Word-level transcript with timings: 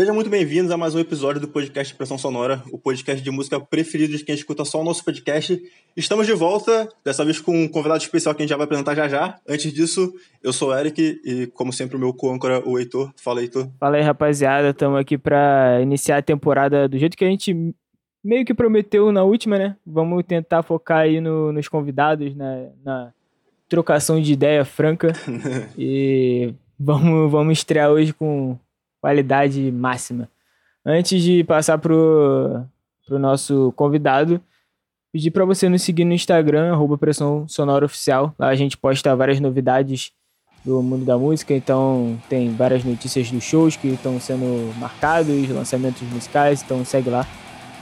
Sejam 0.00 0.14
muito 0.14 0.30
bem-vindos 0.30 0.70
a 0.70 0.78
mais 0.78 0.94
um 0.94 0.98
episódio 0.98 1.42
do 1.42 1.46
podcast 1.46 1.94
Pressão 1.94 2.16
Sonora, 2.16 2.62
o 2.72 2.78
podcast 2.78 3.22
de 3.22 3.30
música 3.30 3.60
preferido 3.60 4.16
de 4.16 4.24
quem 4.24 4.34
escuta 4.34 4.64
só 4.64 4.80
o 4.80 4.82
nosso 4.82 5.04
podcast. 5.04 5.62
Estamos 5.94 6.26
de 6.26 6.32
volta, 6.32 6.88
dessa 7.04 7.22
vez 7.22 7.38
com 7.38 7.64
um 7.64 7.68
convidado 7.68 8.02
especial 8.02 8.34
que 8.34 8.40
a 8.40 8.42
gente 8.44 8.48
já 8.48 8.56
vai 8.56 8.64
apresentar 8.64 8.94
já 8.94 9.06
já. 9.08 9.38
Antes 9.46 9.70
disso, 9.70 10.10
eu 10.42 10.54
sou 10.54 10.70
o 10.70 10.74
Eric 10.74 11.20
e, 11.22 11.48
como 11.48 11.70
sempre, 11.70 11.98
o 11.98 12.00
meu 12.00 12.14
co-âncora, 12.14 12.66
o 12.66 12.78
Heitor. 12.78 13.12
Fala, 13.14 13.42
Heitor. 13.42 13.68
Fala 13.78 13.98
aí, 13.98 14.02
rapaziada. 14.02 14.70
Estamos 14.70 14.98
aqui 14.98 15.18
para 15.18 15.82
iniciar 15.82 16.16
a 16.16 16.22
temporada 16.22 16.88
do 16.88 16.96
jeito 16.96 17.14
que 17.14 17.24
a 17.26 17.28
gente 17.28 17.54
meio 18.24 18.46
que 18.46 18.54
prometeu 18.54 19.12
na 19.12 19.22
última, 19.22 19.58
né? 19.58 19.76
Vamos 19.86 20.24
tentar 20.24 20.62
focar 20.62 21.00
aí 21.00 21.20
no, 21.20 21.52
nos 21.52 21.68
convidados, 21.68 22.34
né? 22.34 22.70
na 22.82 23.12
trocação 23.68 24.18
de 24.18 24.32
ideia 24.32 24.64
franca. 24.64 25.12
e 25.76 26.54
vamos, 26.78 27.30
vamos 27.30 27.58
estrear 27.58 27.90
hoje 27.90 28.14
com 28.14 28.58
qualidade 29.00 29.70
máxima. 29.72 30.28
Antes 30.84 31.22
de 31.22 31.44
passar 31.44 31.78
pro, 31.78 32.64
pro 33.06 33.18
nosso 33.18 33.72
convidado, 33.76 34.40
pedir 35.12 35.30
para 35.30 35.44
você 35.44 35.68
nos 35.68 35.82
seguir 35.82 36.04
no 36.04 36.14
Instagram, 36.14 36.72
arroba 36.72 36.96
Pressão 36.96 37.46
Sonora 37.48 37.84
Oficial. 37.84 38.34
Lá 38.38 38.48
a 38.48 38.54
gente 38.54 38.76
posta 38.76 39.14
várias 39.14 39.40
novidades 39.40 40.12
do 40.64 40.82
mundo 40.82 41.04
da 41.04 41.16
música, 41.16 41.54
então 41.54 42.18
tem 42.28 42.50
várias 42.50 42.84
notícias 42.84 43.30
dos 43.30 43.42
shows 43.42 43.76
que 43.76 43.88
estão 43.88 44.20
sendo 44.20 44.72
marcados, 44.78 45.48
lançamentos 45.48 46.02
musicais, 46.02 46.62
então 46.62 46.84
segue 46.84 47.10
lá. 47.10 47.26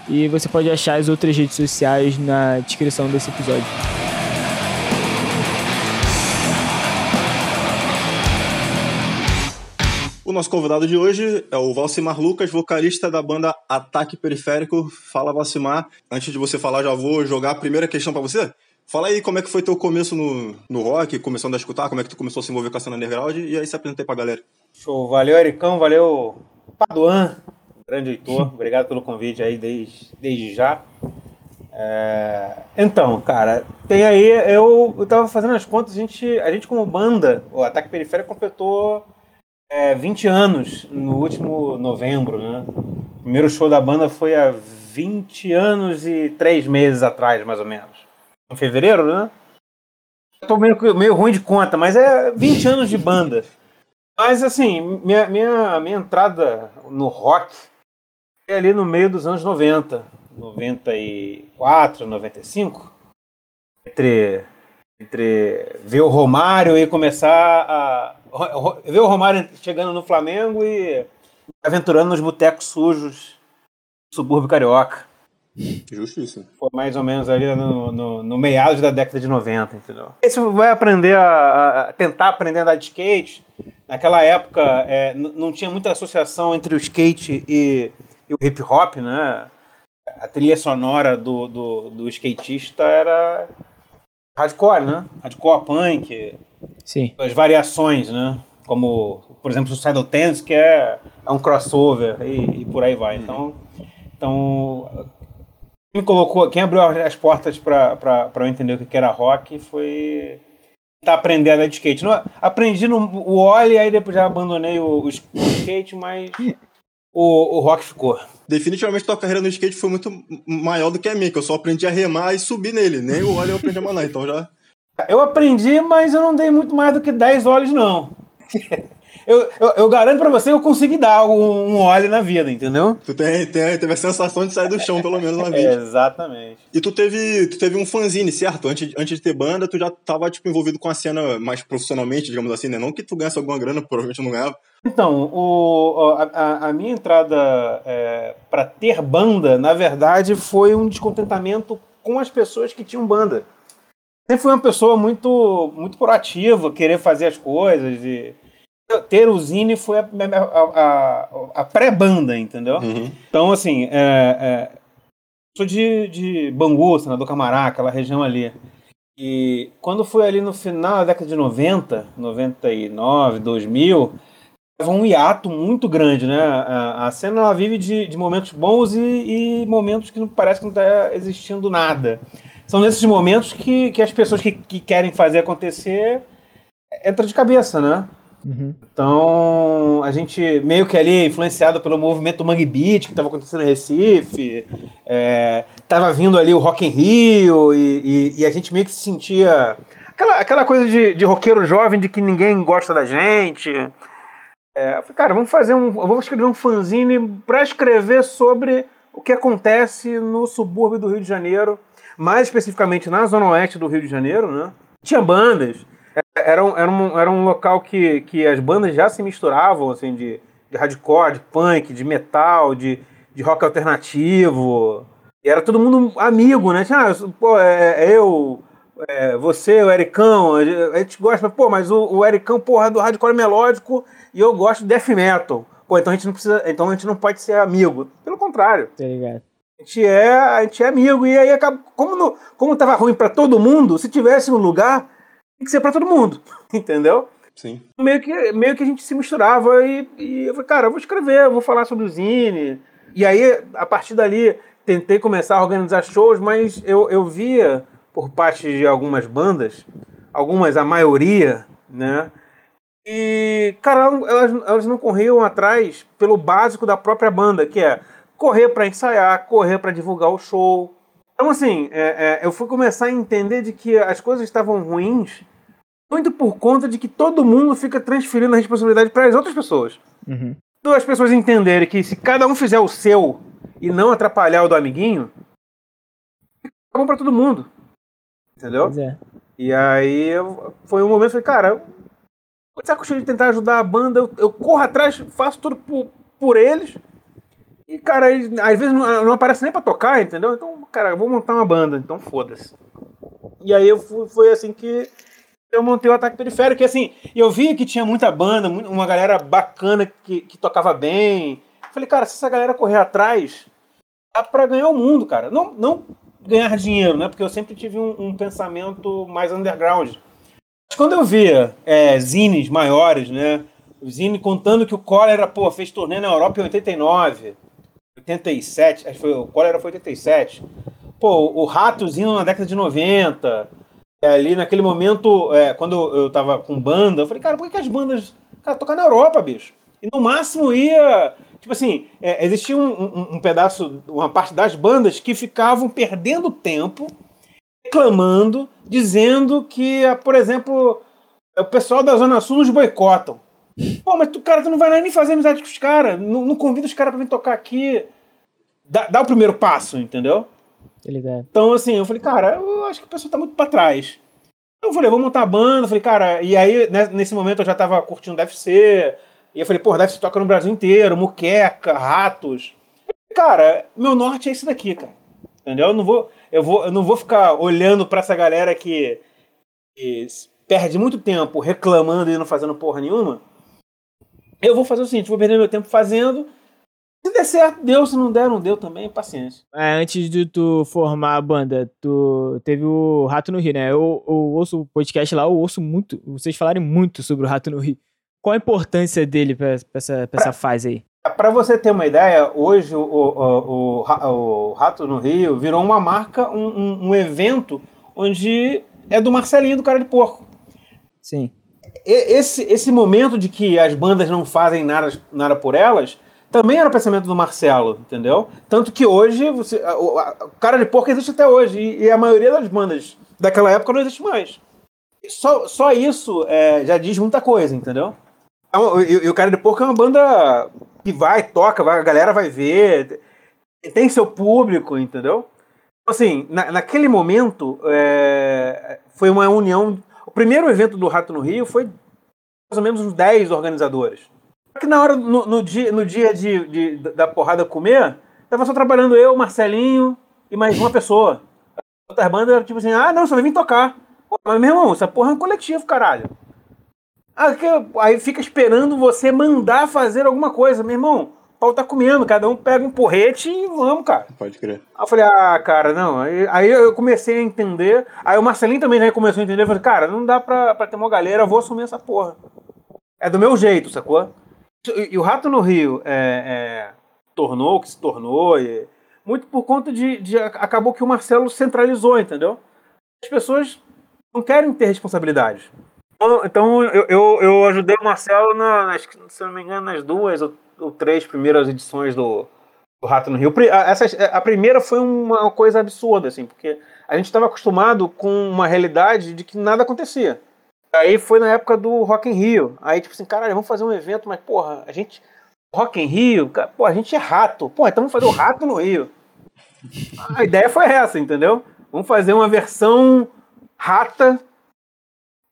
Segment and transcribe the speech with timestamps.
[0.09, 4.08] E você pode achar as outras redes sociais na descrição desse episódio.
[10.39, 14.89] Nosso convidado de hoje é o Valcimar Lucas, vocalista da banda Ataque Periférico.
[14.89, 15.89] Fala, Valcimar.
[16.09, 18.53] Antes de você falar, já vou jogar a primeira questão para você.
[18.87, 22.01] Fala aí como é que foi teu começo no, no rock, começando a escutar, como
[22.01, 24.07] é que tu começou a se envolver com a cena underground, e aí se apresentei
[24.07, 24.41] pra galera.
[24.73, 26.37] Show, valeu Ericão, valeu
[26.79, 27.37] Paduan,
[27.89, 30.83] grande Heitor, obrigado pelo convite aí desde, desde já.
[31.73, 32.59] É...
[32.77, 34.25] Então, cara, tem aí,
[34.55, 38.29] eu, eu tava fazendo as contas, a gente, a gente como banda, o Ataque Periférico
[38.29, 39.05] completou
[39.71, 42.65] é, 20 anos no último novembro, né?
[42.69, 47.67] O primeiro show da banda foi há 20 anos e 3 meses atrás, mais ou
[47.67, 48.07] menos.
[48.51, 49.31] Em fevereiro, né?
[50.47, 53.45] Tô meio, meio ruim de conta, mas é 20 anos de banda.
[54.19, 57.55] Mas assim, minha, minha, minha entrada no rock
[58.49, 60.05] é ali no meio dos anos 90,
[60.37, 62.93] 94, 95.
[63.87, 64.45] Entre,
[65.01, 68.17] entre ver o Romário e começar a,
[68.85, 71.07] ver o Romário chegando no Flamengo e
[71.65, 73.39] aventurando nos botecos sujos
[74.11, 75.07] do subúrbio carioca.
[75.91, 76.47] Justiça.
[76.59, 80.13] Foi mais ou menos ali no, no, no meados da década de 90, entendeu?
[80.23, 83.45] Esse vai aprender a, a tentar aprender a andar de skate.
[83.89, 87.91] Naquela época é, não tinha muita associação entre o skate e,
[88.29, 89.51] e, o hip hop, né?
[90.21, 93.49] A trilha sonora do, do, do skatista era
[94.39, 95.05] hardcore, né?
[95.23, 96.39] Hardcore punk,
[96.85, 97.15] Sim.
[97.19, 98.39] As variações, né?
[98.67, 102.95] Como, por exemplo, o Saddle Tense, que é, é um crossover e, e por aí
[102.95, 103.17] vai.
[103.17, 103.23] Uhum.
[103.23, 103.55] Então,
[104.17, 105.09] então
[105.93, 110.41] quem colocou, quem abriu as portas para eu entender o que era rock foi
[111.05, 112.05] tá aprendendo a de skate.
[112.05, 116.31] Não, aprendi no o Oli, aí depois já abandonei o, o skate, mas
[117.13, 118.19] o, o rock ficou.
[118.49, 120.11] Definitivamente tua carreira no skate foi muito
[120.47, 123.01] maior do que a minha, que eu só aprendi a remar e subir nele.
[123.01, 124.49] Nem o Oli eu aprendi a manar, então já
[125.07, 128.11] eu aprendi, mas eu não dei muito mais do que 10 olhos, não.
[129.27, 132.51] eu, eu, eu, garanto pra você que eu consegui dar um, um óleo na vida,
[132.51, 132.97] entendeu?
[133.05, 135.75] Tu tem, tem, teve a sensação de sair do chão, pelo menos, na vida.
[135.75, 136.59] exatamente.
[136.75, 138.69] E tu teve, tu teve um fanzine, certo?
[138.69, 142.31] Antes, antes de ter banda, tu já tava, tipo, envolvido com a cena mais profissionalmente,
[142.31, 142.79] digamos assim, né?
[142.79, 144.57] Não que tu ganhasse alguma grana, provavelmente não ganhava.
[144.85, 151.79] Então, o, a, a minha entrada é, para ter banda, na verdade, foi um descontentamento
[152.03, 153.45] com as pessoas que tinham banda
[154.31, 158.05] sempre fui uma pessoa muito, muito proativa, querer fazer as coisas.
[158.05, 158.35] E
[159.09, 162.77] ter o Zine foi a, a, a, a pré-banda, entendeu?
[162.77, 163.11] Uhum.
[163.29, 163.91] Então, assim, é,
[164.41, 164.71] é,
[165.57, 168.53] sou de, de Bangu, senador Camará, aquela região ali.
[169.19, 174.13] E quando foi ali no final da década de 90, 99, 2000,
[174.79, 176.41] tava um hiato muito grande, né?
[176.41, 179.01] A, a cena ela vive de, de momentos bons e,
[179.63, 182.21] e momentos que não parece que não está existindo nada
[182.69, 186.21] são nesses momentos que, que as pessoas que, que querem fazer acontecer
[187.05, 188.07] entram de cabeça, né?
[188.45, 188.75] Uhum.
[188.93, 193.67] Então, a gente meio que ali influenciado pelo movimento Mangue Beat que estava acontecendo em
[193.67, 194.67] Recife,
[195.83, 198.93] estava é, vindo ali o Rock in Rio e, e, e, a gente meio que
[198.93, 199.77] se sentia
[200.09, 203.73] aquela, aquela coisa de, de roqueiro jovem de que ninguém gosta da gente.
[204.77, 209.33] É, falei, cara, vamos fazer um, vamos escrever um fanzine para escrever sobre o que
[209.33, 211.79] acontece no subúrbio do Rio de Janeiro
[212.19, 214.73] mais especificamente na zona oeste do Rio de Janeiro, né?
[215.03, 215.87] Tinha bandas.
[216.35, 220.15] Era um, era um, era um local que, que as bandas já se misturavam, assim,
[220.15, 222.99] de, de hardcore, de punk, de metal, de,
[223.33, 225.07] de rock alternativo.
[225.45, 226.85] E era todo mundo amigo, né?
[226.85, 228.63] Tinha, ah, pô, é, é eu,
[229.09, 232.99] é, você, o Ericão, a gente gosta, pô, mas o, o Ericão, porra, é do
[232.99, 234.05] hardcore melódico
[234.35, 235.65] e eu gosto de death metal.
[235.87, 238.09] Pô, então a gente não precisa, então a gente não pode ser amigo.
[238.25, 238.89] Pelo contrário.
[238.97, 239.43] Tá ligado.
[239.79, 241.27] A gente é, a gente é amigo.
[241.27, 241.57] E aí,
[241.95, 245.09] como, no, como tava ruim para todo mundo, se tivesse um lugar,
[245.57, 246.41] tem que ser para todo mundo.
[246.75, 247.29] Entendeu?
[247.55, 247.81] Sim.
[247.99, 250.99] Meio que, meio que a gente se misturava e, e eu falei, cara, eu vou
[250.99, 252.81] escrever, eu vou falar sobre o Zine.
[253.15, 258.31] E aí, a partir dali, tentei começar a organizar shows, mas eu, eu via por
[258.31, 259.85] parte de algumas bandas,
[260.33, 262.31] algumas, a maioria, né?
[263.07, 268.01] E, cara, elas, elas não corriam atrás pelo básico da própria banda, que é
[268.39, 270.95] correr para ensaiar, correr para divulgar o show.
[271.35, 275.43] Então, assim, é, é, eu fui começar a entender de que as coisas estavam ruins
[276.11, 280.01] muito por conta de que todo mundo fica transferindo a responsabilidade para as outras pessoas.
[280.27, 280.57] Uhum.
[280.81, 283.41] Então, as pessoas entenderem que se cada um fizer o seu
[283.81, 285.31] e não atrapalhar o do amiguinho,
[286.65, 287.69] é bom para todo mundo.
[288.57, 288.91] Entendeu?
[288.99, 289.19] É.
[289.59, 291.85] E aí eu- foi um momento que eu falei, cara,
[292.77, 296.07] eu saco cheio de tentar ajudar a banda, eu, eu corro atrás, faço tudo por,
[296.39, 296.97] por eles.
[297.89, 300.53] E, cara, às vezes não, não aparece nem pra tocar, entendeu?
[300.53, 302.75] Então, cara, vou montar uma banda, então foda-se.
[303.65, 305.09] E aí eu fui, foi assim que
[305.73, 309.39] eu montei o Ataque Periférico, e assim, eu vi que tinha muita banda, uma galera
[309.39, 311.63] bacana que, que tocava bem.
[311.93, 313.67] Falei, cara, se essa galera correr atrás,
[314.35, 315.51] dá pra ganhar o mundo, cara.
[315.51, 316.05] Não, não
[316.47, 317.29] ganhar dinheiro, né?
[317.29, 320.15] Porque eu sempre tive um, um pensamento mais underground.
[320.91, 323.65] Mas quando eu via é, zines maiores, né?
[324.01, 327.57] O zine contando que o Cólera, pô, fez turnê na Europa em 89,
[328.19, 330.63] 87, acho que foi, o Cólera foi 87.
[331.21, 333.69] Pô, o Ratozinho na década de 90.
[334.23, 337.71] é, ali naquele momento, é, quando eu tava com banda, eu falei, cara, por que,
[337.71, 338.35] que as bandas.
[338.63, 339.73] Cara, tocar na Europa, bicho.
[340.03, 341.35] E no máximo ia.
[341.61, 346.51] Tipo assim, é, existia um, um- um pedaço, uma parte das bandas que ficavam perdendo
[346.51, 347.07] tempo
[347.85, 351.01] reclamando, dizendo que, por exemplo,
[351.59, 353.41] o pessoal da Zona Sul nos boicotam.
[354.05, 356.57] Pô, mas tu, cara, tu não vai nem fazer amizade com os caras, não, não
[356.57, 358.05] convida os caras pra vir tocar aqui.
[358.85, 360.47] Dá, dá o primeiro passo, entendeu?
[361.05, 361.47] Ligado?
[361.51, 364.19] Então, assim, eu falei, cara, eu acho que o pessoal tá muito pra trás.
[364.83, 367.67] Eu falei, vou montar a banda, eu falei, cara, e aí, né, nesse momento eu
[367.67, 369.17] já tava curtindo DFC,
[369.55, 372.75] e eu falei, pô, DFC toca no Brasil inteiro, Muqueca, Ratos.
[373.35, 375.13] Cara, meu norte é esse daqui, cara.
[375.61, 375.89] Entendeu?
[375.89, 379.21] Eu não vou, eu vou, eu não vou ficar olhando pra essa galera que,
[379.97, 380.27] que
[380.67, 383.41] perde muito tempo reclamando e não fazendo porra nenhuma.
[384.61, 386.47] Eu vou fazer o seguinte, vou perder meu tempo fazendo.
[387.25, 388.07] Se der certo, deu.
[388.07, 389.65] Se não der, não deu também, paciência.
[389.75, 393.91] É, antes de tu formar a banda, tu teve o Rato no Rio, né?
[393.91, 397.71] Eu, eu ouço o podcast lá, eu ouço muito, vocês falarem muito sobre o Rato
[397.71, 397.97] no Rio.
[398.43, 401.05] Qual a importância dele pra, pra essa, pra essa fase aí?
[401.37, 406.01] Para você ter uma ideia, hoje o, o, o, o Rato no Rio virou uma
[406.01, 407.83] marca, um, um- um evento
[408.17, 410.47] onde é do Marcelinho do Cara de Porco.
[411.21, 411.51] Sim.
[412.11, 416.19] Esse, esse momento de que as bandas não fazem nada, nada por elas
[416.51, 418.49] também era o pensamento do Marcelo, entendeu?
[418.69, 422.17] Tanto que hoje você, o, a- Cara de Porco existe até hoje e, e a
[422.17, 424.59] maioria das bandas daquela época não existe mais.
[425.29, 428.15] Só, só isso é, já diz muita coisa, entendeu?
[428.73, 430.71] É E, e o Cara de Porco é uma banda
[431.05, 433.21] que vai, toca, vai, a galera vai ver,
[433.93, 435.47] tem seu público, entendeu?
[436.09, 439.99] Assim, na- naquele momento, é, foi uma união.
[440.39, 441.85] Primeiro evento do Rato no Rio foi
[442.71, 444.21] mais ou menos uns 10 organizadores.
[444.73, 448.17] Só que na hora, no, no dia, no dia de, de- da porrada comer,
[448.49, 450.17] tava só trabalhando eu, Marcelinho
[450.49, 451.43] e mais uma pessoa.
[452.09, 453.97] Outras bandas eram tipo assim, ah, não, só vir tocar.
[454.29, 456.31] Pô, mas meu irmão, essa porra é um coletivo, caralho.
[457.35, 457.55] Ah,
[458.01, 460.85] Aí fica esperando você mandar fazer alguma coisa.
[460.85, 464.27] Meu irmão, pau tá comendo, cada um pega um porrete e vamos, cara.
[464.39, 464.81] Pode crer.
[464.95, 466.21] Aí eu falei, ah, cara, não.
[466.21, 468.07] Aí, aí eu comecei a entender.
[468.25, 469.63] Aí o Marcelinho também já começou a entender.
[469.63, 472.37] Eu falei, cara, não dá pra, pra ter uma galera, eu vou assumir essa porra.
[473.21, 474.33] É do meu jeito, sacou?
[474.87, 476.91] E, e o Rato no Rio é, é,
[477.35, 478.87] tornou o que se tornou, e-
[479.27, 480.39] muito por conta de, de.
[480.39, 482.59] Acabou que o Marcelo centralizou, entendeu?
[483.23, 483.83] As pessoas
[484.35, 485.71] não querem ter responsabilidade.
[486.15, 490.03] Então, Então eu, eu, eu ajudei o Marcelo, na, nas, se não me engano, nas
[490.03, 492.47] duas ou, ou três primeiras edições do,
[493.03, 493.53] do Rato no Rio.
[493.71, 498.67] Essa, a primeira foi uma coisa absurda, assim, porque a gente estava acostumado com uma
[498.67, 500.41] realidade de que nada acontecia.
[500.95, 502.79] Aí foi na época do Rock in Rio.
[502.81, 505.23] Aí, tipo assim, caralho, vamos fazer um evento, mas, porra, a gente.
[505.75, 507.69] Rock in Rio, cara, pô, a gente é rato.
[507.69, 509.11] Pô, então vamos fazer o rato no Rio.
[510.35, 511.63] A ideia foi essa, entendeu?
[511.93, 513.29] Vamos fazer uma versão
[513.77, 514.41] rata,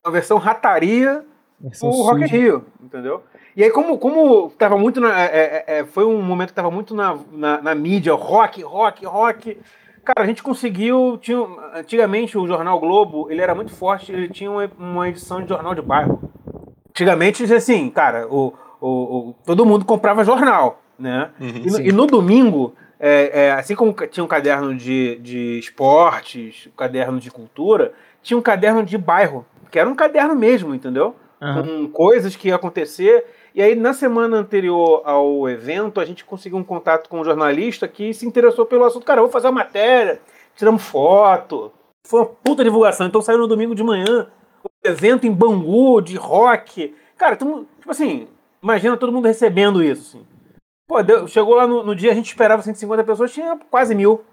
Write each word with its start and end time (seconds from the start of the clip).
uma 0.03 0.11
versão 0.11 0.37
rataria 0.37 1.23
Versão 1.59 1.89
o 1.89 2.03
Rock 2.03 2.23
in. 2.23 2.27
Rio, 2.27 2.65
entendeu? 2.81 3.23
E 3.57 3.63
aí, 3.63 3.71
como, 3.71 3.97
como 3.97 4.51
tava 4.51 4.77
muito 4.77 5.01
na. 5.01 5.19
é, 5.19 5.25
é, 5.25 5.79
é, 5.79 5.83
foi 5.83 6.05
um 6.05 6.21
momento 6.21 6.49
que 6.49 6.53
tava 6.53 6.69
muito 6.69 6.93
na, 6.93 7.17
na, 7.31 7.59
na 7.59 7.73
mídia, 7.73 8.13
rock, 8.13 8.61
rock, 8.61 9.03
rock. 9.03 9.57
Cara, 10.05 10.21
a 10.21 10.27
gente 10.27 10.43
conseguiu. 10.43 11.17
Tinha, 11.19 11.39
antigamente 11.73 12.37
o 12.37 12.45
Jornal 12.45 12.79
Globo, 12.79 13.31
ele 13.31 13.41
era 13.41 13.55
muito 13.55 13.73
forte, 13.73 14.11
ele 14.11 14.29
tinha 14.29 14.51
uma, 14.51 14.69
uma 14.77 15.09
edição 15.09 15.41
de 15.41 15.49
jornal 15.49 15.73
de 15.73 15.81
bairro. 15.81 16.21
Antigamente, 16.91 17.51
assim, 17.51 17.89
cara, 17.89 18.27
o, 18.27 18.53
o, 18.79 18.89
o- 18.89 19.35
todo 19.43 19.65
mundo 19.65 19.85
comprava 19.85 20.23
jornal, 20.23 20.79
né? 20.97 21.31
e, 21.39 21.71
no, 21.71 21.81
e 21.81 21.91
no 21.91 22.05
domingo, 22.05 22.75
é, 22.99 23.45
é, 23.45 23.51
assim 23.53 23.73
como 23.73 23.91
tinha 23.91 24.23
um 24.23 24.27
caderno 24.27 24.75
de, 24.75 25.15
de 25.15 25.57
esportes, 25.57 26.67
um 26.67 26.77
caderno 26.77 27.19
de 27.19 27.31
cultura, 27.31 27.91
tinha 28.21 28.37
um 28.37 28.41
caderno 28.41 28.83
de 28.83 28.99
bairro, 28.99 29.47
que 29.71 29.79
era 29.79 29.89
um 29.89 29.95
caderno 29.95 30.35
mesmo, 30.35 30.75
entendeu? 30.75 31.15
uhum. 31.41 31.87
com 31.87 31.91
coisas 31.91 32.35
que 32.35 32.49
ia 32.49 32.55
acontecer. 32.55 33.25
E 33.53 33.61
aí, 33.61 33.75
na 33.75 33.93
semana 33.93 34.37
anterior 34.37 35.01
ao 35.05 35.49
evento, 35.49 35.99
a 35.99 36.05
gente 36.05 36.23
conseguiu 36.23 36.57
um 36.57 36.63
contato 36.63 37.09
com 37.09 37.19
um 37.19 37.23
jornalista 37.23 37.87
que 37.87 38.13
se 38.13 38.25
interessou 38.25 38.65
pelo 38.65 38.83
assunto. 38.83 39.05
Cara, 39.05 39.19
eu 39.19 39.23
vou 39.25 39.31
fazer 39.31 39.47
uma 39.47 39.63
matéria, 39.63 40.21
tiramos 40.55 40.83
foto. 40.83 41.71
Foi 42.05 42.21
uma 42.21 42.27
puta 42.27 42.63
divulgação. 42.63 43.07
Então 43.07 43.21
saiu 43.21 43.39
no 43.39 43.47
domingo 43.47 43.75
de 43.75 43.83
manhã, 43.83 44.27
um 44.63 44.89
evento 44.89 45.25
em 45.25 45.31
Bangu, 45.31 46.01
de 46.01 46.15
rock. 46.15 46.95
Cara, 47.17 47.35
tipo 47.35 47.65
assim, 47.87 48.27
imagina 48.61 48.97
todo 48.97 49.11
mundo 49.11 49.27
recebendo 49.27 49.83
isso. 49.83 50.17
Assim. 50.17 50.27
Pô, 50.87 51.03
deu, 51.03 51.27
chegou 51.27 51.55
lá 51.55 51.67
no, 51.67 51.83
no, 51.83 51.95
dia, 51.95 52.11
a 52.11 52.15
gente 52.15 52.27
esperava 52.27 52.61
150 52.61 53.03
pessoas, 53.03 53.33
tinha 53.33 53.59
quase 53.69 53.93
mil. 53.93 54.23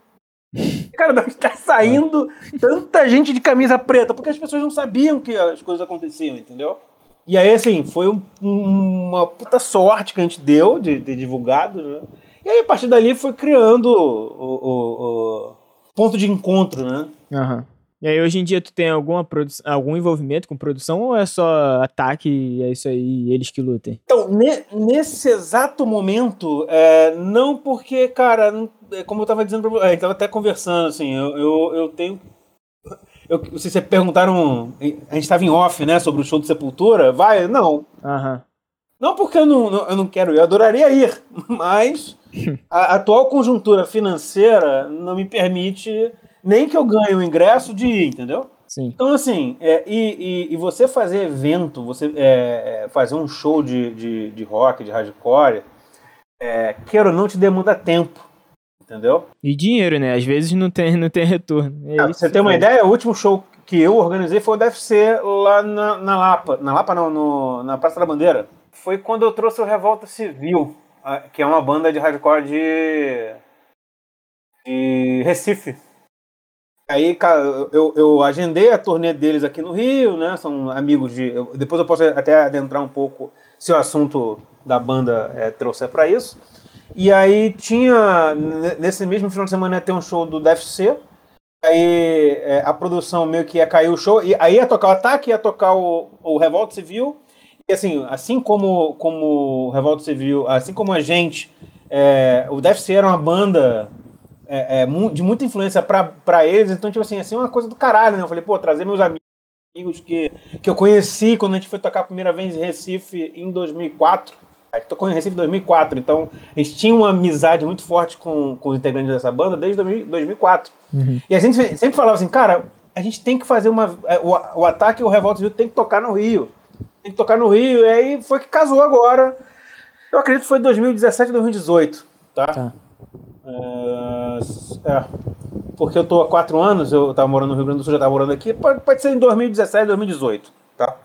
Cara, 0.97 1.13
da 1.13 1.23
onde 1.23 1.35
tá 1.35 1.51
saindo 1.57 2.29
tanta 2.61 3.09
gente 3.09 3.33
de 3.33 3.41
camisa 3.41 3.77
preta? 3.77 4.15
Porque 4.15 4.31
as 4.31 4.39
pessoas 4.39 4.63
não 4.63 4.71
sabiam 4.71 5.19
que 5.19 5.37
as 5.37 5.61
coisas 5.61 5.83
aconteciam, 5.83 6.37
entendeu? 6.37 6.79
E 7.27 7.39
aí, 7.39 7.53
assim, 7.55 7.83
foi 7.85 8.09
um, 8.09 8.21
uma 8.43 9.27
puta 9.27 9.59
sorte 9.59 10.13
que 10.13 10.21
a 10.21 10.23
gente 10.23 10.41
deu 10.41 10.79
de 10.79 11.01
ter 11.01 11.17
divulgado, 11.17 11.83
né? 11.83 12.01
E 12.45 12.49
aí, 12.49 12.61
a 12.61 12.65
partir 12.65 12.87
dali, 12.87 13.15
foi 13.15 13.33
criando 13.33 13.87
o, 13.87 14.45
o, 14.45 15.51
o 15.51 15.57
ponto 15.95 16.19
de 16.19 16.31
encontro, 16.31 16.85
né? 16.85 17.09
Aham. 17.33 17.57
Uhum. 17.57 17.75
E 18.05 18.07
aí, 18.07 18.21
hoje 18.21 18.39
em 18.39 18.45
dia, 18.45 18.61
tu 18.61 18.71
tem 18.71 18.91
alguma 18.91 19.27
algum 19.65 19.97
envolvimento 19.97 20.47
com 20.47 20.59
produção 20.59 21.01
ou 21.01 21.17
é 21.17 21.25
só 21.25 21.83
ataque 21.83 22.29
e 22.29 22.63
é 22.63 22.71
isso 22.71 22.87
aí, 22.87 23.33
eles 23.33 23.51
que 23.51 23.63
lutem? 23.63 23.99
Então, 24.05 24.29
ne 24.29 24.63
nesse 24.71 25.31
exato 25.31 25.87
momento, 25.87 26.67
é, 26.69 27.15
não 27.15 27.57
porque, 27.57 28.09
cara, 28.09 28.69
é, 28.93 29.03
como 29.05 29.23
eu 29.23 29.27
tava 29.27 29.43
dizendo 29.43 29.63
pra 29.63 29.71
você, 29.71 29.87
é, 29.87 29.97
tava 29.97 30.13
até 30.13 30.29
conversando, 30.29 30.89
assim, 30.89 31.15
eu, 31.15 31.39
eu, 31.39 31.75
eu 31.75 31.89
tenho. 31.89 32.21
Eu, 33.29 33.43
se 33.59 33.71
vocês 33.71 33.85
perguntaram, 33.85 34.75
a 34.81 35.15
gente 35.15 35.23
estava 35.23 35.45
em 35.45 35.51
off, 35.51 35.85
né, 35.85 35.99
sobre 35.99 36.21
o 36.21 36.25
show 36.25 36.39
de 36.39 36.47
Sepultura, 36.47 37.13
vai? 37.13 37.47
Não. 37.47 37.87
Uhum. 38.03 38.41
Não 39.01 39.15
porque 39.15 39.39
eu 39.39 39.47
não, 39.47 39.89
eu 39.89 39.97
não 39.97 40.07
quero 40.07 40.33
ir, 40.33 40.39
eu 40.39 40.43
adoraria 40.43 40.91
ir, 40.91 41.23
mas 41.49 42.17
a 42.71 42.95
atual 42.95 43.27
conjuntura 43.27 43.85
financeira 43.85 44.89
não 44.89 45.15
me 45.15 45.25
permite 45.25 46.13
nem 46.43 46.69
que 46.69 46.77
eu 46.77 46.85
ganhe 46.85 47.15
o 47.15 47.23
ingresso 47.23 47.75
de 47.75 47.87
ir, 47.87 48.07
entendeu? 48.09 48.51
Sim. 48.67 48.87
Então, 48.87 49.13
assim, 49.13 49.57
é, 49.61 49.85
e, 49.87 50.49
e, 50.49 50.55
e, 50.55 50.57
você 50.57 50.89
fazer 50.89 51.25
evento, 51.25 51.85
você 51.85 52.13
é, 52.17 52.85
é, 52.85 52.89
fazer 52.89 53.15
um 53.15 53.29
show 53.29 53.63
de, 53.63 53.95
de, 53.95 54.31
de 54.31 54.45
rock, 54.45 54.83
de 54.83 54.91
hardcore, 54.91 55.63
é, 56.41 56.75
queira 56.87 57.11
ou 57.11 57.15
não 57.15 57.29
te 57.29 57.39
demanda 57.39 57.75
tempo, 57.75 58.27
entendeu? 58.85 59.27
E 59.43 59.57
dinheiro, 59.57 59.99
né? 59.99 60.15
Às 60.15 60.25
vezes 60.25 60.53
não 60.53 60.71
tem, 60.71 60.97
não 60.97 61.11
tem 61.11 61.25
retorno. 61.25 61.91
É 61.91 62.01
ah, 62.01 62.07
você 62.07 62.31
tem 62.31 62.41
uma 62.41 62.55
ideia? 62.55 62.85
O 62.85 62.91
último 62.91 63.15
show 63.15 63.43
que 63.67 63.81
eu 63.81 63.97
organizei 63.97 64.41
foi 64.41 64.57
o 64.57 64.59
DFC 64.59 65.19
lá 65.23 65.63
na, 65.63 65.99
na 65.99 66.17
Lapa. 66.19 66.59
Na 66.59 66.75
Lapa, 66.75 66.95
não, 66.95 67.11
no, 67.11 67.63
na 67.63 67.79
Praça 67.79 67.99
da 67.99 68.07
Bandeira. 68.07 68.47
Foi 68.71 68.99
quando 68.99 69.25
eu 69.25 69.33
trouxe 69.33 69.61
o 69.61 69.65
Revolta 69.65 70.07
Civil, 70.07 70.77
que 71.33 71.43
é 71.43 71.47
uma 71.47 71.63
banda 71.63 71.93
de 71.93 71.99
hardcore 71.99 72.43
de, 72.43 73.35
de 74.67 75.23
Recife. 75.25 75.77
Aí, 76.89 77.15
cara, 77.15 77.41
eu, 77.73 77.95
eu 77.97 78.23
agendei 78.23 78.71
a 78.71 78.79
turnê 78.79 79.15
deles 79.15 79.43
aqui 79.43 79.63
no 79.63 79.73
Rio, 79.73 80.19
né? 80.19 80.37
São 80.37 80.71
amigos 80.71 81.15
de. 81.15 81.31
Eu, 81.31 81.51
depois 81.55 81.81
eu 81.81 81.87
posso 81.87 82.05
até 82.05 82.43
adentrar 82.43 82.83
um 82.83 82.89
pouco 82.89 83.33
se 83.59 83.73
o 83.73 83.77
assunto 83.77 84.39
da 84.67 84.79
banda 84.79 85.33
é, 85.35 85.51
trouxer 85.51 85.89
para 85.89 86.07
isso. 86.07 86.39
E 86.95 87.13
aí 87.13 87.53
tinha. 87.53 88.35
Nesse 88.79 89.05
mesmo 89.07 89.31
final 89.31 89.45
de 89.45 89.51
semana 89.51 89.77
ia 89.77 89.81
ter 89.81 89.93
um 89.93 90.01
show 90.01 90.25
do 90.25 90.41
DFC. 90.41 90.97
Aí 91.65 92.39
é, 92.43 92.63
a 92.65 92.73
produção 92.73 93.27
meio 93.27 93.45
que 93.45 93.59
ia 93.59 93.67
cair 93.67 93.89
o 93.89 93.97
show. 93.97 94.23
E 94.23 94.35
aí 94.39 94.57
ia 94.57 94.67
tocar 94.67 94.89
o 94.89 94.93
ataque, 94.93 95.31
ia 95.31 95.39
tocar 95.39 95.75
o, 95.75 96.11
o 96.23 96.39
Revolta 96.39 96.75
Civil. 96.75 97.17
E 97.69 97.73
assim, 97.73 98.07
assim 98.11 98.41
como, 98.41 98.95
como 98.95 99.69
o 99.69 99.71
Revolta 99.71 100.03
Civil, 100.03 100.47
assim 100.47 100.75
como 100.75 100.93
a 100.93 101.01
gente, 101.01 101.51
é, 101.89 102.47
o 102.51 102.61
DFC 102.61 102.93
era 102.93 103.07
uma 103.07 103.17
banda 103.17 103.89
é, 104.47 104.83
é, 104.83 104.87
de 105.13 105.23
muita 105.23 105.45
influência 105.45 105.83
para 105.83 106.47
eles, 106.47 106.71
então, 106.71 106.91
tipo 106.91 107.01
assim, 107.01 107.19
assim, 107.19 107.37
uma 107.37 107.49
coisa 107.49 107.67
do 107.67 107.75
caralho, 107.75 108.17
né? 108.17 108.23
Eu 108.23 108.29
falei, 108.29 108.45
pô, 108.45 108.59
trazer 108.59 108.85
meus 108.85 109.01
amigos 109.01 110.01
que, 110.05 110.31
que 110.63 110.69
eu 110.69 110.75
conheci 110.75 111.37
quando 111.37 111.55
a 111.55 111.57
gente 111.57 111.69
foi 111.69 111.79
tocar 111.79 112.01
a 112.01 112.05
primeira 112.05 112.33
vez 112.33 112.55
em 112.55 112.61
Recife 112.61 113.33
em 113.35 113.51
2004. 113.51 114.37
Gente 114.77 114.87
tocou 114.87 115.09
em 115.11 115.15
Recife 115.15 115.35
em 115.35 115.37
2004, 115.37 115.99
então 115.99 116.29
a 116.55 116.59
gente 116.59 116.77
tinha 116.77 116.95
uma 116.95 117.11
amizade 117.11 117.65
muito 117.65 117.83
forte 117.83 118.17
com, 118.17 118.57
com 118.57 118.71
os 118.71 118.79
integrantes 118.79 119.13
dessa 119.13 119.31
banda 119.31 119.57
desde 119.57 119.83
2004. 119.83 120.73
Uhum. 120.93 121.21
E 121.29 121.35
a 121.35 121.39
gente 121.39 121.55
sempre 121.77 121.97
falava 121.97 122.17
assim, 122.17 122.29
cara, 122.29 122.65
a 122.95 123.01
gente 123.01 123.23
tem 123.23 123.39
que 123.39 123.47
fazer 123.47 123.69
uma. 123.69 123.99
É, 124.05 124.19
o, 124.19 124.31
o 124.61 124.65
ataque 124.65 125.03
e 125.03 125.05
o 125.05 125.09
Revolta 125.09 125.41
Rio 125.41 125.51
tem 125.51 125.69
que 125.69 125.75
tocar 125.75 126.01
no 126.01 126.13
Rio. 126.13 126.49
Tem 127.03 127.13
que 127.13 127.17
tocar 127.17 127.37
no 127.37 127.49
Rio, 127.49 127.81
e 127.81 127.89
aí 127.89 128.23
foi 128.23 128.41
que 128.41 128.49
casou 128.49 128.81
agora. 128.83 129.37
Eu 130.13 130.21
acredito 130.21 130.43
que 130.43 130.49
foi 130.49 130.61
2017, 130.61 131.33
2018. 131.33 132.07
Tá? 132.35 132.47
tá. 132.47 132.73
É, 133.47 134.39
é, 134.91 135.05
porque 135.77 135.99
eu 135.99 136.05
tô 136.05 136.23
há 136.23 136.29
quatro 136.29 136.61
anos, 136.61 136.93
eu 136.93 137.13
tava 137.13 137.29
morando 137.29 137.51
no 137.51 137.57
Rio 137.57 137.65
Grande 137.65 137.79
do 137.79 137.85
Sul, 137.85 137.93
já 137.93 137.99
tava 137.99 138.11
morando 138.11 138.33
aqui, 138.33 138.55
pode, 138.55 138.81
pode 138.81 139.03
ser 139.03 139.11
em 139.11 139.19
2017, 139.19 139.87
2018, 139.87 140.53
tá? 140.77 140.97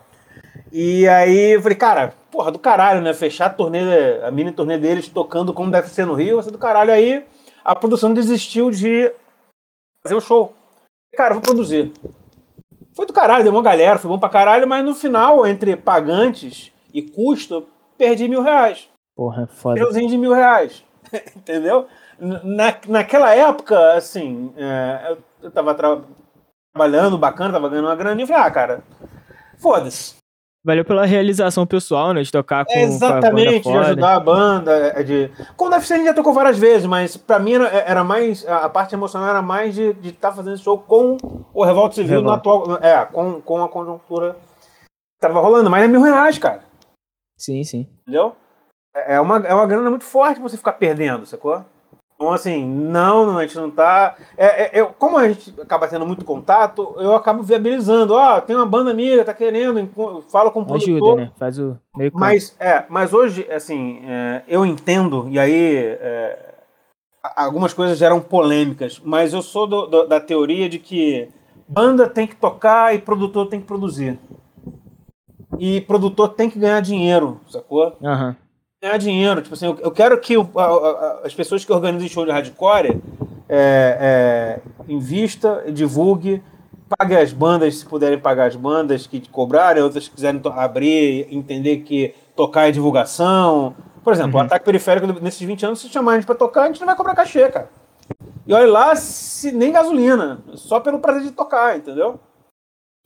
E 0.72 1.08
aí 1.08 1.52
eu 1.54 1.62
falei, 1.62 1.76
cara, 1.76 2.14
porra, 2.30 2.50
do 2.50 2.58
caralho, 2.58 3.00
né? 3.00 3.12
Fechar 3.12 3.46
a 3.46 3.50
turnê, 3.50 3.80
a 4.22 4.30
mini 4.30 4.52
turnê 4.52 4.78
deles 4.78 5.08
tocando 5.08 5.52
como 5.52 5.70
deve 5.70 5.88
ser 5.88 6.06
no 6.06 6.14
Rio, 6.14 6.36
vai 6.36 6.44
ser 6.44 6.50
do 6.50 6.58
caralho. 6.58 6.92
Aí 6.92 7.24
a 7.64 7.74
produção 7.74 8.14
desistiu 8.14 8.70
de 8.70 9.12
fazer 10.02 10.14
o 10.14 10.20
show. 10.20 10.54
Cara, 11.16 11.34
vou 11.34 11.42
produzir. 11.42 11.92
Foi 12.94 13.06
do 13.06 13.12
caralho, 13.12 13.42
deu 13.42 13.52
uma 13.52 13.62
galera, 13.62 13.98
foi 13.98 14.10
bom 14.10 14.18
pra 14.18 14.28
caralho, 14.28 14.66
mas 14.68 14.84
no 14.84 14.94
final, 14.94 15.46
entre 15.46 15.76
pagantes 15.76 16.72
e 16.92 17.02
custo, 17.02 17.66
perdi 17.96 18.28
mil 18.28 18.42
reais. 18.42 18.88
Porra, 19.16 19.46
foda. 19.46 19.78
Euzinho 19.80 20.08
de 20.08 20.18
mil 20.18 20.32
reais. 20.32 20.84
Entendeu? 21.36 21.86
Na, 22.18 22.76
naquela 22.88 23.34
época, 23.34 23.94
assim, 23.94 24.52
é, 24.56 25.16
eu 25.42 25.50
tava 25.50 25.74
tra 25.74 26.00
trabalhando 26.72 27.18
bacana, 27.18 27.52
tava 27.52 27.68
ganhando 27.68 27.86
uma 27.86 27.96
grana 27.96 28.22
e 28.22 28.26
falei, 28.26 28.42
ah, 28.42 28.50
cara, 28.50 28.84
foda-se. 29.58 30.19
Valeu 30.62 30.84
pela 30.84 31.06
realização 31.06 31.66
pessoal, 31.66 32.12
né? 32.12 32.22
De 32.22 32.30
tocar 32.30 32.66
com, 32.66 32.72
é 32.72 32.82
exatamente, 32.82 33.64
com 33.64 33.78
a 33.78 33.82
de 33.82 33.86
ajudar 33.86 34.14
a 34.14 34.20
banda. 34.20 34.72
É 34.94 35.02
de... 35.02 35.30
Com 35.56 35.66
o 35.66 35.70
UFC 35.70 35.94
a 35.94 35.96
gente 35.96 36.06
já 36.06 36.14
tocou 36.14 36.34
várias 36.34 36.58
vezes, 36.58 36.86
mas 36.86 37.16
pra 37.16 37.38
mim 37.38 37.54
era, 37.54 37.68
era 37.68 38.04
mais. 38.04 38.46
A 38.46 38.68
parte 38.68 38.94
emocional 38.94 39.30
era 39.30 39.40
mais 39.40 39.74
de 39.74 39.96
estar 40.04 40.30
tá 40.30 40.34
fazendo 40.34 40.58
show 40.58 40.76
com 40.76 41.16
o 41.54 41.64
Revolta 41.64 41.94
Civil 41.94 42.20
no 42.20 42.30
atual. 42.30 42.76
É, 42.82 43.06
com, 43.06 43.40
com 43.40 43.64
a 43.64 43.68
conjuntura 43.68 44.34
que 44.34 45.20
tava 45.20 45.40
rolando. 45.40 45.70
Mas 45.70 45.84
é 45.84 45.88
mil 45.88 46.02
reais, 46.02 46.36
cara. 46.36 46.62
Sim, 47.38 47.64
sim. 47.64 47.88
Entendeu? 48.02 48.36
É, 48.94 49.14
é 49.14 49.20
uma, 49.20 49.38
é 49.38 49.54
uma 49.54 49.66
grana 49.66 49.88
muito 49.88 50.04
forte 50.04 50.40
pra 50.40 50.48
você 50.48 50.58
ficar 50.58 50.74
perdendo, 50.74 51.24
sacou? 51.24 51.64
Então, 52.20 52.34
assim, 52.34 52.66
não, 52.66 53.38
a 53.38 53.46
gente 53.46 53.56
não 53.56 53.70
tá. 53.70 54.14
É, 54.36 54.64
é, 54.64 54.70
eu, 54.78 54.88
como 54.88 55.16
a 55.16 55.26
gente 55.26 55.58
acaba 55.58 55.88
tendo 55.88 56.04
muito 56.04 56.22
contato, 56.22 56.94
eu 56.98 57.14
acabo 57.14 57.42
viabilizando. 57.42 58.12
Ó, 58.12 58.36
oh, 58.36 58.40
tem 58.42 58.54
uma 58.54 58.66
banda 58.66 58.90
amiga, 58.90 59.24
tá 59.24 59.32
querendo, 59.32 59.88
fala 60.28 60.50
com 60.50 60.60
o 60.60 60.66
produtor. 60.66 60.96
Ajuda, 60.96 61.24
né? 61.24 61.32
Faz 61.38 61.58
o 61.58 61.78
meio 61.96 62.10
mas, 62.12 62.54
é, 62.60 62.84
mas 62.90 63.14
hoje, 63.14 63.50
assim, 63.50 64.02
é, 64.04 64.42
eu 64.46 64.66
entendo, 64.66 65.30
e 65.30 65.38
aí 65.38 65.76
é, 65.98 66.56
algumas 67.34 67.72
coisas 67.72 67.96
geram 67.96 68.20
polêmicas, 68.20 69.00
mas 69.02 69.32
eu 69.32 69.40
sou 69.40 69.66
do, 69.66 69.86
do, 69.86 70.06
da 70.06 70.20
teoria 70.20 70.68
de 70.68 70.78
que 70.78 71.26
banda 71.66 72.06
tem 72.06 72.26
que 72.26 72.36
tocar 72.36 72.94
e 72.94 72.98
produtor 72.98 73.46
tem 73.48 73.62
que 73.62 73.66
produzir. 73.66 74.18
E 75.58 75.80
produtor 75.80 76.28
tem 76.28 76.50
que 76.50 76.58
ganhar 76.58 76.82
dinheiro, 76.82 77.40
sacou? 77.48 77.96
Aham. 78.04 78.28
Uhum 78.28 78.49
ganhar 78.82 78.96
dinheiro. 78.96 79.42
Tipo 79.42 79.54
assim, 79.54 79.66
eu, 79.66 79.90
quero 79.90 80.18
que 80.18 80.36
o, 80.36 80.48
a, 80.56 80.64
a, 80.64 81.20
as 81.24 81.34
pessoas 81.34 81.64
que 81.64 81.72
organizam 81.72 82.08
show 82.08 82.24
de 82.24 82.32
hardcore 82.32 83.00
é, 83.48 84.58
é, 84.58 84.60
invista, 84.88 85.64
divulgue, 85.70 86.42
pague 86.88 87.16
as 87.16 87.32
bandas, 87.32 87.76
se 87.76 87.86
puderem 87.86 88.18
pagar 88.18 88.46
as 88.46 88.56
bandas 88.56 89.06
que 89.06 89.28
cobrarem, 89.28 89.82
outras 89.82 90.08
que 90.08 90.14
quiserem 90.14 90.40
abrir, 90.56 91.28
entender 91.30 91.78
que 91.78 92.14
tocar 92.34 92.68
é 92.68 92.72
divulgação. 92.72 93.74
Por 94.02 94.12
exemplo, 94.12 94.36
uhum. 94.36 94.44
o 94.44 94.46
ataque 94.46 94.64
periférico 94.64 95.06
nesses 95.20 95.42
20 95.42 95.66
anos, 95.66 95.80
se 95.80 95.88
chamar 95.88 96.12
a 96.12 96.14
gente 96.14 96.26
pra 96.26 96.34
tocar, 96.34 96.62
a 96.62 96.66
gente 96.68 96.80
não 96.80 96.86
vai 96.86 96.96
cobrar 96.96 97.14
cachê, 97.14 97.48
cara. 97.50 97.68
E 98.46 98.52
olha 98.52 98.66
lá, 98.66 98.96
se 98.96 99.52
nem 99.52 99.70
gasolina, 99.70 100.40
só 100.54 100.80
pelo 100.80 100.98
prazer 100.98 101.22
de 101.22 101.30
tocar, 101.30 101.76
entendeu? 101.76 102.18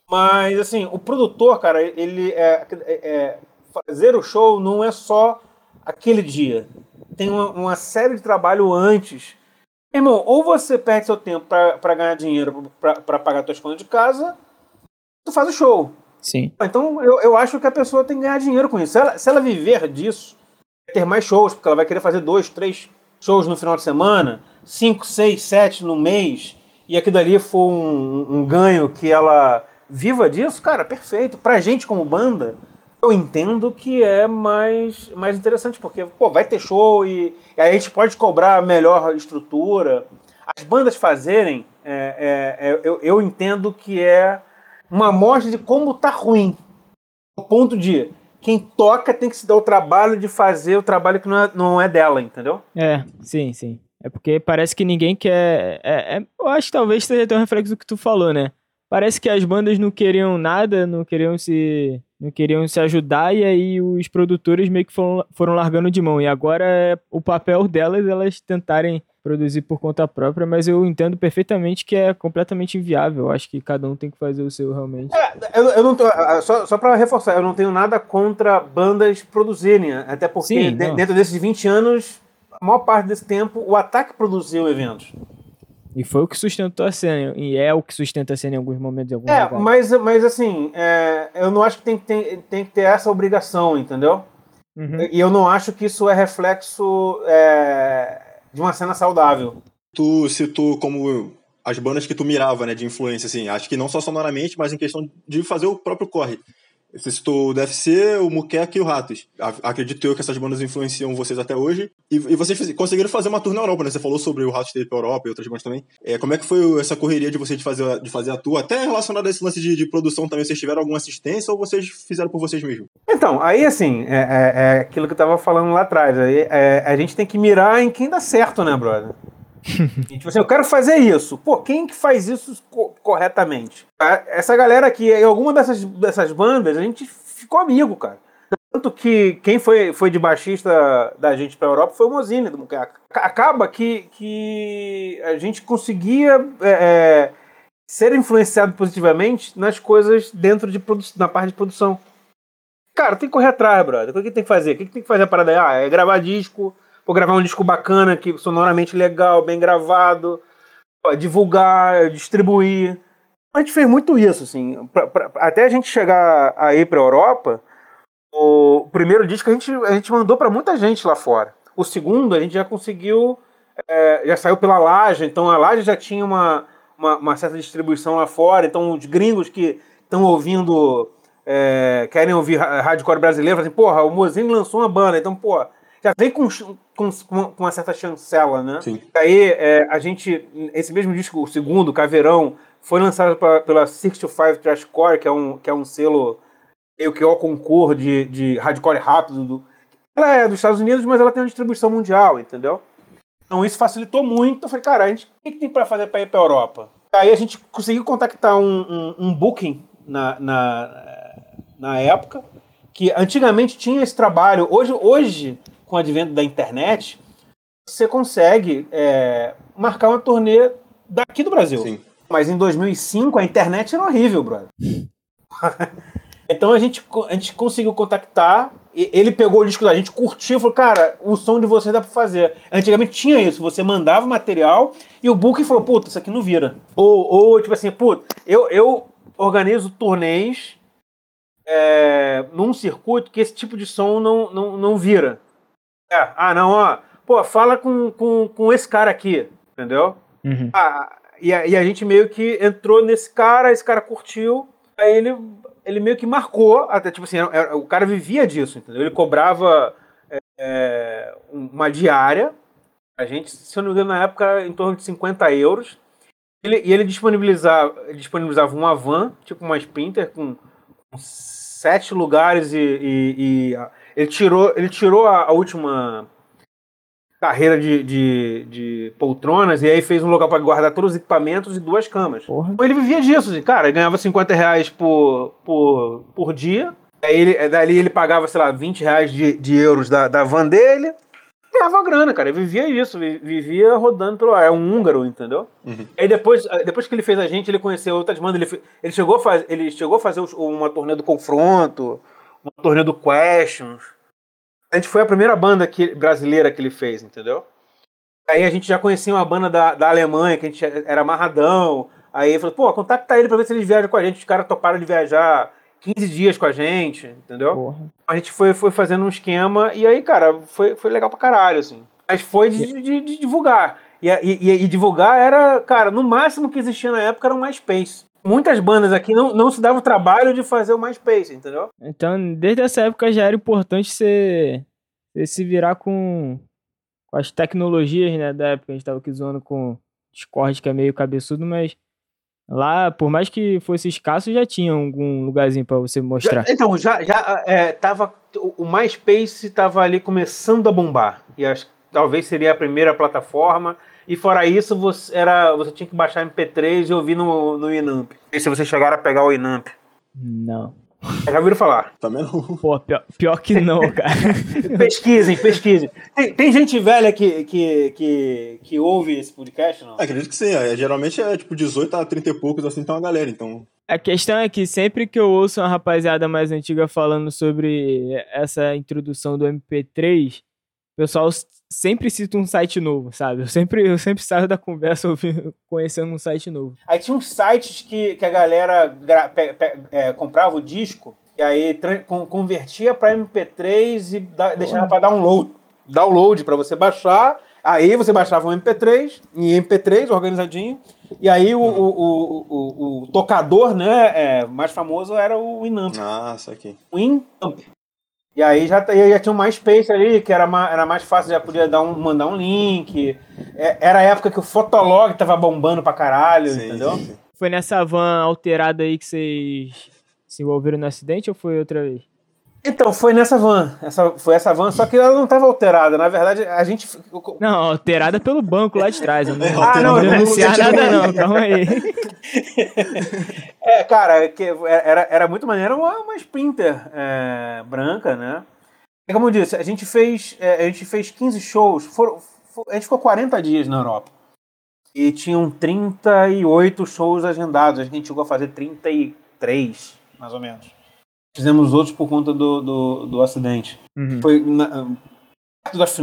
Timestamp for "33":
448.68-450.18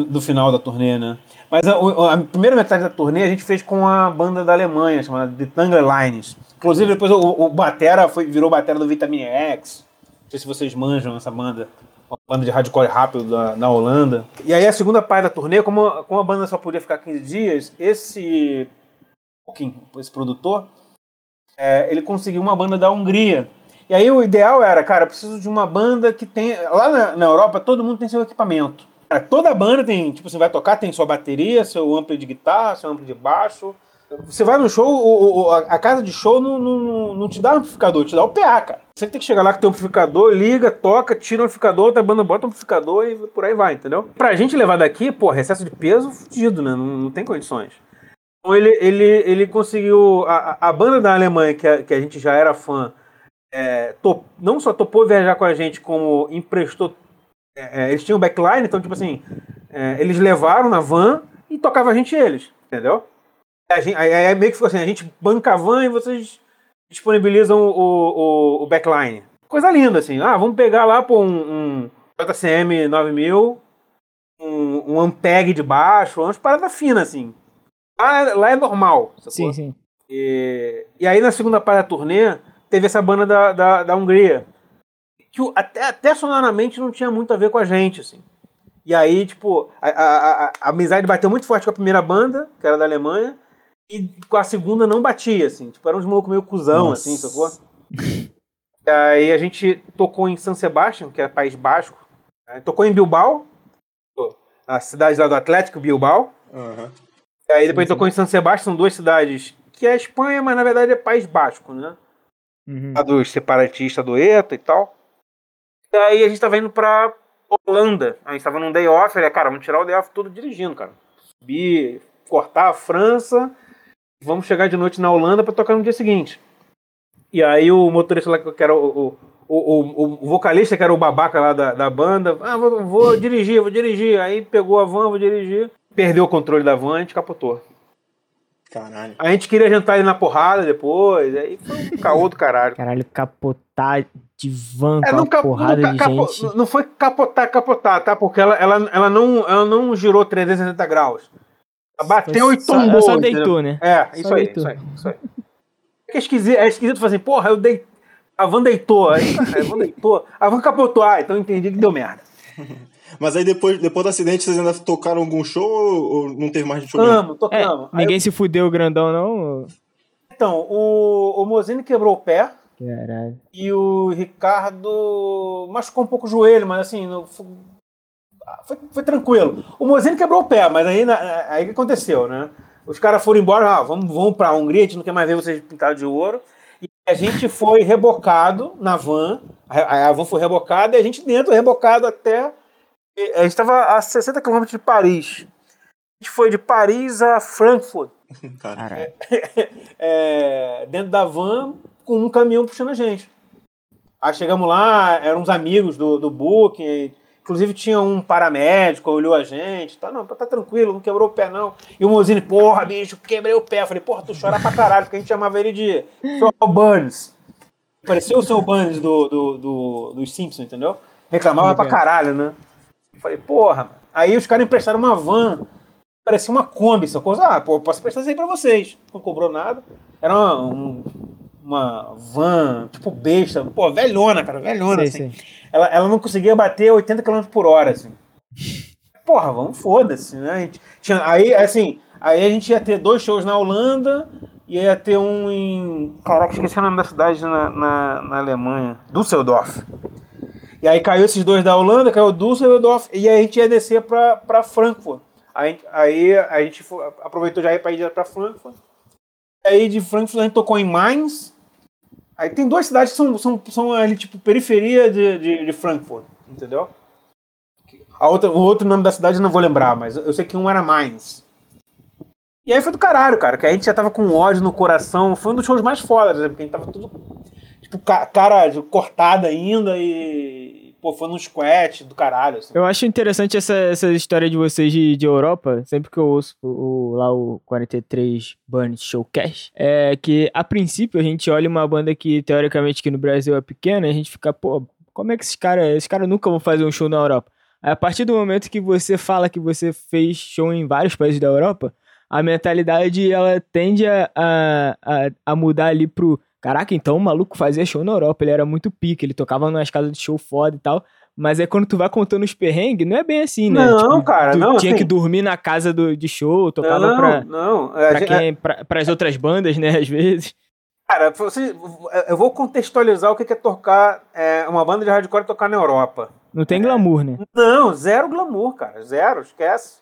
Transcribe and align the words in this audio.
do 0.09 0.19
final 0.19 0.51
da 0.51 0.57
turnê, 0.57 0.97
né? 0.97 1.17
Mas 1.49 1.65
a, 1.67 2.13
a, 2.13 2.17
primeira 2.17 2.55
metade 2.55 2.83
da 2.83 2.89
turnê 2.89 3.23
a 3.23 3.27
gente 3.27 3.43
fez 3.43 3.61
com 3.61 3.87
a 3.87 4.09
banda 4.09 4.43
da 4.43 4.53
Alemanha, 4.53 5.03
chamada 5.03 5.31
The 5.31 5.45
Tangler 5.45 5.83
Lines. 5.83 6.35
Inclusive, 6.57 6.93
depois 6.93 7.11
o, 7.11 7.19
o 7.19 7.49
Batera 7.49 8.09
foi, 8.09 8.25
virou 8.25 8.49
Batera 8.49 8.79
do 8.79 8.87
Vitamine 8.87 9.23
X. 9.23 9.85
Não 10.23 10.31
sei 10.31 10.39
se 10.39 10.47
vocês 10.47 10.73
manjam 10.73 11.15
essa 11.15 11.29
banda. 11.29 11.69
Uma 12.09 12.17
banda 12.27 12.43
de 12.43 12.51
hardcore 12.51 12.87
rápido 12.87 13.23
da, 13.23 13.55
na 13.55 13.69
Holanda. 13.69 14.25
E 14.43 14.53
aí, 14.53 14.67
a 14.67 14.73
segunda 14.73 15.01
parte 15.01 15.23
da 15.23 15.29
turnê, 15.29 15.63
como, 15.63 16.03
como 16.03 16.19
a 16.19 16.23
banda 16.23 16.45
só 16.47 16.57
podia 16.57 16.81
ficar 16.81 16.97
15 16.97 17.19
dias, 17.21 17.73
esse, 17.79 18.67
esse 19.97 20.11
produtor, 20.11 20.67
é, 21.57 21.89
ele 21.89 22.01
conseguiu 22.01 22.41
uma 22.41 22.55
banda 22.55 22.77
da 22.77 22.91
Hungria 22.91 23.47
e 23.91 23.93
aí 23.93 24.09
o 24.09 24.23
ideal 24.23 24.63
era, 24.63 24.81
cara, 24.85 25.05
preciso 25.05 25.37
de 25.37 25.49
uma 25.49 25.67
banda 25.67 26.13
que 26.13 26.25
tem. 26.25 26.55
Lá 26.71 26.87
na, 26.87 27.17
na 27.17 27.25
Europa, 27.25 27.59
todo 27.59 27.83
mundo 27.83 27.97
tem 27.97 28.07
seu 28.07 28.21
equipamento. 28.21 28.85
Toda 29.29 29.53
banda 29.53 29.83
tem, 29.83 30.13
tipo, 30.13 30.29
você 30.29 30.37
vai 30.37 30.49
tocar, 30.49 30.77
tem 30.77 30.93
sua 30.93 31.05
bateria, 31.05 31.65
seu 31.65 31.93
amplo 31.97 32.17
de 32.17 32.25
guitarra, 32.25 32.77
seu 32.77 32.89
amplo 32.89 33.05
de 33.05 33.13
baixo. 33.13 33.75
Você 34.27 34.45
vai 34.45 34.57
no 34.57 34.69
show, 34.69 34.87
o, 34.87 35.41
o, 35.41 35.51
a 35.51 35.77
casa 35.77 36.01
de 36.01 36.13
show 36.13 36.39
não, 36.39 36.57
não, 36.57 37.15
não 37.15 37.27
te 37.27 37.41
dá 37.41 37.55
amplificador, 37.55 38.05
te 38.05 38.15
dá 38.15 38.23
o 38.23 38.29
PA, 38.29 38.61
cara. 38.61 38.81
Você 38.95 39.07
tem 39.07 39.19
que 39.19 39.25
chegar 39.25 39.43
lá 39.43 39.53
com 39.53 39.65
o 39.65 39.69
amplificador, 39.69 40.31
liga, 40.31 40.71
toca, 40.71 41.13
tira 41.13 41.41
o 41.41 41.45
amplificador, 41.45 41.87
outra 41.87 42.01
banda 42.01 42.23
bota 42.23 42.45
o 42.45 42.47
amplificador 42.47 43.05
e 43.07 43.15
por 43.27 43.43
aí 43.43 43.53
vai, 43.53 43.73
entendeu? 43.73 44.09
Pra 44.17 44.35
gente 44.35 44.55
levar 44.55 44.77
daqui, 44.77 45.11
pô, 45.11 45.31
recesso 45.31 45.65
de 45.65 45.71
peso 45.71 46.11
fudido, 46.11 46.61
né? 46.61 46.71
Não, 46.71 46.85
não 46.85 47.11
tem 47.11 47.25
condições. 47.25 47.73
Então 48.39 48.55
ele, 48.55 48.69
ele, 48.79 49.03
ele 49.03 49.47
conseguiu. 49.47 50.23
A, 50.29 50.57
a 50.61 50.71
banda 50.71 51.01
da 51.01 51.13
Alemanha, 51.13 51.53
que 51.53 51.67
a, 51.67 51.83
que 51.83 51.93
a 51.93 51.99
gente 51.99 52.19
já 52.19 52.33
era 52.33 52.53
fã, 52.53 52.93
é, 53.51 53.93
top, 54.01 54.25
não 54.39 54.59
só 54.59 54.73
topou 54.73 55.07
viajar 55.07 55.35
com 55.35 55.43
a 55.43 55.53
gente, 55.53 55.81
como 55.81 56.27
emprestou. 56.31 56.95
É, 57.55 57.83
é 57.83 57.89
eles 57.89 58.03
tinham 58.03 58.19
backline, 58.19 58.65
então, 58.65 58.81
tipo 58.81 58.93
assim, 58.93 59.21
é, 59.69 59.97
eles 59.99 60.17
levaram 60.17 60.69
na 60.69 60.79
van 60.79 61.23
e 61.49 61.57
tocava 61.57 61.91
a 61.91 61.93
gente 61.93 62.15
eles, 62.15 62.51
entendeu? 62.67 63.05
Aí, 63.71 63.95
aí 63.95 64.35
meio 64.35 64.51
que 64.51 64.57
ficou 64.57 64.67
assim: 64.67 64.77
a 64.77 64.85
gente 64.85 65.11
banca 65.19 65.53
a 65.53 65.57
van 65.57 65.83
e 65.83 65.89
vocês 65.89 66.39
disponibilizam 66.89 67.57
o, 67.59 67.71
o, 67.71 68.63
o 68.63 68.67
backline. 68.67 69.23
Coisa 69.47 69.71
linda, 69.71 69.99
assim. 69.99 70.19
Ah, 70.19 70.37
vamos 70.37 70.55
pegar 70.55 70.85
lá 70.85 71.01
por 71.01 71.19
um, 71.19 71.83
um 71.83 71.91
JCM 72.19 72.87
9000, 72.87 73.61
um, 74.39 74.93
um 74.93 74.99
Ampeg 74.99 75.53
de 75.53 75.63
baixo, 75.63 76.21
umas 76.21 76.37
paradas 76.37 76.73
finas, 76.73 77.09
assim. 77.09 77.33
Lá, 77.99 78.33
lá 78.33 78.51
é 78.51 78.55
normal. 78.55 79.13
Sacou? 79.17 79.31
Sim, 79.31 79.53
sim. 79.53 79.75
E, 80.09 80.85
e 80.99 81.07
aí 81.07 81.21
na 81.21 81.31
segunda 81.31 81.61
parte 81.61 81.83
da 81.83 81.87
turnê, 81.87 82.37
teve 82.71 82.87
essa 82.87 83.01
banda 83.01 83.25
da, 83.25 83.51
da, 83.51 83.83
da 83.83 83.95
Hungria. 83.95 84.47
Que 85.31 85.41
até, 85.55 85.83
até 85.83 86.15
sonoramente 86.15 86.79
não 86.79 86.89
tinha 86.89 87.11
muito 87.11 87.33
a 87.33 87.37
ver 87.37 87.51
com 87.51 87.57
a 87.57 87.65
gente, 87.65 88.01
assim. 88.01 88.23
E 88.83 88.95
aí, 88.95 89.25
tipo, 89.25 89.69
a, 89.79 89.89
a, 89.89 90.45
a, 90.45 90.53
a 90.61 90.69
amizade 90.69 91.05
bateu 91.05 91.29
muito 91.29 91.45
forte 91.45 91.65
com 91.65 91.69
a 91.69 91.73
primeira 91.73 92.01
banda, 92.01 92.49
que 92.59 92.65
era 92.65 92.77
da 92.77 92.85
Alemanha, 92.85 93.37
e 93.89 94.09
com 94.27 94.37
a 94.37 94.43
segunda 94.43 94.87
não 94.87 95.01
batia, 95.01 95.45
assim. 95.45 95.69
Tipo, 95.69 95.87
era 95.87 95.97
uns 95.97 96.05
malucos 96.05 96.29
meio 96.29 96.41
cuzão, 96.41 96.89
Nossa. 96.89 97.09
assim, 97.09 97.17
sacou? 97.17 97.51
E 98.83 98.89
aí 98.89 99.31
a 99.31 99.37
gente 99.37 99.83
tocou 99.95 100.27
em 100.27 100.35
San 100.35 100.55
Sebastián, 100.55 101.11
que 101.11 101.21
é 101.21 101.27
País 101.27 101.53
Basco. 101.53 101.97
Tocou 102.65 102.83
em 102.83 102.91
Bilbao, 102.91 103.45
a 104.67 104.79
cidade 104.79 105.19
lá 105.19 105.27
do 105.27 105.35
Atlético, 105.35 105.79
Bilbao. 105.79 106.33
Uhum. 106.51 106.89
E 107.47 107.51
aí 107.51 107.67
depois 107.67 107.87
sim, 107.87 107.93
tocou 107.93 108.07
sim. 108.07 108.09
em 108.09 108.15
San 108.15 108.25
Sebastián, 108.25 108.63
são 108.63 108.75
duas 108.75 108.93
cidades 108.93 109.55
que 109.71 109.85
é 109.85 109.95
Espanha, 109.95 110.41
mas 110.41 110.55
na 110.55 110.63
verdade 110.63 110.91
é 110.91 110.95
País 110.95 111.25
Basco, 111.25 111.73
né? 111.73 111.95
Uhum. 112.67 112.93
a 112.95 113.01
dos 113.01 113.31
separatistas 113.31 114.03
do 114.03 114.17
ETA 114.17 114.55
e 114.55 114.57
tal. 114.57 114.95
E 115.91 115.97
aí 115.97 116.23
a 116.23 116.29
gente 116.29 116.39
tava 116.39 116.57
indo 116.57 116.69
pra 116.69 117.13
Holanda. 117.67 118.17
A 118.25 118.31
gente 118.31 118.43
tava 118.43 118.59
num 118.59 118.71
day 118.71 118.87
off, 118.87 119.13
falei, 119.13 119.29
cara, 119.29 119.49
vamos 119.49 119.65
tirar 119.65 119.81
o 119.81 119.85
day 119.85 119.95
off 119.95 120.09
tudo 120.13 120.29
dirigindo, 120.29 120.75
cara. 120.75 120.91
Subir, 121.39 122.01
cortar 122.29 122.69
a 122.69 122.73
França, 122.73 123.51
vamos 124.23 124.45
chegar 124.45 124.69
de 124.69 124.77
noite 124.77 125.01
na 125.01 125.11
Holanda 125.11 125.43
para 125.43 125.53
tocar 125.53 125.75
no 125.75 125.83
dia 125.83 125.93
seguinte. 125.93 126.39
E 127.33 127.43
aí 127.43 127.71
o 127.71 127.89
motorista 127.89 128.29
lá, 128.29 128.39
que 128.39 128.63
era 128.63 128.75
o, 128.75 129.17
o, 129.47 129.57
o, 129.57 130.25
o 130.25 130.27
vocalista, 130.27 130.77
que 130.77 130.83
era 130.83 130.93
o 130.93 130.97
babaca 130.97 131.39
lá 131.39 131.53
da, 131.53 131.73
da 131.73 131.89
banda, 131.89 132.37
ah, 132.41 132.57
vou, 132.57 132.85
vou 132.85 133.17
dirigir, 133.17 133.61
vou 133.61 133.71
dirigir. 133.71 134.19
Aí 134.19 134.41
pegou 134.41 134.79
a 134.79 134.85
van, 134.85 135.09
vou 135.09 135.19
dirigir. 135.19 135.69
Perdeu 135.93 136.23
o 136.23 136.27
controle 136.27 136.63
da 136.63 136.75
van 136.75 137.01
e 137.01 137.05
capotou. 137.07 137.61
Caralho. 138.71 139.15
A 139.19 139.29
gente 139.31 139.49
queria 139.49 139.69
jantar 139.69 139.95
ele 139.95 140.05
na 140.05 140.15
porrada 140.15 140.63
depois, 140.63 141.35
aí 141.35 141.59
foi 141.61 141.77
um 141.93 141.97
caô 141.97 142.29
do 142.29 142.37
caralho. 142.37 142.73
Caralho, 142.73 143.03
capotar 143.03 144.05
de 144.37 144.49
van 144.49 145.01
é, 145.03 145.11
cap, 145.27 145.41
porrada 145.43 145.81
não, 145.81 145.91
de 145.91 145.97
capo, 145.97 146.27
gente. 146.31 146.55
Não 146.55 146.65
foi 146.65 146.83
capotar, 146.83 147.51
capotar, 147.51 148.01
tá? 148.01 148.15
Porque 148.15 148.39
ela, 148.39 148.55
ela, 148.55 148.89
ela, 148.93 149.09
não, 149.09 149.39
ela 149.39 149.65
não 149.65 149.93
girou 149.93 150.23
360 150.23 150.85
graus. 150.85 151.29
Ela 151.99 152.07
bateu 152.07 152.45
foi 152.45 152.55
e 152.55 152.65
tombou. 152.65 152.89
Ela 152.91 153.01
só 153.01 153.17
deitou, 153.17 153.61
né? 153.61 153.77
É, 153.81 154.07
isso 154.17 154.33
aí, 154.33 154.53
isso 154.55 154.65
aí, 154.65 154.77
isso 154.95 155.07
aí, 155.09 155.15
É 156.09 156.17
esquisito, 156.17 156.57
é 156.57 156.67
esquisito 156.69 156.99
fazer 157.01 157.17
assim, 157.17 157.25
porra, 157.25 157.49
eu 157.49 157.57
dei. 157.57 157.85
A 158.37 158.45
van 158.45 158.63
deitou, 158.63 159.09
aí, 159.09 159.35
a 159.37 159.63
van 159.63 159.77
deitou, 159.79 160.25
a 160.39 160.49
van 160.49 160.61
capotou, 160.61 161.03
ah, 161.03 161.19
então 161.19 161.35
eu 161.35 161.41
entendi 161.41 161.71
que 161.71 161.77
deu 161.77 161.91
merda. 161.91 162.21
Mas 163.19 163.35
aí 163.35 163.43
depois, 163.43 163.79
depois 163.79 164.03
do 164.03 164.09
acidente, 164.09 164.43
vocês 164.43 164.57
ainda 164.57 164.73
tocaram 164.73 165.21
algum 165.21 165.43
show 165.43 165.63
ou 165.63 166.29
não 166.29 166.49
teve 166.49 166.67
mais 166.67 166.83
de 166.83 166.89
show? 166.89 167.01
Tocamos, 167.01 167.37
tocamos. 167.37 167.89
É, 167.93 167.97
ninguém 167.97 168.17
eu... 168.17 168.21
se 168.21 168.31
fudeu 168.31 168.69
grandão, 168.69 169.11
não? 169.11 169.67
então, 170.31 170.65
o, 170.69 171.43
o 171.43 171.45
Mozini 171.45 171.83
quebrou 171.83 172.13
o 172.13 172.17
pé. 172.17 172.51
Caralho. 172.79 173.39
E 173.53 173.71
o 173.71 174.09
Ricardo 174.09 175.67
machucou 175.71 176.03
um 176.03 176.07
pouco 176.07 176.25
o 176.25 176.29
joelho, 176.29 176.65
mas 176.65 176.87
assim, 176.87 177.05
não, 177.05 177.25
foi, 177.27 178.77
foi, 178.91 179.03
tranquilo. 179.03 179.63
O 179.77 179.85
Mozini 179.85 180.15
quebrou 180.15 180.41
o 180.41 180.45
pé, 180.45 180.67
mas 180.67 180.87
aí, 180.87 181.05
aí 181.47 181.63
o 181.63 181.65
que 181.65 181.71
aconteceu, 181.71 182.27
né? 182.27 182.49
Os 182.85 182.97
caras 182.97 183.23
foram 183.23 183.39
embora, 183.39 183.77
ah, 183.77 183.83
vamos, 183.83 184.11
vamos 184.11 184.35
pra 184.35 184.53
Hungria, 184.53 184.81
a 184.81 184.83
gente 184.83 184.97
não 184.97 185.03
quer 185.03 185.11
mais 185.11 185.27
ver 185.27 185.35
vocês 185.35 185.61
pintados 185.61 185.99
de 185.99 186.05
ouro. 186.05 186.41
E 186.81 186.89
a 187.07 187.13
gente 187.13 187.47
foi 187.47 187.83
rebocado 187.83 188.73
na 188.79 188.97
van, 188.97 189.41
a, 189.69 190.09
a 190.09 190.11
van 190.11 190.25
foi 190.25 190.41
rebocada 190.41 190.97
e 190.97 190.99
a 190.99 191.03
gente 191.03 191.23
dentro, 191.23 191.53
rebocado 191.53 192.07
até. 192.07 192.51
A 193.35 193.43
gente 193.43 193.51
estava 193.51 193.95
a 193.95 194.01
60 194.01 194.41
quilômetros 194.41 194.71
de 194.71 194.79
Paris. 194.79 195.47
A 196.21 196.23
gente 196.23 196.29
foi 196.29 196.49
de 196.49 196.57
Paris 196.57 197.21
a 197.21 197.39
Frankfurt. 197.39 198.11
Caralho. 198.59 199.13
É, 199.97 200.87
dentro 200.89 201.09
da 201.09 201.25
van, 201.25 201.73
com 202.05 202.17
um 202.17 202.29
caminhão 202.29 202.65
puxando 202.65 202.89
a 202.89 202.93
gente. 202.93 203.29
Aí 204.21 204.33
chegamos 204.33 204.67
lá, 204.67 205.19
eram 205.23 205.41
uns 205.41 205.49
amigos 205.49 205.97
do, 205.97 206.19
do 206.19 206.29
Booking, 206.29 207.11
inclusive 207.41 207.73
tinha 207.73 207.99
um 207.99 208.21
paramédico, 208.21 209.09
olhou 209.09 209.33
a 209.33 209.43
gente, 209.43 209.97
tá, 209.97 210.11
não, 210.11 210.25
tá 210.27 210.45
tranquilo, 210.45 210.93
não 210.93 210.99
quebrou 210.99 211.27
o 211.27 211.31
pé 211.31 211.49
não. 211.49 211.73
E 211.99 212.05
o 212.05 212.09
Mozini, 212.09 212.39
porra, 212.39 212.85
bicho, 212.85 213.17
quebrei 213.17 213.55
o 213.55 213.61
pé. 213.61 213.81
Eu 213.81 213.87
falei, 213.87 214.01
porra, 214.01 214.21
tu 214.21 214.39
chora 214.39 214.59
pra 214.59 214.71
caralho, 214.71 215.05
porque 215.05 215.17
a 215.17 215.19
gente 215.19 215.27
chamava 215.27 215.59
ele 215.59 215.71
de 215.71 216.05
Phil 216.21 216.51
Burns. 216.67 217.35
Parecia 218.05 218.37
o 218.37 218.43
seu 218.43 218.61
Burns 218.61 218.99
do, 218.99 219.27
do, 219.27 219.57
do, 219.57 220.13
do 220.15 220.27
Simpsons, 220.27 220.65
entendeu? 220.65 220.97
Reclamava 221.29 221.73
pra 221.73 221.87
caralho, 221.87 222.33
né? 222.33 222.53
Eu 223.21 223.23
falei, 223.23 223.37
porra, 223.37 223.91
aí 224.11 224.35
os 224.35 224.47
caras 224.47 224.65
emprestaram 224.65 224.97
uma 224.97 225.15
van, 225.15 225.67
parecia 226.25 226.51
uma 226.51 226.63
Kombi, 226.63 227.05
essa 227.05 227.21
coisa, 227.21 227.45
ah, 227.45 227.61
pô, 227.61 227.79
posso 227.79 228.01
prestar 228.01 228.21
isso 228.21 228.29
aí 228.31 228.35
pra 228.35 228.47
vocês. 228.47 228.97
Não 229.13 229.21
cobrou 229.21 229.51
nada. 229.51 229.83
Era 230.19 230.33
uma, 230.33 230.61
um, 230.63 231.03
uma 231.63 232.15
van, 232.17 232.89
tipo 232.91 233.11
besta, 233.11 233.63
pô, 233.63 233.91
velhona, 233.91 234.43
cara, 234.43 234.59
velhona, 234.59 235.05
sei, 235.05 235.07
assim. 235.07 235.31
Sei. 235.31 235.45
Ela, 235.71 235.85
ela 235.87 236.07
não 236.07 236.17
conseguia 236.17 236.55
bater 236.55 236.91
80 236.91 237.21
km 237.21 237.43
por 237.43 237.67
hora, 237.67 237.91
assim. 237.91 238.11
Porra, 239.23 239.51
vamos, 239.51 239.77
foda-se, 239.77 240.35
né? 240.37 240.51
A 240.51 240.59
gente 240.61 240.81
tinha, 240.99 241.21
aí, 241.23 241.53
assim, 241.53 241.99
aí 242.19 242.43
a 242.43 242.49
gente 242.49 242.71
ia 242.71 242.79
ter 242.79 242.97
dois 242.97 243.21
shows 243.21 243.45
na 243.45 243.55
Holanda 243.55 244.27
e 244.67 244.79
ia 244.79 244.95
ter 244.95 245.17
um 245.17 245.51
em. 245.51 246.17
Caraca, 246.25 246.53
esqueci 246.53 246.79
o 246.79 246.81
nome 246.81 246.97
da 246.97 247.03
cidade 247.03 247.39
na, 247.43 247.69
na, 247.69 248.21
na 248.23 248.37
Alemanha. 248.39 248.97
Düsseldorf. 249.13 249.83
E 250.81 250.87
aí 250.87 250.99
caiu 250.99 251.25
esses 251.25 251.43
dois 251.43 251.63
da 251.63 251.77
Holanda, 251.77 252.11
caiu 252.11 252.31
Düsseldorf, 252.31 253.07
e 253.13 253.29
aí 253.29 253.39
a 253.39 253.41
gente 253.43 253.59
ia 253.59 253.69
descer 253.69 254.01
pra 254.01 254.63
Frankfurt. 254.63 255.21
Aí, 255.53 255.79
aí 255.91 256.37
a 256.37 256.63
gente 256.63 256.81
foi, 256.81 257.05
aproveitou 257.21 257.61
já 257.61 257.77
pra 257.77 257.91
ir 257.91 258.09
pra 258.09 258.25
Frankfurt. 258.25 258.75
Aí 259.65 259.87
de 259.87 260.01
Frankfurt 260.01 260.39
a 260.39 260.43
gente 260.43 260.53
tocou 260.53 260.79
em 260.79 260.85
Mainz. 260.85 261.53
Aí 262.35 262.49
tem 262.49 262.67
duas 262.67 262.87
cidades 262.87 263.11
que 263.11 263.17
são, 263.17 263.37
são, 263.37 263.61
são 263.69 263.93
ali, 263.93 264.17
tipo, 264.17 264.39
periferia 264.39 265.11
de, 265.11 265.37
de, 265.37 265.65
de 265.65 265.71
Frankfurt, 265.73 266.25
entendeu? 266.49 266.89
A 268.19 268.27
outra, 268.27 268.49
o 268.49 268.57
outro 268.57 268.87
nome 268.87 269.03
da 269.03 269.11
cidade 269.11 269.37
eu 269.37 269.41
não 269.41 269.51
vou 269.51 269.61
lembrar, 269.61 269.95
mas 269.95 270.15
eu 270.15 270.33
sei 270.33 270.45
que 270.45 270.57
um 270.57 270.69
era 270.69 270.81
Mainz. 270.81 271.45
E 272.65 272.73
aí 272.73 272.81
foi 272.81 272.91
do 272.91 272.97
caralho, 272.97 273.37
cara, 273.37 273.57
que 273.57 273.65
a 273.65 273.71
gente 273.71 273.85
já 273.85 273.93
tava 273.93 274.09
com 274.09 274.33
ódio 274.33 274.63
no 274.63 274.71
coração. 274.71 275.35
Foi 275.35 275.51
um 275.51 275.55
dos 275.55 275.65
shows 275.65 275.81
mais 275.81 275.99
fodas, 275.99 276.37
né? 276.37 276.47
Porque 276.47 276.63
a 276.63 276.65
gente 276.65 276.71
tava 276.71 276.91
tudo, 276.91 277.11
tipo, 277.91 277.99
cara 277.99 278.71
cortada 278.89 279.47
ainda 279.47 279.97
e 279.97 280.95
pô, 281.01 281.13
foi 281.13 281.27
num 281.27 281.37
squat 281.37 282.03
do 282.03 282.13
caralho. 282.13 282.59
Assim. 282.59 282.71
Eu 282.75 282.85
acho 282.85 283.05
interessante 283.05 283.57
essa, 283.57 283.73
essa 283.73 284.11
história 284.11 284.49
de 284.49 284.55
vocês 284.55 284.93
de, 284.93 285.17
de 285.17 285.25
Europa, 285.25 285.83
sempre 285.85 286.11
que 286.11 286.17
eu 286.17 286.27
ouço 286.27 286.55
o, 286.61 287.15
lá 287.15 287.33
o 287.33 287.59
43 287.65 288.55
Burn 288.67 288.95
Showcast, 288.95 289.71
é 289.75 290.15
que 290.15 290.49
a 290.53 290.63
princípio 290.63 291.19
a 291.19 291.23
gente 291.23 291.49
olha 291.49 291.67
uma 291.67 291.87
banda 291.87 292.13
que 292.13 292.43
teoricamente 292.43 293.01
aqui 293.01 293.09
no 293.09 293.17
Brasil 293.17 293.55
é 293.55 293.61
pequena 293.61 294.07
e 294.07 294.11
a 294.11 294.13
gente 294.13 294.29
fica, 294.29 294.53
pô, 294.53 294.87
como 295.11 295.31
é 295.31 295.37
que 295.37 295.43
esses 295.43 295.55
caras, 295.55 295.87
esses 295.87 296.07
caras 296.07 296.29
nunca 296.29 296.49
vão 296.49 296.59
fazer 296.59 296.85
um 296.85 296.91
show 296.91 297.09
na 297.09 297.17
Europa? 297.17 297.51
A 297.81 297.95
partir 297.95 298.25
do 298.25 298.33
momento 298.33 298.69
que 298.69 298.79
você 298.79 299.17
fala 299.17 299.49
que 299.49 299.59
você 299.59 299.91
fez 299.91 300.37
show 300.37 300.71
em 300.71 300.87
vários 300.87 301.15
países 301.15 301.39
da 301.39 301.47
Europa, 301.47 301.91
a 302.29 302.41
mentalidade 302.43 303.29
ela 303.29 303.59
tende 303.59 304.05
a, 304.07 304.29
a, 304.35 304.95
a 305.45 305.55
mudar 305.55 305.87
ali 305.87 306.07
pro 306.07 306.39
Caraca, 306.61 306.93
então 306.93 307.17
o 307.17 307.19
maluco 307.19 307.57
fazia 307.57 307.85
show 307.85 308.03
na 308.03 308.11
Europa, 308.11 308.43
ele 308.43 308.51
era 308.51 308.65
muito 308.65 308.91
pica, 308.91 309.25
ele 309.25 309.33
tocava 309.33 309.71
nas 309.71 309.89
casas 309.89 310.11
de 310.11 310.19
show 310.19 310.37
foda 310.37 310.75
e 310.75 310.79
tal. 310.79 311.03
Mas 311.35 311.59
é 311.59 311.65
quando 311.65 311.87
tu 311.87 311.97
vai 311.97 312.09
contando 312.09 312.43
os 312.43 312.53
perrengues, 312.53 313.07
não 313.07 313.17
é 313.17 313.23
bem 313.23 313.41
assim, 313.41 313.71
né? 313.71 313.85
Não, 313.85 313.97
tipo, 313.97 314.23
cara, 314.23 314.51
tu 314.51 314.59
não. 314.59 314.77
Tinha 314.77 314.91
assim... 314.91 314.97
que 314.97 315.03
dormir 315.03 315.41
na 315.41 315.57
casa 315.57 315.91
do, 315.91 316.15
de 316.15 316.27
show, 316.27 316.71
tocava 316.71 317.07
não, 317.07 317.17
pra, 317.17 317.43
não, 317.43 317.89
pra, 317.89 318.19
gente... 318.19 318.27
quem, 318.27 318.53
pra, 318.53 318.85
pras 318.85 319.07
outras 319.07 319.35
bandas, 319.37 319.77
né, 319.77 319.89
às 319.97 320.07
vezes. 320.07 320.53
Cara, 321.07 321.31
você, 321.31 321.75
eu 322.27 322.37
vou 322.37 322.51
contextualizar 322.51 323.31
o 323.31 323.35
que 323.35 323.51
é 323.51 323.55
tocar 323.55 324.23
é, 324.33 324.65
uma 324.69 324.85
banda 324.85 325.03
de 325.03 325.11
hardcore 325.11 325.45
tocar 325.45 325.67
na 325.67 325.77
Europa. 325.77 326.29
Não 326.53 326.63
tem 326.63 326.81
glamour, 326.81 327.23
né? 327.23 327.37
Não, 327.53 327.93
zero 327.93 328.29
glamour, 328.29 328.75
cara. 328.75 329.01
Zero, 329.03 329.41
esquece. 329.41 329.99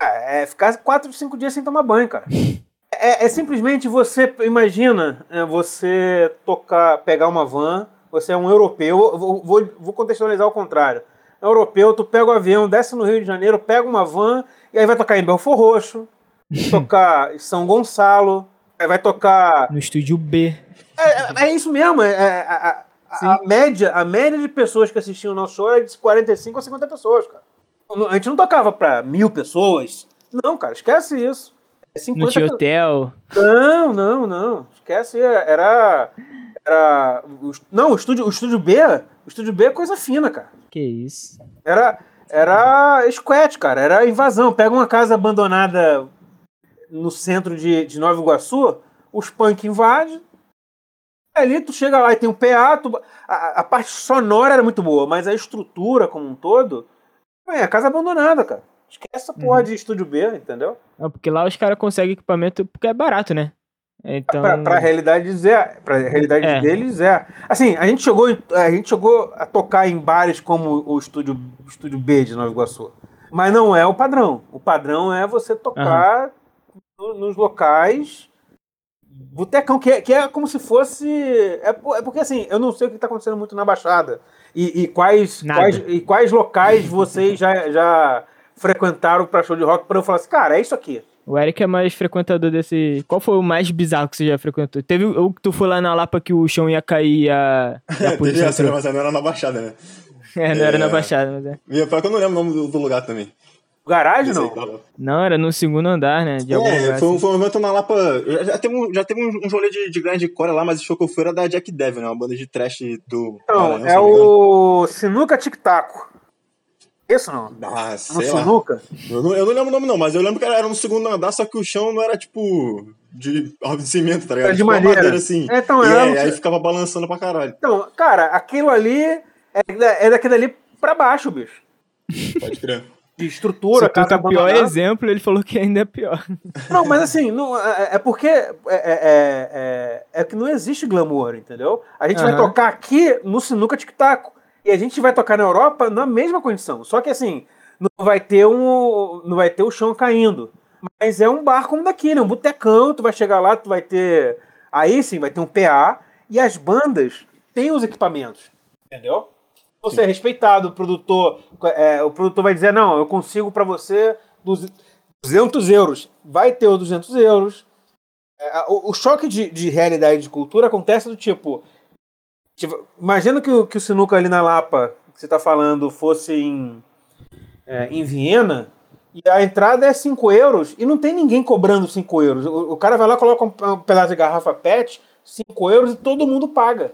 É, 0.00 0.42
é 0.42 0.46
ficar 0.46 0.76
quatro, 0.78 1.12
cinco 1.12 1.36
dias 1.36 1.52
sem 1.52 1.64
tomar 1.64 1.82
banho, 1.82 2.08
cara. 2.08 2.24
É, 2.90 3.24
é, 3.24 3.28
simplesmente 3.28 3.86
você, 3.86 4.34
imagina, 4.40 5.24
é, 5.30 5.44
você 5.44 6.34
tocar, 6.44 6.98
pegar 6.98 7.28
uma 7.28 7.44
van, 7.44 7.86
você 8.10 8.32
é 8.32 8.36
um 8.36 8.48
europeu, 8.48 9.18
vou, 9.18 9.42
vou, 9.42 9.68
vou 9.78 9.92
contextualizar 9.92 10.44
ao 10.44 10.52
contrário. 10.52 11.02
É 11.40 11.46
europeu, 11.46 11.92
tu 11.92 12.04
pega 12.04 12.24
o 12.24 12.32
avião, 12.32 12.68
desce 12.68 12.96
no 12.96 13.04
Rio 13.04 13.20
de 13.20 13.26
Janeiro, 13.26 13.58
pega 13.58 13.86
uma 13.86 14.04
van, 14.04 14.44
e 14.72 14.78
aí 14.78 14.86
vai 14.86 14.96
tocar 14.96 15.18
em 15.18 15.24
Belfor 15.24 15.56
Roxo, 15.56 16.08
tocar 16.70 17.34
em 17.34 17.38
São 17.38 17.66
Gonçalo, 17.66 18.48
aí 18.78 18.88
vai 18.88 18.98
tocar... 18.98 19.70
No 19.70 19.78
estúdio 19.78 20.16
B. 20.16 20.56
É, 20.96 21.42
é, 21.42 21.48
é 21.48 21.54
isso 21.54 21.70
mesmo, 21.70 22.02
é, 22.02 22.10
é 22.10 22.46
a, 22.48 22.84
a, 23.10 23.34
a, 23.34 23.40
média, 23.46 23.92
a 23.92 24.04
média 24.04 24.38
de 24.38 24.48
pessoas 24.48 24.90
que 24.90 24.98
assistiam 24.98 25.32
o 25.32 25.36
nosso 25.36 25.54
show 25.54 25.70
era 25.70 25.84
de 25.84 25.96
45 25.96 26.58
a 26.58 26.62
50 26.62 26.86
pessoas, 26.88 27.26
cara. 27.26 27.42
A 28.10 28.14
gente 28.14 28.28
não 28.28 28.36
tocava 28.36 28.70
para 28.70 29.02
mil 29.02 29.30
pessoas. 29.30 30.06
Não, 30.44 30.58
cara, 30.58 30.74
esquece 30.74 31.18
isso. 31.24 31.54
50... 31.98 32.24
Não 32.24 32.30
tinha 32.30 32.46
hotel? 32.46 33.12
Não, 33.34 33.92
não, 33.92 34.26
não. 34.26 34.66
Esquece, 34.74 35.20
era. 35.20 36.10
Era. 36.64 37.24
Não, 37.70 37.92
o 37.92 37.96
estúdio, 37.96 38.26
o 38.26 38.30
estúdio 38.30 38.58
B. 38.58 38.76
O 39.26 39.28
estúdio 39.28 39.52
B 39.52 39.66
é 39.66 39.70
coisa 39.70 39.96
fina, 39.96 40.30
cara. 40.30 40.48
Que 40.70 40.80
isso. 40.80 41.38
Era. 41.64 41.98
Era 42.30 43.10
squat, 43.10 43.58
cara. 43.58 43.80
Era 43.80 44.06
invasão. 44.06 44.52
Pega 44.52 44.74
uma 44.74 44.86
casa 44.86 45.14
abandonada 45.14 46.08
no 46.90 47.10
centro 47.10 47.56
de, 47.56 47.84
de 47.84 47.98
Nova 47.98 48.20
Iguaçu, 48.20 48.78
os 49.12 49.30
punk 49.30 49.66
invadem. 49.66 50.20
Ali 51.34 51.60
tu 51.60 51.72
chega 51.72 52.00
lá 52.00 52.12
e 52.12 52.16
tem 52.16 52.28
um 52.28 52.34
PA, 52.34 52.76
tu, 52.78 53.00
a, 53.28 53.60
a, 53.60 53.64
parte 53.64 53.90
sonora 53.90 54.54
era 54.54 54.62
muito 54.62 54.82
boa, 54.82 55.06
mas 55.06 55.28
a 55.28 55.34
estrutura 55.34 56.08
como 56.08 56.26
um 56.26 56.34
todo, 56.34 56.88
é 57.48 57.62
a 57.62 57.68
casa 57.68 57.86
abandonada, 57.86 58.44
cara. 58.44 58.62
Esquece 58.88 59.10
essa 59.12 59.32
porra 59.34 59.58
uhum. 59.58 59.64
de 59.64 59.74
estúdio 59.74 60.06
B, 60.06 60.36
entendeu? 60.36 60.76
Não, 60.98 61.10
porque 61.10 61.30
lá 61.30 61.46
os 61.46 61.56
caras 61.56 61.78
conseguem 61.78 62.12
equipamento 62.12 62.64
porque 62.64 62.86
é 62.86 62.94
barato, 62.94 63.34
né? 63.34 63.52
Então... 64.04 64.40
Pra, 64.40 64.58
pra 64.58 64.78
realidade 64.78 65.48
é. 65.48 65.64
Pra 65.84 65.98
realidade 65.98 66.46
é. 66.46 66.60
deles 66.60 67.00
é. 67.00 67.26
Assim, 67.48 67.76
a 67.76 67.86
gente, 67.86 68.02
chegou, 68.02 68.26
a 68.52 68.70
gente 68.70 68.88
chegou 68.88 69.32
a 69.34 69.44
tocar 69.44 69.88
em 69.88 69.98
bares 69.98 70.40
como 70.40 70.82
o 70.86 70.98
estúdio, 70.98 71.38
o 71.64 71.68
estúdio 71.68 71.98
B 71.98 72.24
de 72.24 72.34
Nova 72.34 72.50
Iguaçu. 72.50 72.92
Mas 73.30 73.52
não 73.52 73.76
é 73.76 73.84
o 73.84 73.94
padrão. 73.94 74.42
O 74.50 74.60
padrão 74.60 75.12
é 75.12 75.26
você 75.26 75.54
tocar 75.54 76.30
uhum. 76.98 77.14
no, 77.14 77.26
nos 77.26 77.36
locais. 77.36 78.28
Botecão, 79.02 79.78
que 79.78 79.90
é, 79.90 80.00
que 80.00 80.14
é 80.14 80.28
como 80.28 80.46
se 80.46 80.58
fosse. 80.58 81.10
É, 81.62 81.70
é 81.70 82.02
porque 82.02 82.20
assim, 82.20 82.46
eu 82.48 82.58
não 82.58 82.72
sei 82.72 82.86
o 82.86 82.90
que 82.90 82.96
está 82.96 83.08
acontecendo 83.08 83.36
muito 83.36 83.56
na 83.56 83.64
Baixada. 83.64 84.20
E, 84.54 84.82
e 84.82 84.88
quais, 84.88 85.42
quais, 85.42 85.82
e 85.86 86.00
quais 86.00 86.32
locais 86.32 86.86
vocês 86.86 87.38
já, 87.38 87.68
já 87.70 88.24
frequentaram 88.58 89.26
pra 89.26 89.42
show 89.42 89.56
de 89.56 89.64
rock 89.64 89.86
pra 89.86 89.98
eu 89.98 90.02
falar 90.02 90.16
assim, 90.16 90.28
cara, 90.28 90.58
é 90.58 90.60
isso 90.60 90.74
aqui. 90.74 91.02
O 91.28 91.38
Eric 91.38 91.62
é 91.62 91.66
mais 91.66 91.92
frequentador 91.92 92.50
desse. 92.50 93.04
Qual 93.06 93.20
foi 93.20 93.36
o 93.36 93.42
mais 93.42 93.70
bizarro 93.70 94.08
que 94.08 94.16
você 94.16 94.26
já 94.26 94.38
frequentou? 94.38 94.82
Teve 94.82 95.04
o 95.04 95.30
que 95.30 95.42
tu 95.42 95.52
foi 95.52 95.68
lá 95.68 95.78
na 95.78 95.92
Lapa 95.92 96.22
que 96.22 96.32
o 96.32 96.48
chão 96.48 96.70
ia 96.70 96.80
cair 96.80 97.24
e 97.24 97.30
a. 97.30 97.82
a 97.86 98.16
Teve 98.16 98.40
essa, 98.40 98.62
mas 98.62 98.84
não 98.84 98.98
era 98.98 99.12
na 99.12 99.20
Baixada, 99.20 99.60
né? 99.60 99.74
É, 100.36 100.54
não 100.54 100.64
é... 100.64 100.68
era 100.68 100.78
na 100.78 100.88
Baixada, 100.88 101.32
mas 101.32 101.46
é. 101.46 101.58
Minha 101.66 101.86
pior 101.86 102.00
que 102.00 102.06
eu 102.06 102.10
não 102.10 102.18
lembro 102.18 102.38
o 102.38 102.44
nome 102.44 102.70
do, 102.70 102.78
lugar 102.78 103.04
também. 103.04 103.32
Garagem, 103.86 104.34
não? 104.34 104.80
Não, 104.98 105.24
era 105.24 105.38
no 105.38 105.50
segundo 105.50 105.88
andar, 105.88 106.24
né? 106.24 106.36
De 106.36 106.52
é, 106.52 106.58
foi, 106.58 107.08
assim. 107.08 107.18
foi 107.18 107.30
um 107.30 107.34
evento 107.34 107.58
na 107.58 107.72
Lapa. 107.72 107.94
Já, 108.26 108.44
já 108.44 108.58
teve 108.58 108.74
um, 108.76 108.94
já 108.94 109.04
teve 109.04 109.24
um, 109.24 109.40
um 109.44 109.48
rolê 109.48 109.70
de, 109.70 109.90
de 109.90 110.00
grande 110.00 110.28
core 110.28 110.52
lá, 110.52 110.64
mas 110.64 110.80
o 110.80 110.84
show 110.84 110.96
que 110.96 111.04
eu 111.04 111.08
fui 111.08 111.24
era 111.24 111.32
da 111.32 111.46
Jack 111.46 111.72
Devil, 111.72 112.02
né? 112.02 112.08
Uma 112.08 112.18
banda 112.18 112.36
de 112.36 112.46
trash 112.46 112.78
do. 113.06 113.38
Não, 113.48 113.86
é 113.86 113.98
o 113.98 114.86
Sinuca 114.86 115.36
Tic 115.36 115.56
Taco. 115.56 116.08
Isso 117.08 117.32
não? 117.32 117.50
Ah, 117.62 117.96
sei 117.96 118.30
lá. 118.30 118.40
Sinuca? 118.40 118.82
Eu 119.08 119.22
não, 119.22 119.34
eu 119.34 119.46
não 119.46 119.52
lembro 119.54 119.68
o 119.68 119.70
nome, 119.70 119.86
não, 119.86 119.96
mas 119.96 120.14
eu 120.14 120.20
lembro 120.20 120.38
que 120.38 120.44
era 120.44 120.68
no 120.68 120.74
segundo 120.74 121.08
andar, 121.08 121.32
só 121.32 121.46
que 121.46 121.56
o 121.56 121.64
chão 121.64 121.92
não 121.92 122.02
era 122.02 122.18
tipo 122.18 122.86
de 123.10 123.56
de 123.76 123.82
cimento, 123.86 124.26
tá 124.26 124.34
ligado? 124.34 124.48
Era 124.48 124.52
de 124.52 124.58
tipo, 124.58 124.66
madeira. 124.66 124.96
madeira 124.96 125.16
assim. 125.16 125.46
É, 125.50 125.58
então, 125.58 125.82
e 125.82 125.88
é, 125.88 126.20
aí 126.20 126.32
ficava 126.32 126.58
balançando 126.58 127.08
pra 127.08 127.18
caralho. 127.18 127.54
Então, 127.56 127.88
cara, 127.96 128.26
aquilo 128.26 128.68
ali 128.68 129.02
é, 129.02 129.22
é 130.00 130.10
daquele 130.10 130.34
ali 130.34 130.56
pra 130.78 130.94
baixo, 130.94 131.30
bicho. 131.30 131.62
Pode 132.38 132.60
crer. 132.60 132.84
de 133.16 133.26
estrutura. 133.26 133.86
Se 133.86 133.92
cada 133.92 134.16
o 134.16 134.28
pior 134.28 134.48
exemplo, 134.48 135.10
ele 135.10 135.18
falou 135.18 135.42
que 135.42 135.58
ainda 135.58 135.80
é 135.80 135.84
pior. 135.84 136.24
Não, 136.70 136.84
mas 136.84 137.02
assim, 137.02 137.30
não, 137.30 137.58
é, 137.58 137.88
é 137.92 137.98
porque 137.98 138.28
é, 138.28 138.54
é, 138.66 138.70
é, 138.72 140.04
é, 140.12 140.24
que 140.24 140.36
não 140.36 140.48
existe 140.48 140.86
glamour, 140.86 141.34
entendeu? 141.34 141.82
A 141.98 142.06
gente 142.08 142.18
uhum. 142.18 142.24
vai 142.24 142.36
tocar 142.36 142.68
aqui 142.68 143.18
no 143.24 143.40
Sinuca 143.40 143.76
Tic 143.76 143.92
Taco 143.92 144.37
e 144.68 144.70
a 144.70 144.76
gente 144.76 145.00
vai 145.00 145.14
tocar 145.14 145.38
na 145.38 145.44
Europa 145.44 145.88
na 145.88 146.04
mesma 146.04 146.42
condição. 146.42 146.84
Só 146.84 147.00
que 147.00 147.08
assim, 147.08 147.46
não 147.80 148.04
vai 148.04 148.20
ter 148.20 148.46
um, 148.46 149.22
não 149.24 149.36
vai 149.36 149.48
ter 149.48 149.62
o 149.62 149.70
chão 149.70 149.94
caindo. 149.94 150.52
Mas 151.00 151.22
é 151.22 151.28
um 151.28 151.42
bar 151.42 151.66
como 151.66 151.82
daqui, 151.82 152.14
né? 152.14 152.20
Um 152.20 152.28
botecão, 152.28 152.92
tu 152.92 153.02
vai 153.02 153.12
chegar 153.12 153.40
lá, 153.40 153.56
tu 153.56 153.66
vai 153.66 153.80
ter. 153.80 154.38
Aí 154.70 155.02
sim, 155.02 155.18
vai 155.18 155.30
ter 155.30 155.40
um 155.40 155.46
PA 155.46 156.00
e 156.28 156.38
as 156.38 156.58
bandas 156.58 157.26
têm 157.54 157.72
os 157.72 157.82
equipamentos. 157.82 158.50
Entendeu? 158.84 159.30
Você 159.80 160.02
é 160.02 160.04
respeitado, 160.04 160.68
o 160.68 160.72
produtor, 160.72 161.40
é, 161.74 162.02
o 162.02 162.10
produtor 162.10 162.44
vai 162.44 162.52
dizer: 162.52 162.70
não, 162.70 162.98
eu 162.98 163.06
consigo 163.06 163.50
para 163.50 163.64
você 163.64 164.18
200 165.24 165.70
euros. 165.70 166.10
Vai 166.22 166.52
ter 166.52 166.68
os 166.68 166.78
200 166.78 167.16
euros. 167.16 167.66
É, 168.38 168.64
o, 168.68 168.90
o, 168.90 168.92
choque 168.92 169.26
de, 169.28 169.50
de 169.50 169.70
realidade 169.70 170.20
de 170.22 170.28
cultura 170.28 170.66
acontece 170.66 171.08
do 171.08 171.16
tipo. 171.16 171.64
Tipo 172.58 172.86
imagina 173.00 173.40
que 173.40 173.50
o, 173.50 173.66
que 173.66 173.76
o 173.76 173.80
sinuca 173.80 174.16
ali 174.16 174.28
na 174.28 174.42
Lapa, 174.42 174.92
que 175.14 175.20
você 175.20 175.26
está 175.26 175.38
falando, 175.38 175.90
fosse 175.90 176.34
em, 176.34 176.82
é, 177.66 177.88
em 177.90 178.02
Viena 178.02 178.68
e 179.14 179.22
a 179.28 179.42
entrada 179.42 179.86
é 179.86 179.92
5 179.92 180.32
euros 180.32 180.74
e 180.76 180.84
não 180.84 180.98
tem 180.98 181.14
ninguém 181.14 181.42
cobrando 181.42 181.88
5 181.88 182.22
euros. 182.22 182.46
O, 182.46 182.72
o, 182.72 182.76
cara 182.76 182.96
vai 182.96 183.06
lá, 183.06 183.16
coloca 183.16 183.44
um, 183.44 183.72
um 183.72 183.78
pedaço 183.78 184.08
de 184.08 184.16
garrafa 184.16 184.52
PET, 184.52 185.00
5 185.24 185.70
euros 185.70 185.92
e 185.92 185.96
todo 185.96 186.26
mundo 186.26 186.48
paga. 186.48 186.92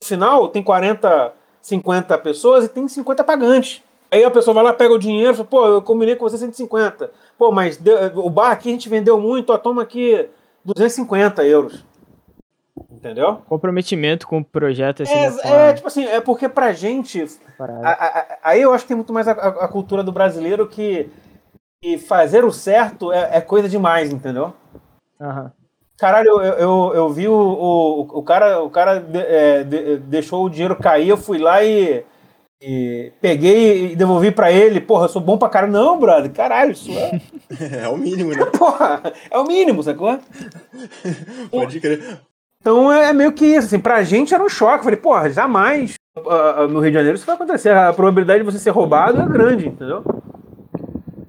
No 0.00 0.06
final, 0.06 0.48
tem 0.48 0.62
40, 0.62 1.32
50 1.60 2.18
pessoas 2.18 2.64
e 2.64 2.68
tem 2.68 2.86
50 2.88 3.22
pagantes. 3.24 3.82
Aí 4.10 4.24
a 4.24 4.30
pessoa 4.30 4.54
vai 4.54 4.64
lá, 4.64 4.72
pega 4.72 4.94
o 4.94 4.98
dinheiro 4.98 5.34
fala, 5.34 5.48
pô, 5.48 5.66
eu 5.66 5.82
combinei 5.82 6.16
com 6.16 6.28
você 6.28 6.38
150. 6.38 7.10
Pô, 7.38 7.52
mas 7.52 7.76
deu, 7.76 7.96
o 8.18 8.30
bar 8.30 8.50
aqui 8.50 8.68
a 8.68 8.72
gente 8.72 8.88
vendeu 8.88 9.20
muito, 9.20 9.52
ó, 9.52 9.58
toma 9.58 9.82
aqui 9.82 10.28
250 10.64 11.44
euros. 11.44 11.84
Entendeu? 13.00 13.36
Comprometimento 13.48 14.28
com 14.28 14.38
o 14.38 14.44
projeto 14.44 15.02
assim. 15.04 15.14
É, 15.14 15.70
é 15.70 15.72
tipo 15.72 15.88
assim, 15.88 16.04
é 16.04 16.20
porque 16.20 16.50
pra 16.50 16.74
gente. 16.74 17.24
aí 18.44 18.60
eu 18.60 18.74
acho 18.74 18.84
que 18.84 18.88
tem 18.88 18.96
muito 18.96 19.12
mais 19.12 19.26
a, 19.26 19.32
a, 19.32 19.66
cultura 19.66 20.02
do 20.02 20.12
brasileiro 20.12 20.68
que 20.68 21.08
e 21.82 21.96
fazer 21.96 22.44
o 22.44 22.52
certo 22.52 23.10
é, 23.10 23.38
é 23.38 23.40
coisa 23.40 23.70
demais, 23.70 24.12
entendeu? 24.12 24.52
Uhum. 25.18 25.50
Caralho, 25.96 26.28
eu, 26.28 26.42
eu, 26.42 26.92
eu 26.94 27.08
vi 27.08 27.26
o, 27.26 27.32
o, 27.32 28.00
o 28.18 28.22
cara, 28.22 28.62
o 28.62 28.68
cara 28.68 29.00
de, 29.00 29.18
é, 29.18 29.64
de, 29.64 29.96
deixou 29.96 30.44
o 30.44 30.50
dinheiro 30.50 30.76
cair, 30.76 31.08
eu 31.08 31.16
fui 31.16 31.38
lá 31.38 31.64
e, 31.64 32.04
e 32.60 33.12
peguei 33.18 33.92
e 33.92 33.96
devolvi 33.96 34.30
para 34.30 34.52
ele. 34.52 34.78
Porra, 34.78 35.06
eu 35.06 35.08
sou 35.08 35.22
bom 35.22 35.38
pra 35.38 35.48
caralho. 35.48 35.72
Não, 35.72 35.98
brother, 35.98 36.30
caralho, 36.30 36.72
isso 36.72 36.90
é. 36.90 37.18
é 37.84 37.88
o 37.88 37.96
mínimo, 37.96 38.32
né? 38.32 38.44
Porra, 38.44 39.02
é 39.30 39.38
o 39.38 39.44
mínimo, 39.44 39.82
sacou? 39.82 40.18
Pode 41.50 41.80
crer. 41.80 42.20
Então 42.60 42.92
é, 42.92 43.08
é 43.08 43.12
meio 43.12 43.32
que 43.32 43.46
isso, 43.46 43.66
assim, 43.66 43.78
pra 43.78 44.02
gente 44.02 44.34
era 44.34 44.42
um 44.42 44.48
choque. 44.48 44.84
Falei, 44.84 44.98
porra, 44.98 45.30
jamais 45.30 45.94
uh, 46.18 46.68
no 46.68 46.80
Rio 46.80 46.90
de 46.90 46.96
Janeiro 46.96 47.16
isso 47.16 47.26
vai 47.26 47.34
acontecer. 47.34 47.70
A 47.70 47.92
probabilidade 47.92 48.40
de 48.40 48.50
você 48.50 48.58
ser 48.58 48.70
roubado 48.70 49.20
é 49.20 49.26
grande, 49.26 49.68
entendeu? 49.68 50.04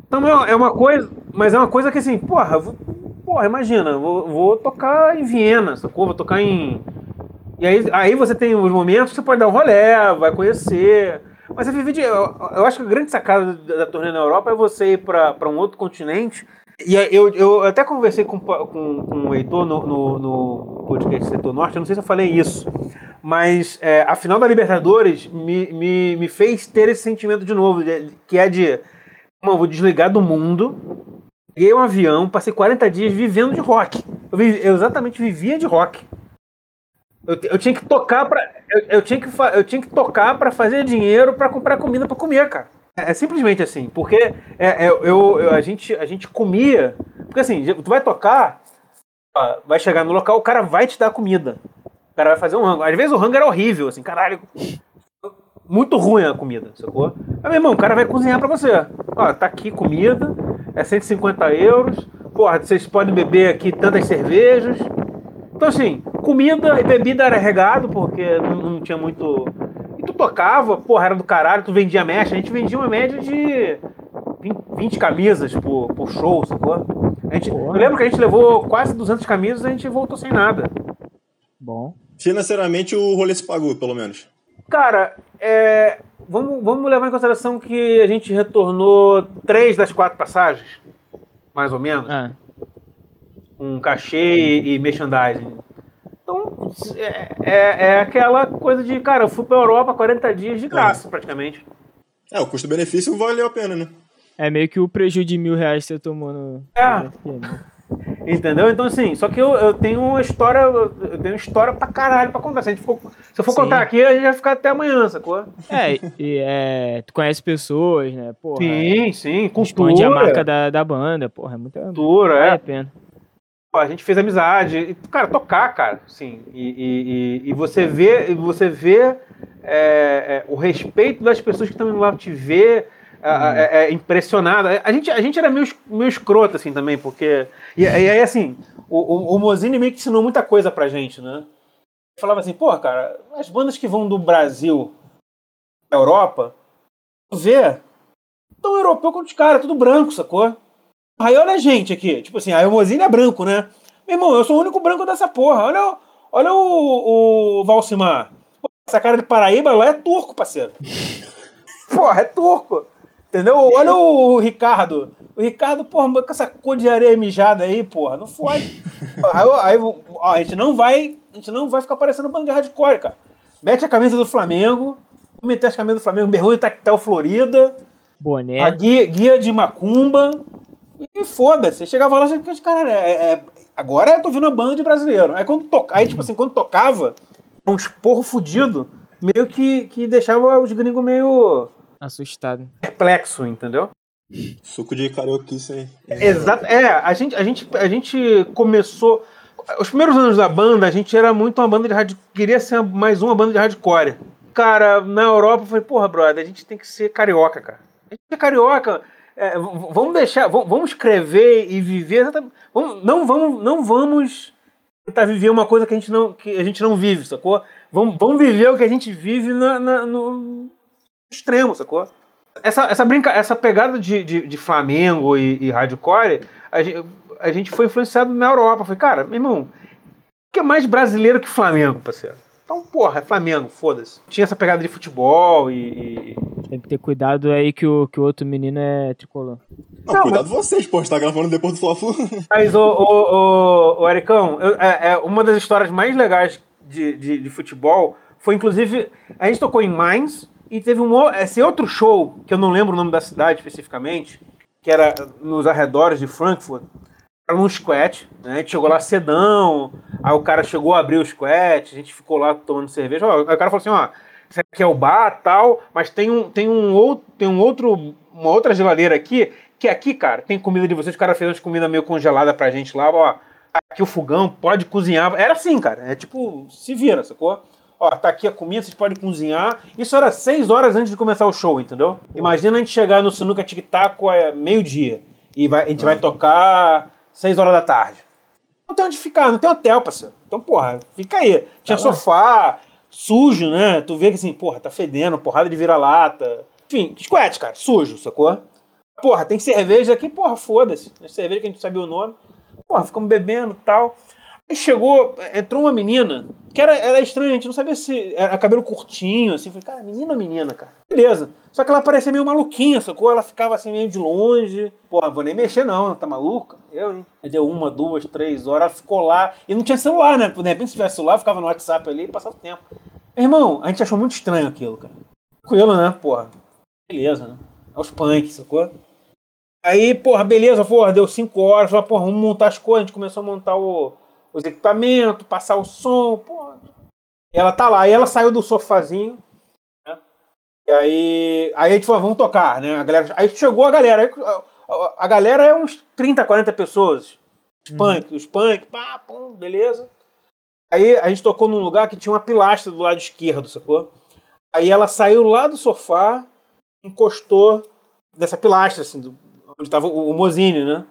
Então 0.07 0.45
é 0.45 0.53
uma 0.53 0.71
coisa, 0.71 1.09
mas 1.33 1.53
é 1.53 1.57
uma 1.57 1.69
coisa 1.69 1.89
que 1.89 1.97
assim, 1.97 2.17
porra, 2.17 2.59
vou, 2.59 2.75
porra, 3.25 3.45
imagina, 3.45 3.97
vou, 3.97 4.27
vou 4.27 4.57
tocar 4.57 5.17
em 5.17 5.23
Viena, 5.23 5.77
sacou? 5.77 6.05
Vou 6.05 6.13
tocar 6.13 6.41
em. 6.41 6.83
E 7.57 7.65
aí, 7.65 7.85
aí 7.93 8.15
você 8.15 8.35
tem 8.35 8.53
os 8.53 8.71
momentos 8.71 9.13
você 9.13 9.21
pode 9.21 9.39
dar 9.39 9.47
um 9.47 9.51
rolé, 9.51 10.13
vai 10.15 10.33
conhecer. 10.33 11.21
Mas 11.55 11.65
você 11.65 11.71
vive 11.71 11.93
de. 11.93 12.01
Eu, 12.01 12.35
eu 12.55 12.65
acho 12.65 12.77
que 12.77 12.83
a 12.83 12.89
grande 12.89 13.09
sacada 13.09 13.53
da, 13.53 13.77
da 13.77 13.85
turnê 13.85 14.11
na 14.11 14.19
Europa 14.19 14.51
é 14.51 14.55
você 14.55 14.93
ir 14.93 14.97
para 14.97 15.47
um 15.47 15.57
outro 15.57 15.77
continente. 15.77 16.45
E 16.85 16.95
eu, 16.95 17.29
eu 17.29 17.63
até 17.63 17.83
conversei 17.83 18.23
com, 18.23 18.39
com, 18.39 19.05
com 19.05 19.29
o 19.29 19.35
Heitor 19.35 19.65
no, 19.65 19.85
no, 19.85 20.19
no 20.19 20.85
podcast 20.87 21.29
Setor 21.29 21.53
Norte, 21.53 21.75
eu 21.75 21.79
não 21.79 21.85
sei 21.85 21.95
se 21.95 22.01
eu 22.01 22.05
falei 22.05 22.29
isso, 22.29 22.67
mas 23.21 23.77
é, 23.81 24.01
a 24.03 24.15
final 24.15 24.39
da 24.39 24.47
Libertadores 24.47 25.27
me, 25.27 25.71
me, 25.71 26.15
me 26.15 26.27
fez 26.27 26.67
ter 26.67 26.89
esse 26.89 27.03
sentimento 27.03 27.45
de 27.45 27.53
novo, 27.53 27.81
que 28.27 28.37
é 28.37 28.49
de 28.49 28.79
Mano, 29.43 29.57
vou 29.57 29.67
desligar 29.67 30.11
do 30.11 30.21
mundo. 30.21 30.77
Peguei 31.53 31.73
um 31.73 31.79
avião, 31.79 32.29
passei 32.29 32.53
40 32.53 32.89
dias 32.91 33.11
vivendo 33.11 33.55
de 33.55 33.59
rock. 33.59 34.03
Eu, 34.31 34.37
vivi, 34.37 34.65
eu 34.65 34.75
exatamente 34.75 35.19
vivia 35.19 35.57
de 35.57 35.65
rock. 35.65 36.05
Eu, 37.25 37.39
eu 37.43 37.57
tinha 37.57 37.73
que 37.73 37.83
tocar 37.83 38.25
para 38.25 38.39
eu, 38.69 38.79
eu, 38.87 39.01
tinha 39.01 39.19
que 39.19 39.27
eu 39.53 39.63
tinha 39.63 39.81
que 39.81 39.89
tocar 39.89 40.37
para 40.37 40.51
fazer 40.51 40.83
dinheiro 40.83 41.33
para 41.33 41.49
comprar 41.49 41.77
comida 41.77 42.07
para 42.07 42.15
comer, 42.15 42.47
cara. 42.49 42.69
É, 42.97 43.11
é, 43.11 43.13
simplesmente 43.13 43.63
assim, 43.63 43.89
porque 43.89 44.33
é, 44.59 44.85
é, 44.85 44.89
eu, 44.89 45.39
eu, 45.39 45.49
a, 45.51 45.61
gente, 45.61 45.95
a 45.95 46.05
gente 46.05 46.27
comia. 46.27 46.95
Porque 47.25 47.39
assim, 47.39 47.65
tu 47.73 47.89
vai 47.89 48.01
tocar, 48.01 48.61
vai 49.65 49.79
chegar 49.79 50.03
no 50.03 50.11
local, 50.11 50.37
o 50.37 50.41
cara 50.41 50.61
vai 50.61 50.87
te 50.87 50.99
dar 50.99 51.11
comida. 51.11 51.57
O 51.85 52.15
cara 52.15 52.31
vai 52.31 52.39
fazer 52.39 52.57
um 52.57 52.63
rango. 52.63 52.83
Às 52.83 52.95
vezes 52.95 53.11
o 53.11 53.17
rango 53.17 53.35
era 53.35 53.45
horrível, 53.45 53.87
assim, 53.87 54.03
caralho 54.03 54.39
muito 55.71 55.95
ruim 55.95 56.25
a 56.25 56.33
comida, 56.33 56.71
sacou? 56.75 57.15
Aí, 57.41 57.49
meu 57.49 57.53
irmão, 57.53 57.71
o 57.71 57.77
cara 57.77 57.95
vai 57.95 58.05
cozinhar 58.05 58.37
para 58.37 58.47
você. 58.49 58.69
Ó, 59.15 59.33
tá 59.33 59.45
aqui 59.45 59.71
comida, 59.71 60.35
é 60.75 60.83
150 60.83 61.53
euros. 61.53 62.05
Porra, 62.35 62.59
vocês 62.59 62.85
podem 62.85 63.15
beber 63.15 63.55
aqui 63.55 63.71
tantas 63.71 64.05
cervejas. 64.05 64.77
Então, 65.55 65.69
assim, 65.69 66.01
comida 66.23 66.77
e 66.77 66.83
bebida 66.83 67.23
era 67.23 67.37
regado, 67.37 67.87
porque 67.87 68.37
não, 68.39 68.55
não 68.55 68.81
tinha 68.81 68.97
muito. 68.97 69.45
E 70.01 70.03
tu 70.03 70.13
tocava, 70.13 70.77
porra, 70.77 71.05
era 71.05 71.15
do 71.15 71.23
caralho, 71.23 71.63
tu 71.63 71.71
vendia 71.71 72.03
mecha. 72.03 72.33
A 72.33 72.37
gente 72.37 72.51
vendia 72.51 72.75
uma 72.75 72.87
média 72.87 73.19
de 73.19 73.77
20, 74.41 74.57
20 74.75 74.97
camisas 74.97 75.53
por, 75.53 75.93
por 75.93 76.11
show, 76.11 76.43
sacou? 76.43 76.87
A 77.29 77.35
gente, 77.35 77.49
eu 77.49 77.71
lembro 77.71 77.97
que 77.97 78.03
a 78.03 78.09
gente 78.09 78.19
levou 78.19 78.67
quase 78.67 78.95
200 78.95 79.23
camisas 79.27 79.63
e 79.63 79.67
a 79.67 79.69
gente 79.69 79.87
voltou 79.87 80.17
sem 80.17 80.31
nada. 80.31 80.63
Bom. 81.59 81.93
Financeiramente 82.19 82.95
o 82.95 83.15
rolê 83.15 83.35
se 83.35 83.45
pagou, 83.45 83.75
pelo 83.75 83.93
menos. 83.93 84.27
Cara, 84.67 85.15
é, 85.39 85.99
vamos, 86.27 86.63
vamos 86.63 86.89
levar 86.89 87.07
em 87.07 87.11
consideração 87.11 87.59
que 87.59 88.01
a 88.01 88.07
gente 88.07 88.33
retornou 88.33 89.27
três 89.45 89.77
das 89.77 89.91
quatro 89.91 90.17
passagens, 90.17 90.81
mais 91.53 91.71
ou 91.71 91.79
menos. 91.79 92.09
É. 92.09 92.31
Um 93.59 93.79
cachê 93.79 94.35
e, 94.35 94.73
e 94.73 94.79
merchandising. 94.79 95.59
Então, 96.31 96.71
é, 96.95 97.35
é, 97.43 97.85
é, 97.87 97.99
aquela 97.99 98.45
coisa 98.45 98.83
de, 98.83 98.99
cara, 99.01 99.25
eu 99.25 99.29
fui 99.29 99.43
pra 99.45 99.57
Europa 99.57 99.93
40 99.93 100.33
dias 100.33 100.61
de 100.61 100.67
graça, 100.67 101.07
é. 101.07 101.11
praticamente. 101.11 101.65
É, 102.31 102.39
o 102.39 102.47
custo-benefício 102.47 103.17
valeu 103.17 103.47
a 103.47 103.49
pena, 103.49 103.75
né? 103.75 103.89
É 104.37 104.49
meio 104.49 104.69
que 104.69 104.79
o 104.79 104.87
prejuízo 104.87 105.27
de 105.27 105.37
mil 105.37 105.55
reais 105.55 105.83
que 105.83 105.93
você 105.93 105.99
tomou 105.99 106.31
no. 106.31 106.63
É. 106.75 107.11
Entendeu? 108.25 108.69
Então, 108.69 108.85
assim, 108.85 109.13
só 109.15 109.27
que 109.27 109.39
eu, 109.41 109.53
eu 109.53 109.73
tenho 109.73 110.01
uma 110.01 110.21
história, 110.21 110.59
eu 110.59 110.89
tenho 110.89 111.33
uma 111.33 111.35
história 111.35 111.73
pra 111.73 111.87
caralho 111.87 112.31
pra 112.31 112.39
contar. 112.39 112.61
Se, 112.61 112.69
a 112.69 112.73
gente 112.73 112.83
for, 112.83 112.97
se 113.33 113.39
eu 113.39 113.43
for 113.43 113.51
Sim. 113.51 113.61
contar 113.61 113.81
aqui, 113.81 114.01
a 114.01 114.13
gente 114.13 114.23
vai 114.23 114.33
ficar 114.33 114.53
até 114.53 114.69
amanhã, 114.69 115.09
sacou? 115.09 115.43
É, 115.69 115.99
e 116.17 116.37
é, 116.37 117.03
tu 117.05 117.13
conhece 117.13 117.43
pessoas, 117.43 118.13
né? 118.13 118.33
Porra, 118.41 118.59
sim, 118.59 119.09
é, 119.09 119.11
sim, 119.11 119.49
cultura. 119.49 120.07
a 120.07 120.09
marca 120.09 120.43
da, 120.43 120.69
da 120.69 120.83
banda, 120.85 121.27
porra, 121.27 121.55
é 121.55 121.57
muito 121.57 121.77
cultura, 121.77 122.35
é. 122.35 122.49
a 122.51 122.59
pena. 122.59 122.91
A 123.73 123.85
gente 123.85 124.03
fez 124.03 124.17
amizade, 124.17 124.77
e, 124.77 124.95
cara, 125.09 125.27
tocar, 125.27 125.73
cara, 125.73 126.01
sim, 126.05 126.43
e, 126.53 127.41
e, 127.45 127.49
e 127.49 127.53
você 127.53 127.87
vê, 127.87 128.33
você 128.35 128.67
vê 128.67 129.15
é, 129.63 130.43
é, 130.43 130.45
o 130.49 130.55
respeito 130.55 131.23
das 131.23 131.39
pessoas 131.39 131.69
que 131.69 131.73
estão 131.73 131.87
indo 131.87 131.97
lá 131.97 132.13
te 132.13 132.31
ver, 132.31 132.89
é, 133.23 133.83
é, 133.83 133.91
impressionada. 133.91 134.81
A 134.83 134.91
gente, 134.91 135.09
a 135.11 135.21
gente 135.21 135.37
era 135.37 135.49
meio, 135.49 135.67
meio 135.85 136.09
escroto, 136.09 136.55
assim, 136.55 136.73
também, 136.73 136.97
porque. 136.97 137.47
E, 137.77 137.83
e 137.83 137.87
aí, 137.87 138.19
assim, 138.19 138.57
o, 138.89 138.99
o, 138.99 139.35
o 139.35 139.39
Mozini 139.39 139.77
meio 139.77 139.91
que 139.91 139.99
ensinou 139.99 140.23
muita 140.23 140.41
coisa 140.43 140.71
pra 140.71 140.89
gente, 140.89 141.21
né? 141.21 141.45
Falava 142.19 142.39
assim, 142.39 142.53
pô, 142.53 142.77
cara, 142.79 143.19
as 143.35 143.49
bandas 143.49 143.77
que 143.77 143.87
vão 143.87 144.07
do 144.07 144.17
Brasil 144.17 144.93
pra 145.89 145.99
Europa, 145.99 146.55
vê, 147.33 147.79
tão 148.61 148.75
europeu 148.75 149.11
quanto 149.11 149.27
os 149.27 149.33
caras, 149.33 149.61
tudo 149.61 149.75
branco, 149.75 150.11
sacou? 150.11 150.57
Aí 151.21 151.37
olha 151.37 151.53
a 151.53 151.57
gente 151.57 151.93
aqui, 151.93 152.21
tipo 152.21 152.37
assim, 152.37 152.51
aí 152.51 152.65
o 152.65 152.71
Mozini 152.71 153.03
é 153.03 153.09
branco, 153.09 153.45
né? 153.45 153.67
Meu 154.07 154.15
irmão, 154.17 154.33
eu 154.33 154.43
sou 154.43 154.57
o 154.57 154.61
único 154.61 154.79
branco 154.79 155.05
dessa 155.05 155.27
porra. 155.27 155.63
Olha, 155.63 155.97
olha 156.31 156.53
o, 156.53 157.61
o 157.61 157.63
Valsimar. 157.63 158.31
Essa 158.87 158.99
cara 158.99 159.17
de 159.17 159.23
Paraíba 159.23 159.71
lá 159.71 159.87
é 159.87 159.93
turco, 159.93 160.35
parceiro. 160.35 160.71
Porra, 161.93 162.21
é 162.21 162.23
turco. 162.25 162.85
Entendeu? 163.29 163.55
Olha 163.55 163.93
o 163.93 164.39
Ricardo. 164.39 165.13
O 165.35 165.41
Ricardo, 165.41 165.85
porra, 165.85 166.21
com 166.21 166.31
essa 166.31 166.45
cor 166.45 166.75
de 166.75 166.89
areia 166.89 167.15
mijada 167.15 167.63
aí, 167.63 167.81
porra, 167.81 168.17
não 168.17 168.27
foi. 168.27 168.57
aí, 169.33 169.49
aí 169.61 169.77
ó, 169.77 170.33
a 170.33 170.37
gente 170.39 170.55
não 170.55 170.75
vai. 170.75 171.17
A 171.31 171.37
gente 171.37 171.49
não 171.49 171.69
vai 171.69 171.81
ficar 171.81 171.95
parecendo 171.95 172.27
banda 172.27 172.51
hardcore, 172.51 172.99
cara. 172.99 173.17
Mete 173.63 173.85
a 173.85 173.89
camisa 173.89 174.17
do 174.17 174.25
Flamengo, 174.25 174.97
meter 175.41 175.67
as 175.67 175.75
camisas 175.75 176.01
do 176.01 176.03
Flamengo, 176.03 176.27
mergulho 176.27 176.57
tactel 176.57 176.97
Florida. 176.97 177.75
Boné. 178.19 178.59
A 178.59 178.69
guia, 178.69 179.05
guia 179.05 179.39
de 179.39 179.51
Macumba. 179.51 180.31
E 181.15 181.25
foda-se. 181.25 181.85
Chegava 181.85 182.19
lá 182.19 182.27
e 182.27 182.61
cara, 182.61 182.91
é, 182.91 183.11
é, 183.11 183.43
agora 183.75 184.11
eu 184.11 184.21
tô 184.21 184.29
vendo 184.29 184.43
uma 184.43 184.55
banda 184.55 184.75
de 184.75 184.83
brasileiro. 184.83 185.35
Aí 185.35 185.43
quando 185.43 185.65
toca, 185.65 185.97
aí, 185.97 186.07
tipo 186.07 186.21
assim, 186.21 186.35
quando 186.35 186.53
tocava, 186.53 187.15
um 187.67 187.75
esporro 187.75 188.21
fudido, 188.21 188.89
meio 189.21 189.47
que, 189.47 189.87
que 189.87 190.07
deixava 190.07 190.59
os 190.59 190.71
gringos 190.71 191.03
meio 191.03 191.69
Assustado. 192.01 192.67
Perplexo, 192.81 193.45
entendeu? 193.45 193.91
Suco 194.63 194.95
de 194.95 195.07
carioquice, 195.11 195.73
hein? 195.73 195.89
Exato. 196.07 196.65
É, 196.65 196.85
a 196.87 197.13
gente, 197.13 197.35
a, 197.35 197.43
gente, 197.43 197.69
a 197.77 197.87
gente 197.87 198.43
começou. 198.55 199.23
Os 199.79 199.89
primeiros 199.89 200.17
anos 200.17 200.37
da 200.37 200.49
banda, 200.49 200.87
a 200.87 200.91
gente 200.91 201.15
era 201.15 201.31
muito 201.31 201.61
uma 201.61 201.67
banda 201.67 201.87
de 201.87 201.93
rádio. 201.93 202.17
Queria 202.33 202.59
ser 202.59 202.81
mais 202.81 203.21
uma 203.21 203.35
banda 203.35 203.51
de 203.51 203.59
hardcore. 203.59 204.15
Cara, 204.51 204.99
na 205.01 205.21
Europa, 205.21 205.63
eu 205.63 205.67
falei, 205.67 205.83
porra, 205.83 206.07
brother, 206.07 206.43
a 206.43 206.47
gente 206.47 206.65
tem 206.65 206.75
que 206.75 206.87
ser 206.87 207.09
carioca, 207.09 207.61
cara. 207.61 207.79
A 208.09 208.15
gente 208.15 208.21
é 208.31 208.37
carioca. 208.37 209.01
É, 209.35 209.57
vamos 209.57 210.13
deixar. 210.13 210.47
Vamos 210.47 210.91
escrever 210.91 211.71
e 211.71 211.81
viver. 211.81 212.31
Vamos, 212.73 213.03
não, 213.03 213.25
vamos, 213.25 213.63
não 213.63 213.83
vamos 213.83 214.53
tentar 215.05 215.25
viver 215.25 215.49
uma 215.49 215.65
coisa 215.65 215.85
que 215.85 215.93
a 215.93 215.99
gente 215.99 216.11
não, 216.11 216.33
que 216.33 216.57
a 216.57 216.63
gente 216.63 216.81
não 216.81 216.95
vive, 216.95 217.25
sacou? 217.25 217.61
Vamos, 217.91 218.17
vamos 218.17 218.37
viver 218.37 218.69
o 218.69 218.77
que 218.77 218.83
a 218.83 218.87
gente 218.87 219.11
vive 219.11 219.53
na, 219.53 219.79
na 219.79 220.05
no 220.05 220.69
extremo, 221.31 221.73
sacou? 221.75 222.07
Essa, 222.61 222.85
essa, 222.85 223.05
brinca, 223.05 223.31
essa 223.31 223.55
pegada 223.55 223.97
de, 223.97 224.23
de, 224.23 224.47
de 224.47 224.57
Flamengo 224.57 225.37
e, 225.37 225.57
e 225.61 225.71
hardcore, 225.71 226.41
a 226.71 226.83
gente, 226.83 227.05
a 227.39 227.51
gente 227.51 227.71
foi 227.71 227.85
influenciado 227.85 228.33
na 228.33 228.49
Europa. 228.49 228.83
Falei, 228.83 228.99
cara, 228.99 229.23
meu 229.23 229.35
irmão, 229.35 229.61
o 229.61 229.67
que 230.53 230.59
é 230.59 230.63
mais 230.63 230.85
brasileiro 230.85 231.39
que 231.39 231.47
Flamengo, 231.47 231.99
parceiro? 231.99 232.35
Então, 232.71 232.83
porra, 232.83 233.19
é 233.19 233.21
Flamengo, 233.21 233.67
foda-se. 233.67 234.21
Tinha 234.29 234.45
essa 234.45 234.55
pegada 234.55 234.81
de 234.81 234.87
futebol 234.87 235.69
e, 235.69 236.37
Tem 236.69 236.79
que 236.79 236.87
ter 236.87 236.97
cuidado 236.97 237.51
aí 237.51 237.73
que 237.73 237.85
o, 237.85 238.07
que 238.07 238.17
o 238.17 238.23
outro 238.23 238.47
menino 238.47 238.79
é 238.79 239.13
tricolor. 239.13 239.57
Não, 240.05 240.13
não 240.13 240.21
cuidado 240.21 240.49
mas... 240.49 240.65
vocês, 240.65 240.87
pô, 240.87 241.03
tá 241.03 241.19
gravando 241.19 241.49
depois 241.49 241.73
do 241.73 241.79
Fla-Flu. 241.81 242.15
Mas, 242.49 242.73
ô, 242.73 242.79
ô, 242.81 243.97
ô, 243.99 244.01
ô 244.03 244.09
Ericão, 244.09 244.57
eu, 244.61 244.75
é, 244.79 245.11
é, 245.11 245.17
uma 245.17 245.43
das 245.43 245.57
histórias 245.57 245.91
mais 245.91 246.15
legais 246.15 246.63
de, 246.87 247.17
de, 247.17 247.39
de, 247.39 247.49
futebol 247.49 248.15
foi, 248.39 248.55
inclusive, 248.55 249.11
a 249.37 249.47
gente 249.47 249.59
tocou 249.59 249.81
em 249.81 249.89
Mainz 249.89 250.49
e 250.69 250.79
teve 250.79 251.01
um 251.01 251.29
esse 251.29 251.61
outro 251.61 251.85
show, 251.85 252.39
que 252.47 252.53
eu 252.53 252.57
não 252.57 252.71
lembro 252.71 252.93
o 252.93 252.95
nome 252.95 253.11
da 253.11 253.19
cidade 253.19 253.59
especificamente, 253.59 254.39
que 254.81 254.89
era 254.89 255.13
nos 255.41 255.67
arredores 255.67 256.19
de 256.19 256.25
Frankfurt, 256.25 256.83
era 257.49 257.57
num 257.57 257.67
squat, 257.67 258.27
né? 258.43 258.53
A 258.53 258.57
gente 258.57 258.71
chegou 258.71 258.89
lá 258.89 258.99
cedão, 258.99 259.93
aí 260.23 260.33
o 260.33 260.41
cara 260.41 260.63
chegou 260.63 260.93
a 260.93 260.99
abrir 260.99 261.17
o 261.17 261.25
squat, 261.25 261.91
a 261.91 261.95
gente 261.95 262.13
ficou 262.13 262.37
lá 262.37 262.53
tomando 262.55 262.89
cerveja. 262.89 263.25
Aí 263.25 263.41
o 263.41 263.45
cara 263.45 263.69
falou 263.69 263.77
assim, 263.77 263.89
ó, 263.89 264.09
isso 264.49 264.59
aqui 264.59 264.83
é 264.83 264.85
o 264.85 264.93
bar 264.93 265.41
tal, 265.43 265.81
mas 265.93 266.09
tem 266.09 266.29
um, 266.29 266.49
tem 266.49 266.69
um 266.69 266.93
outro, 266.93 267.25
tem 267.37 267.47
um 267.47 267.59
outro, 267.59 268.15
uma 268.33 268.49
outra 268.49 268.73
geladeira 268.73 269.15
aqui, 269.15 269.51
que 269.77 269.87
aqui, 269.87 270.13
cara, 270.13 270.41
tem 270.41 270.59
comida 270.59 270.87
de 270.87 270.93
vocês, 270.93 271.15
o 271.15 271.19
cara 271.19 271.35
fez 271.35 271.49
umas 271.49 271.59
comida 271.59 271.87
meio 271.87 272.03
congelada 272.03 272.53
pra 272.53 272.71
gente 272.71 272.95
lá, 272.95 273.09
ó, 273.09 273.35
aqui 273.89 274.01
o 274.01 274.05
fogão, 274.05 274.49
pode 274.49 274.85
cozinhar. 274.85 275.33
Era 275.35 275.53
assim, 275.53 275.79
cara, 275.79 276.11
é 276.11 276.15
tipo, 276.15 276.67
se 276.69 276.93
vira, 276.93 277.23
sacou? 277.23 277.63
Ó, 277.99 278.09
tá 278.09 278.29
aqui 278.29 278.47
a 278.47 278.51
comida, 278.51 278.81
vocês 278.81 278.95
podem 278.95 279.15
cozinhar. 279.15 279.79
Isso 279.95 280.15
era 280.15 280.31
seis 280.31 280.71
horas 280.71 280.95
antes 280.95 281.11
de 281.11 281.17
começar 281.17 281.45
o 281.45 281.53
show, 281.53 281.79
entendeu? 281.79 282.19
Imagina 282.33 282.77
a 282.77 282.79
gente 282.79 282.89
chegar 282.89 283.21
no 283.21 283.29
Sinuca 283.29 283.63
Tic 283.63 283.87
Tac 283.87 284.17
é 284.33 284.51
meio-dia. 284.51 285.21
E 285.55 285.67
vai, 285.67 285.83
a 285.83 285.89
gente 285.89 286.03
vai 286.03 286.17
tocar 286.17 287.11
6 287.33 287.57
horas 287.57 287.73
da 287.73 287.81
tarde. 287.81 288.19
Não 288.87 288.95
tem 288.95 289.05
onde 289.05 289.17
ficar, 289.17 289.51
não 289.51 289.59
tem 289.59 289.69
hotel, 289.69 290.01
parceiro. 290.01 290.33
Então, 290.45 290.59
porra, 290.59 290.99
fica 291.15 291.37
aí. 291.37 291.67
Tinha 291.83 291.97
tá 291.97 292.03
sofá, 292.03 292.79
sujo, 293.09 293.69
né? 293.69 294.01
Tu 294.01 294.17
vê 294.17 294.29
que 294.29 294.35
assim, 294.35 294.53
porra, 294.53 294.79
tá 294.79 294.89
fedendo, 294.89 295.37
porrada 295.37 295.69
de 295.69 295.75
vira-lata. 295.75 296.65
Enfim, 296.87 297.15
squat, 297.17 297.57
cara, 297.57 297.75
sujo, 297.75 298.17
sacou? 298.17 298.57
Porra, 299.21 299.45
tem 299.45 299.59
cerveja 299.59 300.13
aqui, 300.13 300.27
porra, 300.27 300.57
foda-se. 300.57 301.11
Cerveja 301.27 301.61
que 301.61 301.67
a 301.67 301.69
gente 301.69 301.81
sabia 301.81 302.01
o 302.01 302.07
nome. 302.07 302.33
Porra, 302.87 303.03
ficamos 303.05 303.29
bebendo 303.29 303.77
e 303.79 303.85
tal. 303.85 304.15
Aí 304.69 304.75
chegou, 304.75 305.35
entrou 305.53 305.83
uma 305.83 305.93
menina, 305.93 306.45
que 306.73 306.81
era, 306.81 306.95
era 306.95 307.19
estranha, 307.19 307.51
a 307.51 307.53
gente 307.53 307.65
não 307.65 307.73
sabia 307.73 307.95
se 307.95 308.33
era 308.35 308.57
cabelo 308.57 308.83
curtinho, 308.83 309.53
assim. 309.53 309.69
Falei, 309.69 309.83
cara, 309.83 310.03
menina 310.03 310.35
menina, 310.35 310.73
cara? 310.73 310.91
Beleza. 311.09 311.49
Só 311.71 311.83
que 311.83 311.91
ela 311.91 312.01
parecia 312.01 312.31
meio 312.31 312.45
maluquinha, 312.45 313.01
sacou? 313.01 313.31
Ela 313.31 313.41
ficava 313.41 313.75
assim 313.75 313.91
meio 313.91 314.09
de 314.09 314.17
longe. 314.17 314.91
Pô, 315.09 315.19
vou 315.31 315.43
nem 315.43 315.53
mexer 315.53 315.83
não, 315.83 316.15
tá 316.15 316.25
maluca? 316.27 316.77
Eu, 316.91 317.11
hein? 317.11 317.25
Aí 317.43 317.49
deu 317.49 317.67
uma, 317.67 317.89
duas, 317.91 318.25
três 318.25 318.67
horas, 318.67 318.81
ela 318.83 318.89
ficou 318.89 319.21
lá. 319.21 319.53
E 319.67 319.75
não 319.75 319.83
tinha 319.83 319.97
celular, 319.97 320.37
né? 320.37 320.49
De 320.49 320.61
repente, 320.61 320.87
se 320.87 320.93
tivesse 320.93 321.15
celular, 321.15 321.37
ficava 321.37 321.59
no 321.59 321.67
WhatsApp 321.67 322.09
ali 322.09 322.23
e 322.23 322.27
passava 322.27 322.55
o 322.55 322.59
tempo. 322.59 322.83
Irmão, 323.35 323.79
a 323.83 323.87
gente 323.87 324.03
achou 324.03 324.17
muito 324.17 324.31
estranho 324.31 324.67
aquilo, 324.67 324.97
cara. 324.97 325.13
Tranquilo, 325.61 325.95
né? 325.95 326.17
Porra. 326.21 326.49
Beleza, 327.09 327.47
né? 327.47 327.57
Aos 327.93 328.11
punks, 328.11 328.53
sacou? 328.53 328.91
Aí, 329.83 330.13
porra, 330.13 330.43
beleza, 330.43 330.85
porra, 330.85 331.11
deu 331.11 331.27
cinco 331.27 331.61
horas, 331.61 331.89
falou, 331.89 332.05
porra, 332.05 332.25
vamos 332.25 332.39
montar 332.39 332.67
as 332.67 332.77
coisas, 332.77 333.03
a 333.03 333.05
gente 333.07 333.13
começou 333.13 333.41
a 333.41 333.45
montar 333.45 333.75
o 333.75 334.13
os 334.53 334.63
equipamentos, 334.63 335.47
passar 335.47 335.75
o 335.75 335.85
som, 335.85 336.37
pô. 336.37 336.73
Ela 337.53 337.71
tá 337.71 337.89
lá, 337.89 338.07
e 338.07 338.11
ela 338.11 338.25
saiu 338.25 338.51
do 338.51 338.61
sofazinho, 338.61 339.37
né? 340.07 340.17
E 340.87 340.91
aí, 340.91 341.73
aí 341.75 341.91
a 341.91 341.95
gente 341.95 342.05
falou, 342.05 342.21
vamos 342.21 342.37
tocar, 342.37 342.81
né? 342.81 342.95
A 342.95 343.03
galera, 343.03 343.33
aí 343.37 343.49
chegou 343.49 343.85
a 343.85 343.91
galera, 343.91 344.21
aí, 344.21 344.31
a, 344.89 345.25
a, 345.25 345.27
galera 345.27 345.63
é 345.63 345.75
uns 345.75 346.03
30, 346.15 346.45
40 346.45 346.71
pessoas. 346.73 347.37
Os 347.85 347.91
uhum. 347.91 347.97
punk, 347.97 348.35
os 348.35 348.45
punk, 348.45 348.85
pá, 348.85 349.19
pum, 349.19 349.53
beleza. 349.53 350.09
Aí 350.91 351.17
a 351.17 351.29
gente 351.29 351.43
tocou 351.43 351.67
num 351.67 351.79
lugar 351.79 352.07
que 352.09 352.15
tinha 352.15 352.31
uma 352.31 352.39
pilastra 352.39 352.91
do 352.91 352.99
lado 352.99 353.17
esquerdo, 353.17 353.67
sacou? 353.67 354.11
Aí 354.73 354.89
ela 354.89 355.07
saiu 355.07 355.43
lá 355.43 355.67
do 355.67 355.75
sofá, 355.75 356.45
encostou 357.03 357.89
dessa 358.37 358.57
pilastra, 358.57 359.01
assim, 359.01 359.19
do, 359.19 359.37
onde 359.67 359.83
estava 359.83 360.07
o, 360.07 360.29
o 360.29 360.33
Mozini, 360.33 360.85
né? 360.85 361.05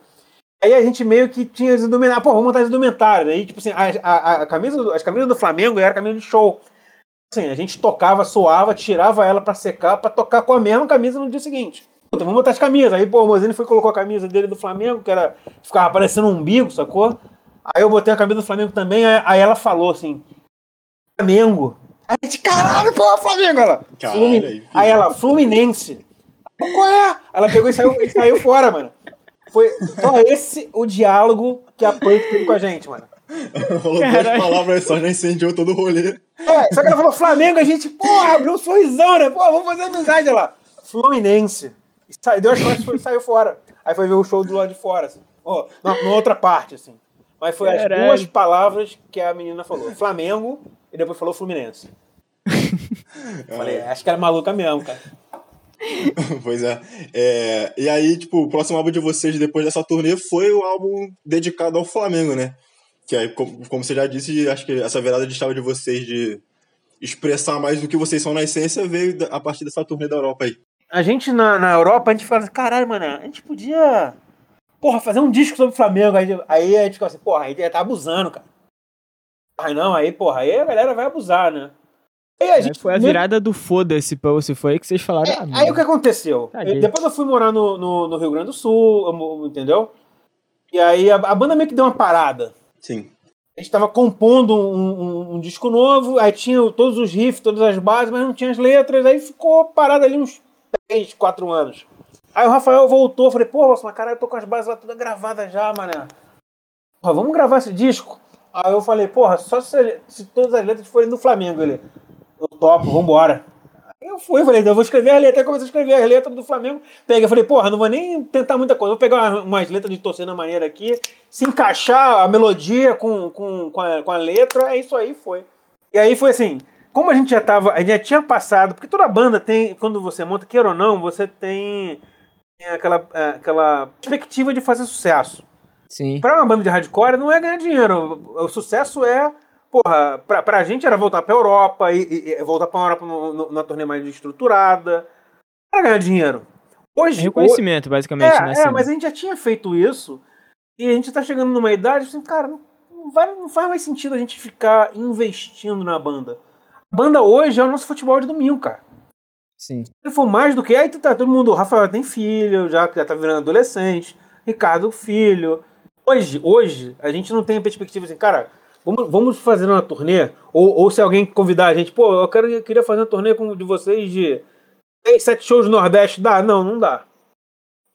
Aí 0.62 0.74
a 0.74 0.82
gente 0.82 1.02
meio 1.02 1.28
que 1.28 1.44
tinha 1.44 1.74
as 1.74 1.80
indumentárias. 1.80 2.22
Pô, 2.22 2.30
vamos 2.30 2.46
montar 2.46 2.60
as 2.60 2.68
indumentárias. 2.68 3.34
Aí, 3.34 3.46
tipo 3.46 3.60
assim, 3.60 3.70
a, 3.70 4.00
a, 4.02 4.42
a 4.42 4.46
camisa, 4.46 4.94
as 4.94 5.02
camisas 5.02 5.28
do 5.28 5.36
Flamengo 5.36 5.78
era 5.80 5.94
camisa 5.94 6.18
de 6.18 6.24
show. 6.24 6.60
Assim, 7.32 7.48
a 7.48 7.54
gente 7.54 7.78
tocava, 7.78 8.24
suava, 8.24 8.74
tirava 8.74 9.24
ela 9.24 9.40
para 9.40 9.54
secar, 9.54 9.96
para 9.96 10.10
tocar 10.10 10.42
com 10.42 10.52
a 10.52 10.60
mesma 10.60 10.86
camisa 10.86 11.18
no 11.18 11.30
dia 11.30 11.40
seguinte. 11.40 11.88
Puta, 12.10 12.24
vamos 12.24 12.38
botar 12.38 12.50
as 12.50 12.58
camisas. 12.58 12.92
Aí, 12.92 13.06
pô, 13.06 13.22
o 13.22 13.26
Mozini 13.26 13.54
foi 13.54 13.64
colocou 13.64 13.90
a 13.90 13.94
camisa 13.94 14.26
dele 14.26 14.48
do 14.48 14.56
Flamengo, 14.56 15.02
que 15.02 15.10
era. 15.10 15.36
ficava 15.62 15.90
parecendo 15.90 16.26
um 16.26 16.32
umbigo, 16.32 16.70
sacou? 16.70 17.18
Aí 17.64 17.82
eu 17.82 17.88
botei 17.88 18.12
a 18.12 18.16
camisa 18.16 18.40
do 18.40 18.46
Flamengo 18.46 18.72
também, 18.72 19.04
aí 19.06 19.38
ela 19.38 19.54
falou 19.54 19.90
assim: 19.90 20.22
Flamengo. 21.16 21.76
Aí 22.08 22.16
a 22.20 22.26
gente, 22.26 22.38
caralho, 22.38 22.92
pô, 22.92 23.16
Flamengo! 23.18 23.60
Ela, 23.60 23.84
caralho, 23.98 24.22
aí, 24.22 24.64
aí 24.74 24.90
ela, 24.90 25.14
Fluminense. 25.14 26.04
Qual 26.58 26.86
é? 26.86 27.16
Ela 27.32 27.48
pegou 27.48 27.70
e 27.70 27.72
saiu, 27.72 27.92
e 28.02 28.10
saiu 28.10 28.40
fora, 28.40 28.70
mano. 28.70 28.92
Foi 29.52 29.68
só 30.00 30.18
esse 30.20 30.68
o 30.72 30.86
diálogo 30.86 31.62
que 31.76 31.84
a 31.84 31.92
Punk 31.92 32.30
teve 32.30 32.44
com 32.44 32.52
a 32.52 32.58
gente, 32.58 32.88
mano. 32.88 33.04
Falou 33.82 34.00
duas 34.00 34.38
palavras 34.38 34.84
só, 34.84 34.98
já 34.98 35.08
incendiou 35.08 35.54
todo 35.54 35.72
o 35.72 35.74
rolê. 35.74 36.18
É, 36.38 36.74
só 36.74 36.80
que 36.80 36.88
ela 36.88 36.96
falou 36.96 37.12
Flamengo, 37.12 37.58
a 37.58 37.64
gente, 37.64 37.88
porra, 37.88 38.34
abriu 38.34 38.54
um 38.54 38.58
sorrisão, 38.58 39.18
né? 39.18 39.30
Pô, 39.30 39.38
vamos 39.38 39.64
fazer 39.64 39.82
amizade 39.82 40.30
lá. 40.30 40.54
Fluminense. 40.82 41.72
Deu 42.40 42.52
as 42.52 42.60
costas 42.60 42.94
e 42.94 42.98
saiu 42.98 43.20
fora. 43.20 43.58
Aí 43.84 43.94
foi 43.94 44.08
ver 44.08 44.14
o 44.14 44.24
show 44.24 44.44
do 44.44 44.54
lado 44.54 44.70
de 44.70 44.74
fora, 44.74 45.06
assim. 45.06 45.20
Oh, 45.44 45.66
na, 45.82 46.02
na 46.02 46.10
outra 46.10 46.34
parte, 46.34 46.74
assim. 46.74 46.94
Mas 47.40 47.56
foi 47.56 47.68
Caralho. 47.68 47.94
as 47.94 48.20
duas 48.20 48.26
palavras 48.26 48.98
que 49.10 49.20
a 49.20 49.32
menina 49.32 49.62
falou. 49.62 49.94
Flamengo 49.94 50.60
e 50.92 50.98
depois 50.98 51.18
falou 51.18 51.32
Fluminense. 51.32 51.88
Falei, 53.48 53.80
acho 53.82 54.02
que 54.02 54.10
era 54.10 54.18
maluca 54.18 54.52
mesmo, 54.52 54.84
cara. 54.84 54.98
pois 56.42 56.62
é. 56.62 56.80
é. 57.14 57.74
E 57.76 57.88
aí, 57.88 58.16
tipo, 58.16 58.42
o 58.42 58.48
próximo 58.48 58.76
álbum 58.76 58.90
de 58.90 59.00
vocês 59.00 59.38
depois 59.38 59.64
dessa 59.64 59.82
turnê 59.82 60.16
foi 60.16 60.52
o 60.52 60.62
álbum 60.62 61.10
dedicado 61.24 61.78
ao 61.78 61.84
Flamengo, 61.84 62.34
né? 62.34 62.54
Que 63.06 63.16
aí, 63.16 63.28
como, 63.30 63.64
você 63.82 63.94
já 63.94 64.06
disse, 64.06 64.48
acho 64.48 64.66
que 64.66 64.80
essa 64.80 65.00
virada 65.00 65.26
de 65.26 65.34
chave 65.34 65.54
de 65.54 65.60
vocês 65.60 66.06
de 66.06 66.40
expressar 67.00 67.58
mais 67.58 67.80
do 67.80 67.88
que 67.88 67.96
vocês 67.96 68.22
são 68.22 68.34
na 68.34 68.42
essência 68.42 68.86
veio 68.86 69.16
a 69.30 69.40
partir 69.40 69.64
dessa 69.64 69.84
turnê 69.84 70.06
da 70.06 70.16
Europa 70.16 70.44
aí. 70.44 70.56
A 70.90 71.02
gente 71.02 71.32
na, 71.32 71.58
na 71.58 71.72
Europa, 71.72 72.10
a 72.10 72.14
gente 72.14 72.26
fala 72.26 72.42
assim, 72.42 72.52
caralho, 72.52 72.86
mano, 72.86 73.04
a 73.04 73.20
gente 73.20 73.42
podia, 73.42 74.12
porra, 74.80 75.00
fazer 75.00 75.20
um 75.20 75.30
disco 75.30 75.56
sobre 75.56 75.72
o 75.72 75.76
Flamengo. 75.76 76.16
Aí, 76.16 76.28
aí 76.46 76.76
a 76.76 76.84
gente 76.84 76.94
fica 76.94 77.06
assim, 77.06 77.18
porra, 77.18 77.44
aí 77.44 77.70
tá 77.70 77.80
abusando, 77.80 78.30
cara. 78.30 78.44
Aí 79.56 79.74
não, 79.74 79.94
aí, 79.94 80.12
porra, 80.12 80.40
aí 80.40 80.58
a 80.58 80.64
galera 80.64 80.94
vai 80.94 81.06
abusar, 81.06 81.52
né? 81.52 81.70
Aí 82.40 82.50
a 82.52 82.60
gente, 82.62 82.78
foi 82.78 82.94
a 82.94 82.98
virada 82.98 83.38
do 83.38 83.52
foda-se 83.52 84.16
pra 84.16 84.32
você, 84.32 84.54
foi 84.54 84.72
aí 84.72 84.80
que 84.80 84.86
vocês 84.86 85.02
falaram. 85.02 85.30
É, 85.30 85.36
ah, 85.36 85.60
aí 85.60 85.70
o 85.70 85.74
que 85.74 85.80
aconteceu? 85.80 86.50
Eu, 86.54 86.80
depois 86.80 87.04
eu 87.04 87.10
fui 87.10 87.26
morar 87.26 87.52
no, 87.52 87.76
no, 87.76 88.08
no, 88.08 88.16
Rio 88.16 88.30
Grande 88.30 88.46
do 88.46 88.52
Sul, 88.54 89.46
entendeu? 89.46 89.92
E 90.72 90.78
aí 90.78 91.10
a, 91.10 91.16
a, 91.16 91.34
banda 91.34 91.54
meio 91.54 91.68
que 91.68 91.74
deu 91.74 91.84
uma 91.84 91.94
parada. 91.94 92.54
Sim. 92.80 93.10
A 93.58 93.60
gente 93.60 93.70
tava 93.70 93.86
compondo 93.88 94.56
um, 94.56 95.02
um, 95.02 95.34
um, 95.34 95.40
disco 95.40 95.68
novo, 95.68 96.18
aí 96.18 96.32
tinha 96.32 96.58
todos 96.72 96.96
os 96.96 97.12
riffs, 97.12 97.40
todas 97.40 97.60
as 97.60 97.76
bases, 97.76 98.10
mas 98.10 98.22
não 98.22 98.32
tinha 98.32 98.50
as 98.50 98.56
letras, 98.56 99.04
aí 99.04 99.20
ficou 99.20 99.66
parado 99.66 100.06
ali 100.06 100.16
uns 100.16 100.40
3, 100.88 101.12
4 101.12 101.50
anos. 101.50 101.86
Aí 102.34 102.46
o 102.46 102.50
Rafael 102.50 102.88
voltou, 102.88 103.30
falei, 103.30 103.46
pô, 103.46 103.68
mas 103.68 103.94
cara, 103.94 104.12
eu 104.12 104.16
tô 104.16 104.26
com 104.26 104.36
as 104.36 104.44
bases 104.44 104.66
lá 104.66 104.76
todas 104.76 104.96
gravadas 104.96 105.52
já, 105.52 105.74
mané. 105.76 106.06
Pô, 107.02 107.12
vamos 107.12 107.32
gravar 107.32 107.58
esse 107.58 107.72
disco? 107.72 108.18
Aí 108.52 108.72
eu 108.72 108.80
falei, 108.80 109.08
porra, 109.08 109.36
só 109.36 109.60
se, 109.60 110.00
se 110.08 110.24
todas 110.24 110.54
as 110.54 110.64
letras 110.64 110.86
forem 110.86 111.10
do 111.10 111.18
Flamengo. 111.18 111.60
Ele, 111.60 111.80
eu 112.40 112.48
topo, 112.48 112.90
vambora. 112.90 113.44
Eu 114.00 114.18
fui, 114.18 114.44
falei, 114.44 114.66
eu 114.66 114.74
vou 114.74 114.82
escrever 114.82 115.10
a 115.10 115.18
letra. 115.18 115.40
Aí 115.42 115.44
comecei 115.44 115.64
a 115.64 115.68
escrever 115.68 115.92
as 115.94 116.08
letras 116.08 116.34
do 116.34 116.42
Flamengo. 116.42 116.80
Peguei, 117.06 117.28
falei, 117.28 117.44
porra, 117.44 117.70
não 117.70 117.76
vou 117.76 117.86
nem 117.86 118.24
tentar 118.24 118.56
muita 118.56 118.74
coisa. 118.74 118.92
Vou 118.92 118.98
pegar 118.98 119.42
umas 119.42 119.68
letras 119.68 119.90
de 119.90 119.98
torcendo 119.98 120.34
maneira 120.34 120.64
aqui, 120.64 120.98
se 121.28 121.44
encaixar 121.44 122.20
a 122.20 122.28
melodia 122.28 122.94
com, 122.94 123.28
com, 123.30 123.70
com, 123.70 123.80
a, 123.80 124.02
com 124.02 124.10
a 124.10 124.16
letra, 124.16 124.74
é 124.74 124.78
isso 124.78 124.96
aí, 124.96 125.12
foi. 125.12 125.44
E 125.92 125.98
aí 125.98 126.16
foi 126.16 126.30
assim, 126.30 126.58
como 126.92 127.10
a 127.10 127.14
gente 127.14 127.30
já 127.30 127.40
tava, 127.40 127.72
a 127.72 127.78
gente 127.80 127.88
já 127.88 127.98
tinha 127.98 128.22
passado, 128.22 128.74
porque 128.74 128.88
toda 128.88 129.06
banda 129.06 129.38
tem, 129.38 129.74
quando 129.74 130.00
você 130.00 130.24
monta, 130.24 130.46
queira 130.46 130.70
ou 130.70 130.74
não, 130.74 131.00
você 131.00 131.26
tem 131.26 132.00
aquela, 132.72 133.06
é, 133.14 133.28
aquela 133.30 133.88
perspectiva 134.00 134.52
de 134.54 134.60
fazer 134.60 134.84
sucesso. 134.86 135.44
Sim. 135.88 136.20
Pra 136.20 136.36
uma 136.36 136.46
banda 136.46 136.62
de 136.62 136.68
hardcore 136.68 137.16
não 137.16 137.30
é 137.30 137.40
ganhar 137.40 137.58
dinheiro. 137.58 138.22
O 138.36 138.48
sucesso 138.48 139.04
é. 139.04 139.32
Porra, 139.70 140.18
pra, 140.26 140.42
pra 140.42 140.64
gente 140.64 140.84
era 140.86 140.96
voltar 140.96 141.22
pra 141.22 141.34
Europa 141.34 141.92
e, 141.92 142.02
e- 142.32 142.42
voltar 142.44 142.66
pra 142.66 142.80
Europa 142.80 143.06
no, 143.06 143.32
no, 143.32 143.52
na 143.52 143.62
turnê 143.62 143.84
mais 143.84 144.04
estruturada. 144.06 145.06
Pra 145.70 145.82
ganhar 145.82 145.98
dinheiro. 145.98 146.46
Hoje. 146.96 147.20
É 147.20 147.22
reconhecimento, 147.22 147.88
basicamente, 147.88 148.34
É, 148.34 148.42
né? 148.42 148.48
é, 148.48 148.52
assim. 148.52 148.70
mas 148.70 148.88
a 148.88 148.92
gente 148.92 149.02
já 149.02 149.12
tinha 149.12 149.36
feito 149.36 149.76
isso 149.76 150.20
e 150.78 150.88
a 150.88 150.92
gente 150.92 151.12
tá 151.12 151.22
chegando 151.22 151.52
numa 151.52 151.72
idade 151.72 152.06
assim, 152.06 152.20
cara, 152.20 152.48
não, 152.48 152.60
não 152.90 153.10
vai, 153.12 153.32
não 153.34 153.48
faz 153.48 153.68
mais 153.68 153.82
sentido 153.82 154.14
a 154.14 154.18
gente 154.18 154.40
ficar 154.40 154.90
investindo 154.96 155.84
na 155.84 155.98
banda. 155.98 156.38
A 156.92 156.96
banda 156.96 157.22
hoje 157.22 157.60
é 157.60 157.64
o 157.64 157.70
nosso 157.70 157.86
futebol 157.86 158.18
de 158.20 158.26
domingo, 158.26 158.58
cara. 158.58 158.80
Sim. 159.56 159.84
Se 159.84 160.10
for 160.12 160.26
mais 160.26 160.54
do 160.54 160.62
que. 160.64 160.74
Aí 160.74 160.88
tá 160.88 161.14
todo 161.14 161.28
mundo. 161.28 161.50
O 161.52 161.54
Rafael 161.54 161.88
tem 161.88 162.02
filho, 162.02 162.68
já, 162.68 162.90
já 162.92 163.04
tá 163.04 163.14
virando 163.14 163.38
adolescente. 163.38 164.18
Ricardo, 164.44 164.90
filho. 164.90 165.62
Hoje, 166.04 166.40
hoje, 166.42 166.96
a 166.98 167.12
gente 167.12 167.32
não 167.32 167.44
tem 167.44 167.58
a 167.58 167.60
perspectiva 167.60 168.06
assim, 168.06 168.16
cara, 168.16 168.50
vamos, 168.84 169.10
vamos 169.10 169.38
fazer 169.38 169.66
uma 169.66 169.82
turnê. 169.82 170.30
Ou, 170.52 170.74
ou 170.74 170.90
se 170.90 171.00
alguém 171.00 171.24
convidar 171.24 171.66
a 171.66 171.74
gente, 171.74 171.92
pô, 171.92 172.22
eu, 172.22 172.28
quero, 172.28 172.48
eu 172.48 172.62
queria 172.62 172.82
fazer 172.82 173.00
uma 173.00 173.06
turnê 173.06 173.34
com, 173.34 173.54
de 173.54 173.64
vocês 173.64 174.10
de 174.10 174.40
6, 175.06 175.22
7 175.22 175.44
shows 175.44 175.66
no 175.66 175.72
Nordeste. 175.72 176.20
Dá? 176.20 176.42
Não, 176.42 176.64
não 176.64 176.78
dá. 176.78 177.04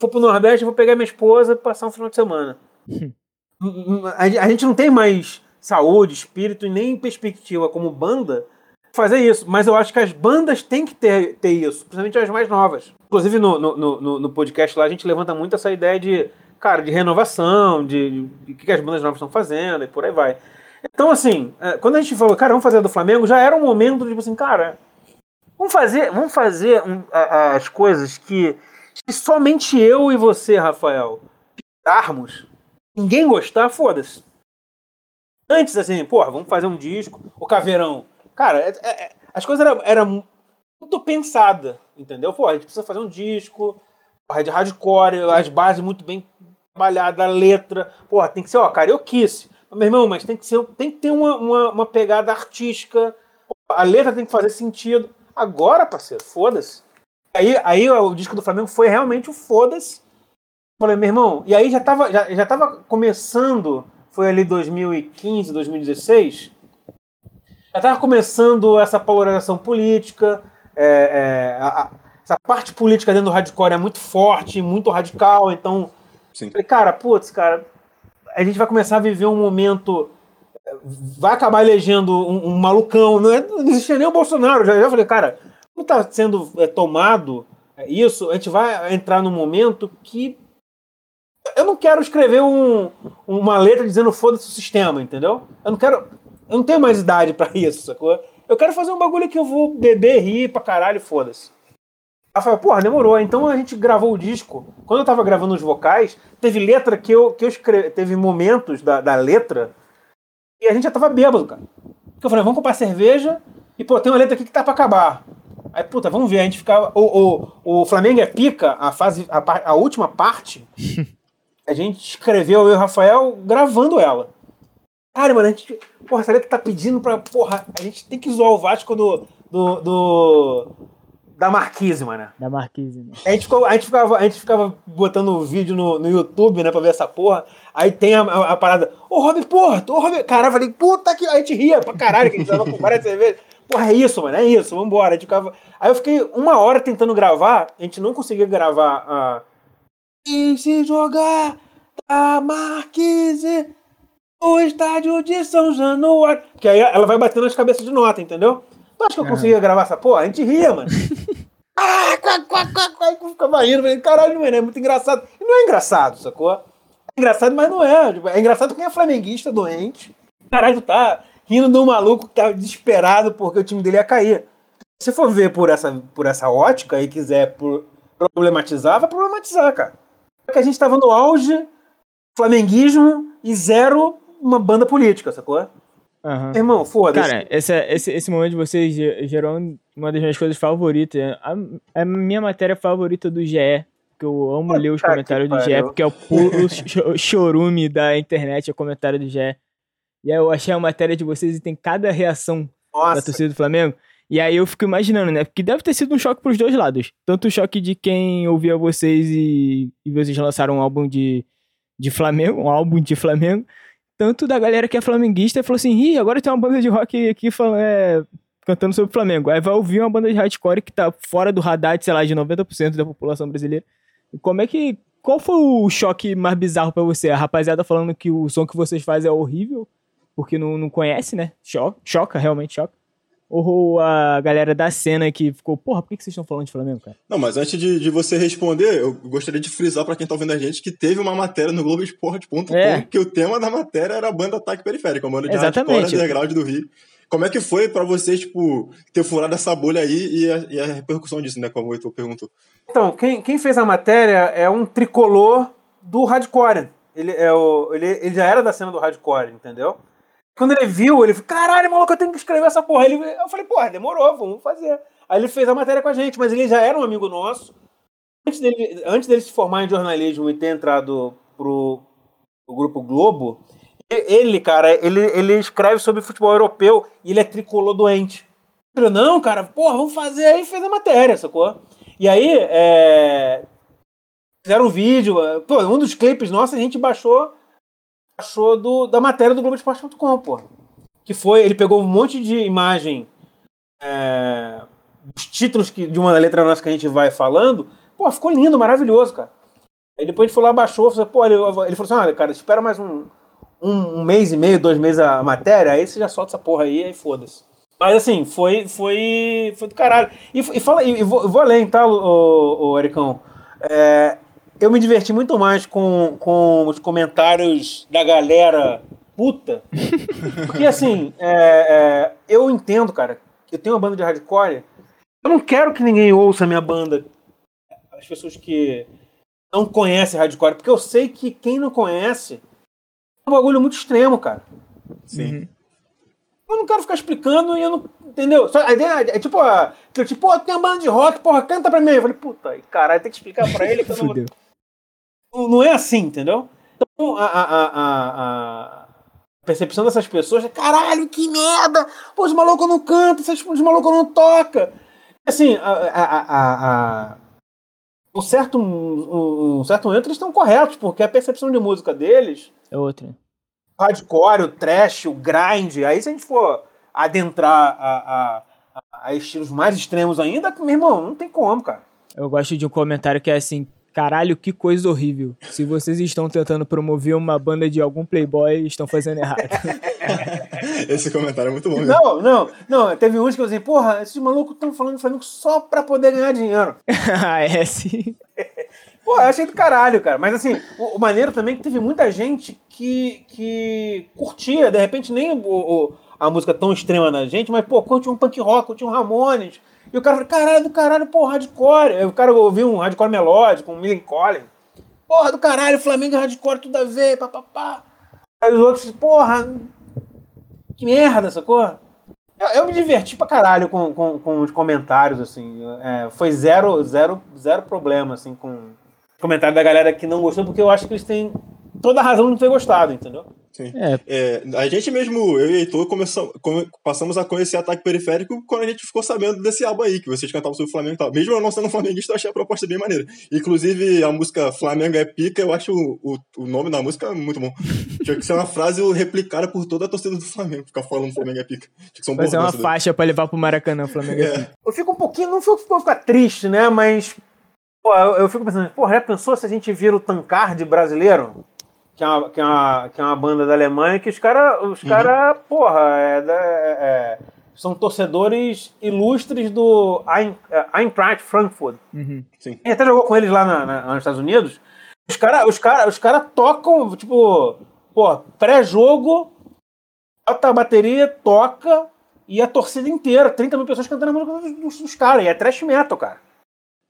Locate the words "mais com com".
315.57-316.87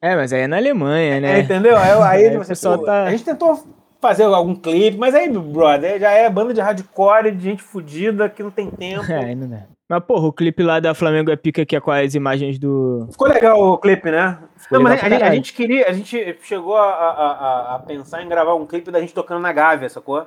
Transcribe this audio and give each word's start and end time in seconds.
É, 0.01 0.15
mas 0.15 0.31
aí 0.33 0.41
é 0.41 0.47
na 0.47 0.57
Alemanha, 0.57 1.19
né? 1.19 1.37
É, 1.37 1.39
entendeu? 1.39 1.77
Aí, 1.77 1.91
aí, 1.91 2.27
aí 2.29 2.37
você, 2.37 2.55
pô, 2.67 2.77
tá... 2.79 3.03
A 3.03 3.11
gente 3.11 3.25
tentou 3.25 3.63
fazer 4.07 4.23
algum 4.23 4.55
clipe, 4.55 4.97
mas 4.97 5.15
aí, 5.15 5.29
brother, 5.29 5.99
já 5.99 6.11
é 6.11 6.29
banda 6.29 6.53
de 6.53 6.61
hardcore, 6.61 7.31
de 7.31 7.43
gente 7.43 7.63
fodida 7.63 8.29
que 8.29 8.43
não 8.43 8.51
tem 8.51 8.69
tempo. 8.69 9.05
É, 9.15 9.17
ainda 9.17 9.47
não. 9.47 9.75
Mas, 9.87 10.03
porra, 10.03 10.27
o 10.27 10.33
clipe 10.33 10.63
lá 10.63 10.79
da 10.79 10.95
Flamengo 10.95 11.29
é 11.31 11.35
pica 11.35 11.63
que 11.63 11.75
é 11.75 11.79
com 11.79 11.91
as 11.91 12.15
imagens 12.15 12.57
do. 12.57 13.07
Ficou 13.11 13.27
legal 13.27 13.59
o 13.59 13.77
clipe, 13.77 14.09
né? 14.09 14.39
Não, 14.71 14.81
mas 14.81 15.03
a, 15.03 15.09
gente, 15.09 15.23
a, 15.23 15.31
gente 15.31 15.53
queria, 15.53 15.87
a 15.87 15.93
gente 15.93 16.37
chegou 16.41 16.75
a, 16.75 16.89
a, 16.89 17.75
a, 17.75 17.79
pensar 17.79 18.23
em 18.23 18.27
gravar 18.27 18.55
um 18.55 18.65
clipe 18.65 18.89
da 18.89 18.99
gente 18.99 19.13
tocando 19.13 19.41
na 19.41 19.53
Gávea, 19.53 19.87
sacou? 19.87 20.25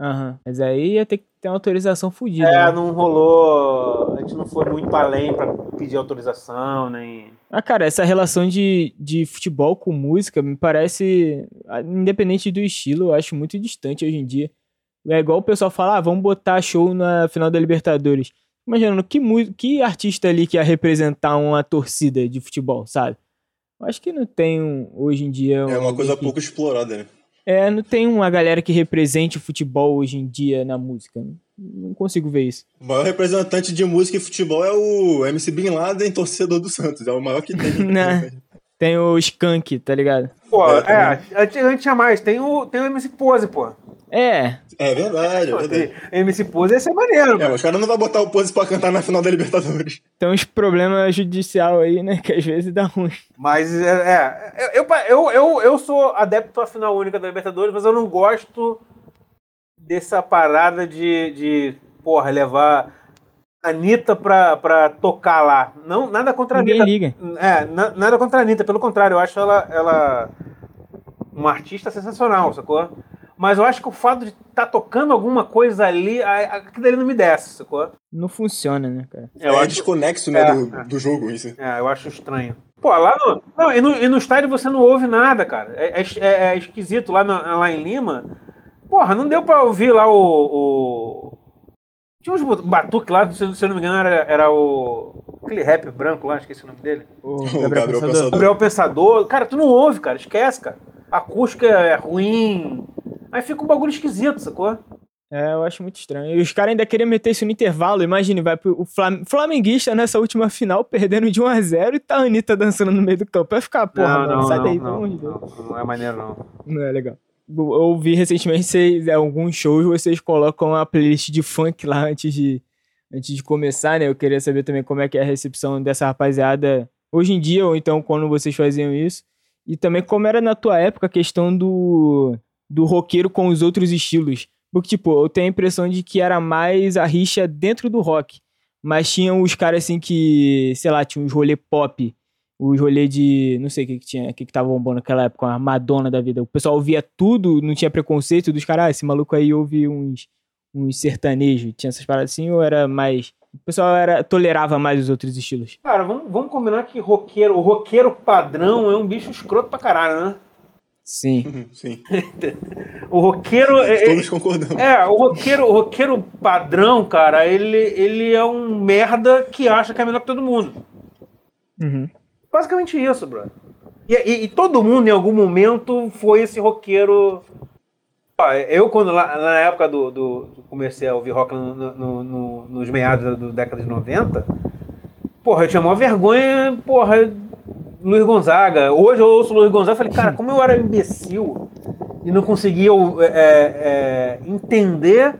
Aham. 0.00 0.30
Uhum. 0.30 0.38
Mas 0.44 0.60
aí 0.60 0.94
ia 0.94 1.06
ter 1.06 1.18
que 1.18 1.24
ter 1.40 1.48
uma 1.48 1.54
autorização 1.54 2.10
fodida. 2.10 2.48
É, 2.48 2.66
né? 2.66 2.72
não 2.72 2.92
rolou. 2.92 4.14
A 4.16 4.20
gente 4.20 4.34
não 4.34 4.46
foi 4.46 4.64
muito 4.66 4.94
além 4.94 5.32
pra 5.32 5.46
pedir 5.76 5.96
autorização, 5.96 6.90
nem. 6.90 7.32
Ah, 7.50 7.62
cara, 7.62 7.86
essa 7.86 8.04
relação 8.04 8.48
de, 8.48 8.94
de 8.98 9.24
futebol 9.26 9.76
com 9.76 9.92
música 9.92 10.42
me 10.42 10.56
parece, 10.56 11.46
ah, 11.68 11.80
independente 11.80 12.50
do 12.50 12.60
estilo, 12.60 13.06
eu 13.06 13.14
acho 13.14 13.34
muito 13.34 13.58
distante 13.58 14.04
hoje 14.04 14.16
em 14.16 14.26
dia. 14.26 14.50
É 15.06 15.18
igual 15.18 15.38
o 15.38 15.42
pessoal 15.42 15.70
fala, 15.70 15.98
ah, 15.98 16.00
vamos 16.00 16.22
botar 16.22 16.62
show 16.62 16.94
na 16.94 17.28
final 17.28 17.50
da 17.50 17.60
Libertadores. 17.60 18.32
Imaginando, 18.66 19.04
que, 19.04 19.20
que 19.52 19.82
artista 19.82 20.28
ali 20.28 20.46
que 20.46 20.56
ia 20.56 20.62
representar 20.62 21.36
uma 21.36 21.62
torcida 21.62 22.26
de 22.26 22.40
futebol, 22.40 22.86
sabe? 22.86 23.18
Eu 23.78 23.86
acho 23.86 24.00
que 24.00 24.12
não 24.12 24.24
tem 24.24 24.62
um, 24.62 24.90
hoje 24.94 25.24
em 25.24 25.30
dia. 25.30 25.58
é 25.58 25.78
uma 25.78 25.94
coisa 25.94 26.16
que... 26.16 26.22
pouco 26.22 26.38
explorada, 26.38 26.96
né? 26.96 27.06
É, 27.46 27.70
não 27.70 27.82
tem 27.82 28.06
uma 28.06 28.30
galera 28.30 28.62
que 28.62 28.72
represente 28.72 29.36
o 29.36 29.40
futebol 29.40 29.96
hoje 29.96 30.16
em 30.16 30.26
dia 30.26 30.64
na 30.64 30.78
música. 30.78 31.20
Não 31.56 31.94
consigo 31.94 32.30
ver 32.30 32.44
isso. 32.44 32.64
O 32.80 32.86
maior 32.86 33.04
representante 33.04 33.72
de 33.72 33.84
música 33.84 34.16
e 34.16 34.20
futebol 34.20 34.64
é 34.64 34.72
o 34.72 35.24
MC 35.26 35.50
Bin 35.50 35.70
Laden, 35.70 36.10
torcedor 36.10 36.58
do 36.58 36.68
Santos. 36.68 37.06
É 37.06 37.12
o 37.12 37.20
maior 37.20 37.42
que 37.42 37.56
tem. 37.56 37.72
né? 37.84 38.32
Tem 38.78 38.98
o 38.98 39.16
Skank, 39.18 39.78
tá 39.78 39.94
ligado? 39.94 40.30
Pô, 40.50 40.66
é, 40.80 41.20
é 41.32 41.60
antes 41.62 41.82
tinha 41.82 41.94
mais. 41.94 42.20
Tem 42.20 42.40
o, 42.40 42.66
tem 42.66 42.80
o 42.80 42.86
MC 42.86 43.08
Pose, 43.10 43.46
pô. 43.46 43.72
É. 44.10 44.58
É 44.78 44.94
verdade, 44.94 45.52
é 45.52 45.56
verdade. 45.56 45.92
MC 46.12 46.44
Pose 46.44 46.74
ia 46.74 46.80
ser 46.80 46.92
maneiro, 46.92 47.40
É, 47.40 47.50
os 47.52 47.62
caras 47.62 47.80
não 47.80 47.86
vão 47.86 47.98
botar 47.98 48.20
o 48.20 48.30
Pose 48.30 48.52
pra 48.52 48.66
cantar 48.66 48.92
na 48.92 49.02
final 49.02 49.22
da 49.22 49.30
Libertadores. 49.30 50.00
Tem 50.18 50.28
uns 50.28 50.44
problemas 50.44 51.14
judicial 51.14 51.80
aí, 51.80 52.02
né? 52.02 52.20
Que 52.22 52.32
às 52.32 52.44
vezes 52.44 52.72
dá 52.72 52.84
ruim. 52.84 53.12
Mas 53.36 53.72
é, 53.74 54.52
é, 54.56 54.78
eu, 54.78 54.86
eu, 55.08 55.30
eu, 55.30 55.62
eu 55.62 55.78
sou 55.78 56.12
adepto 56.14 56.60
à 56.60 56.66
final 56.66 56.96
única 56.96 57.18
da 57.18 57.28
Libertadores, 57.28 57.72
mas 57.72 57.84
eu 57.84 57.92
não 57.92 58.06
gosto 58.06 58.80
dessa 59.80 60.22
parada 60.22 60.86
de, 60.86 61.32
de 61.32 61.74
porra, 62.02 62.30
levar 62.30 63.03
Anitta 63.64 64.14
pra, 64.14 64.56
pra 64.56 64.90
tocar 64.90 65.40
lá. 65.42 65.72
Não, 65.86 66.10
nada 66.10 66.32
contra 66.34 66.58
a 66.58 66.62
Ninguém 66.62 66.80
Anitta. 66.82 66.90
liga. 66.90 67.14
É, 67.38 67.64
na- 67.64 67.90
nada 67.92 68.18
contra 68.18 68.38
a 68.38 68.42
Anitta, 68.42 68.62
pelo 68.64 68.78
contrário, 68.78 69.14
eu 69.14 69.18
acho 69.18 69.38
ela, 69.40 69.66
ela 69.70 70.30
uma 71.32 71.50
artista 71.50 71.90
sensacional, 71.90 72.52
sacou? 72.52 72.90
Mas 73.36 73.58
eu 73.58 73.64
acho 73.64 73.82
que 73.82 73.88
o 73.88 73.92
fato 73.92 74.24
de 74.26 74.34
estar 74.48 74.66
tocando 74.66 75.12
alguma 75.12 75.44
coisa 75.44 75.84
ali, 75.86 76.22
aquilo 76.22 76.86
ali 76.86 76.96
não 76.96 77.04
me 77.04 77.14
desce, 77.14 77.50
sacou? 77.54 77.90
Não 78.12 78.28
funciona, 78.28 78.88
né, 78.88 79.04
cara? 79.10 79.28
É, 79.40 79.48
Eu 79.48 79.56
acho- 79.58 79.68
desconexo, 79.68 80.30
né, 80.30 80.40
É, 80.42 80.54
do, 80.54 80.76
é. 80.76 80.84
do 80.84 80.98
jogo, 81.00 81.30
isso. 81.30 81.52
É, 81.58 81.80
eu 81.80 81.88
acho 81.88 82.06
estranho. 82.06 82.54
Pô, 82.80 82.90
lá 82.90 83.16
no. 83.18 83.42
Não, 83.56 83.72
e 83.72 83.80
no, 83.80 83.90
e 83.96 84.08
no 84.08 84.18
estádio 84.18 84.48
você 84.48 84.68
não 84.70 84.80
ouve 84.80 85.06
nada, 85.06 85.44
cara. 85.44 85.72
É, 85.74 86.00
é- 86.00 86.04
é- 86.20 86.44
é 86.52 86.56
esquisito 86.56 87.10
lá, 87.10 87.24
na- 87.24 87.56
lá 87.56 87.70
em 87.70 87.82
Lima. 87.82 88.24
Porra, 88.88 89.14
não 89.14 89.26
deu 89.26 89.42
pra 89.42 89.62
ouvir 89.64 89.90
lá 89.90 90.06
o. 90.06 90.14
o- 91.32 91.38
Tinha 92.24 92.34
uns 92.34 92.60
batuques 92.62 93.10
lá, 93.10 93.30
se, 93.30 93.54
se 93.54 93.62
eu 93.62 93.68
não 93.68 93.76
me 93.76 93.82
engano, 93.82 93.98
era, 93.98 94.24
era 94.32 94.50
o. 94.50 95.22
Aquele 95.44 95.62
rap 95.62 95.90
branco 95.90 96.26
lá, 96.26 96.38
esqueci 96.38 96.64
o 96.64 96.66
nome 96.66 96.80
dele. 96.80 97.02
O 97.22 97.42
O 97.42 97.44
Gabriel 97.60 97.68
Gabriel 97.68 97.86
Pensador. 97.86 98.00
Pensador. 98.00 98.30
Gabriel 98.30 98.56
Pensador. 98.56 99.26
Cara, 99.26 99.44
tu 99.44 99.58
não 99.58 99.66
ouve, 99.66 100.00
cara, 100.00 100.16
esquece, 100.16 100.58
cara. 100.58 100.78
A 101.12 101.18
acústica 101.18 101.66
é 101.66 101.94
ruim. 101.96 102.86
Aí 103.30 103.42
fica 103.42 103.62
um 103.62 103.66
bagulho 103.66 103.90
esquisito, 103.90 104.40
sacou? 104.40 104.78
É, 105.30 105.52
eu 105.52 105.64
acho 105.64 105.82
muito 105.82 105.96
estranho. 105.96 106.34
E 106.34 106.40
os 106.40 106.50
caras 106.50 106.70
ainda 106.70 106.86
queriam 106.86 107.06
meter 107.08 107.30
isso 107.30 107.44
no 107.44 107.50
intervalo. 107.50 108.02
Imagine, 108.02 108.40
vai 108.40 108.56
pro 108.56 108.80
o 108.80 108.86
Flam... 108.86 109.22
Flamenguista 109.26 109.94
nessa 109.94 110.18
última 110.18 110.48
final, 110.48 110.82
perdendo 110.82 111.30
de 111.30 111.42
1x0 111.42 111.94
e 111.96 112.00
tá 112.00 112.16
a 112.16 112.20
Anitta 112.20 112.56
dançando 112.56 112.90
no 112.90 113.02
meio 113.02 113.18
do 113.18 113.26
campo. 113.26 113.48
Vai 113.50 113.60
ficar, 113.60 113.86
porra, 113.86 114.20
mano, 114.20 114.44
sai 114.44 114.62
daí, 114.62 114.78
pelo 114.78 114.84
não, 114.84 114.94
amor 114.96 115.08
de 115.10 115.18
Deus. 115.18 115.58
não, 115.58 115.64
não 115.66 115.78
é 115.78 115.84
maneiro, 115.84 116.16
não. 116.16 116.46
Não 116.64 116.82
é 116.82 116.90
legal. 116.90 117.18
Eu 117.48 117.72
eu 117.74 117.98
vi 117.98 118.14
recentemente 118.14 118.64
vocês, 118.64 119.06
em 119.06 119.12
alguns 119.12 119.54
shows 119.54 119.84
vocês 119.84 120.20
colocam 120.20 120.74
a 120.74 120.86
playlist 120.86 121.30
de 121.30 121.42
funk 121.42 121.86
lá 121.86 122.06
antes 122.06 122.32
de, 122.32 122.62
antes 123.12 123.34
de 123.36 123.42
começar, 123.42 124.00
né? 124.00 124.08
Eu 124.08 124.14
queria 124.14 124.40
saber 124.40 124.62
também 124.62 124.82
como 124.82 125.00
é 125.00 125.08
que 125.08 125.18
é 125.18 125.22
a 125.22 125.24
recepção 125.24 125.82
dessa 125.82 126.06
rapaziada 126.06 126.88
hoje 127.12 127.32
em 127.32 127.40
dia, 127.40 127.66
ou 127.66 127.76
então 127.76 128.02
quando 128.02 128.28
vocês 128.28 128.54
faziam 128.54 128.94
isso. 128.94 129.22
E 129.66 129.76
também 129.76 130.02
como 130.02 130.26
era 130.26 130.40
na 130.40 130.54
tua 130.54 130.78
época 130.78 131.06
a 131.06 131.08
questão 131.08 131.56
do, 131.56 132.36
do 132.68 132.84
roqueiro 132.84 133.30
com 133.30 133.48
os 133.48 133.62
outros 133.62 133.92
estilos. 133.92 134.46
Porque, 134.72 134.88
tipo, 134.88 135.24
eu 135.24 135.28
tenho 135.28 135.46
a 135.46 135.50
impressão 135.50 135.88
de 135.88 136.02
que 136.02 136.20
era 136.20 136.40
mais 136.40 136.96
a 136.96 137.06
rixa 137.06 137.46
dentro 137.46 137.88
do 137.88 138.00
rock. 138.00 138.40
Mas 138.82 139.10
tinham 139.12 139.40
os 139.40 139.54
caras 139.54 139.84
assim 139.84 139.98
que, 139.98 140.74
sei 140.76 140.90
lá, 140.90 141.04
tinha 141.04 141.24
uns 141.24 141.32
rolê 141.32 141.56
pop 141.56 142.14
os 142.70 142.80
rolês 142.80 143.08
de. 143.10 143.58
Não 143.60 143.68
sei 143.70 143.84
o 143.84 143.86
que, 143.86 143.98
que 143.98 144.06
tinha, 144.06 144.30
o 144.30 144.34
que, 144.34 144.44
que 144.46 144.52
tava 144.52 144.68
bombando 144.68 144.96
naquela 144.96 145.24
época, 145.24 145.46
a 145.46 145.58
Madonna 145.58 146.10
da 146.10 146.20
vida. 146.20 146.42
O 146.42 146.46
pessoal 146.46 146.74
ouvia 146.74 147.04
tudo, 147.16 147.60
não 147.62 147.74
tinha 147.74 147.90
preconceito 147.90 148.52
dos 148.52 148.64
caras, 148.64 148.84
ah, 148.86 148.90
esse 148.90 149.04
maluco 149.04 149.34
aí 149.36 149.52
ouve 149.52 149.86
uns, 149.88 150.28
uns 150.74 151.00
sertanejos. 151.00 151.72
Tinha 151.76 151.88
essas 151.88 152.04
paradas 152.04 152.30
assim, 152.32 152.50
ou 152.50 152.62
era 152.62 152.86
mais. 152.88 153.32
O 153.52 153.58
pessoal 153.64 153.94
era, 153.94 154.24
tolerava 154.24 154.78
mais 154.78 154.98
os 155.00 155.08
outros 155.08 155.36
estilos. 155.36 155.78
Cara, 155.82 156.02
vamos, 156.02 156.24
vamos 156.30 156.50
combinar 156.50 156.82
que 156.84 156.98
roqueiro, 156.98 157.56
o 157.56 157.60
roqueiro 157.60 158.10
padrão 158.10 158.90
é 158.90 158.96
um 158.96 159.06
bicho 159.06 159.30
escroto 159.30 159.68
pra 159.70 159.78
caralho, 159.78 160.24
né? 160.24 160.34
Sim. 161.04 161.44
Uhum, 161.46 161.64
Sim, 161.72 162.02
O 163.10 163.20
roqueiro. 163.20 163.78
é- 163.82 164.06
todos 164.06 164.28
concordamos. 164.28 164.76
É, 164.82 165.04
o 165.06 165.14
roqueiro, 165.16 165.66
o 165.66 165.72
roqueiro 165.72 166.22
padrão, 166.40 167.04
cara, 167.04 167.46
ele, 167.46 167.76
ele 167.76 168.32
é 168.32 168.42
um 168.44 168.80
merda 168.82 169.42
que 169.44 169.68
acha 169.68 169.92
que 169.92 170.00
é 170.00 170.04
melhor 170.04 170.20
que 170.20 170.26
todo 170.26 170.40
mundo. 170.42 170.72
Uhum. 171.80 172.08
Basicamente 172.58 172.96
isso, 173.04 173.26
brother. 173.26 173.50
E, 174.08 174.14
e- 174.14 174.44
e 174.44 174.48
todo 174.48 174.80
mundo, 174.80 175.08
em 175.08 175.10
algum 175.10 175.32
momento, 175.32 176.08
foi 176.10 176.42
esse 176.42 176.60
roqueiro. 176.60 177.42
Eu, 178.68 178.88
quando 178.90 179.10
lá, 179.10 179.36
na 179.36 179.58
época 179.58 179.88
do, 179.88 180.08
do, 180.12 180.48
comecei 180.70 181.08
a 181.08 181.14
ouvir 181.16 181.32
rock 181.32 181.52
no- 181.52 181.74
no- 181.74 182.22
no- 182.22 182.64
nos 182.68 182.88
meados 182.90 183.36
da 183.40 183.48
década 183.48 183.82
de 183.82 183.88
90, 183.88 184.46
porra, 185.42 185.64
eu 185.64 185.68
tinha 185.68 185.82
maior 185.82 185.96
vergonha, 185.96 186.78
porra, 186.86 187.16
Luiz 188.00 188.22
Gonzaga. 188.24 188.92
Hoje 188.92 189.20
eu 189.20 189.26
ouço 189.26 189.52
Luiz 189.52 189.72
Gonzaga 189.72 189.94
e 189.94 189.98
falei, 189.98 190.12
cara, 190.12 190.32
como 190.32 190.52
eu 190.52 190.62
era 190.62 190.76
imbecil 190.76 191.68
e 192.24 192.30
não 192.30 192.42
conseguia 192.42 192.90
é, 193.20 193.26
é, 193.26 194.40
entender 194.46 195.34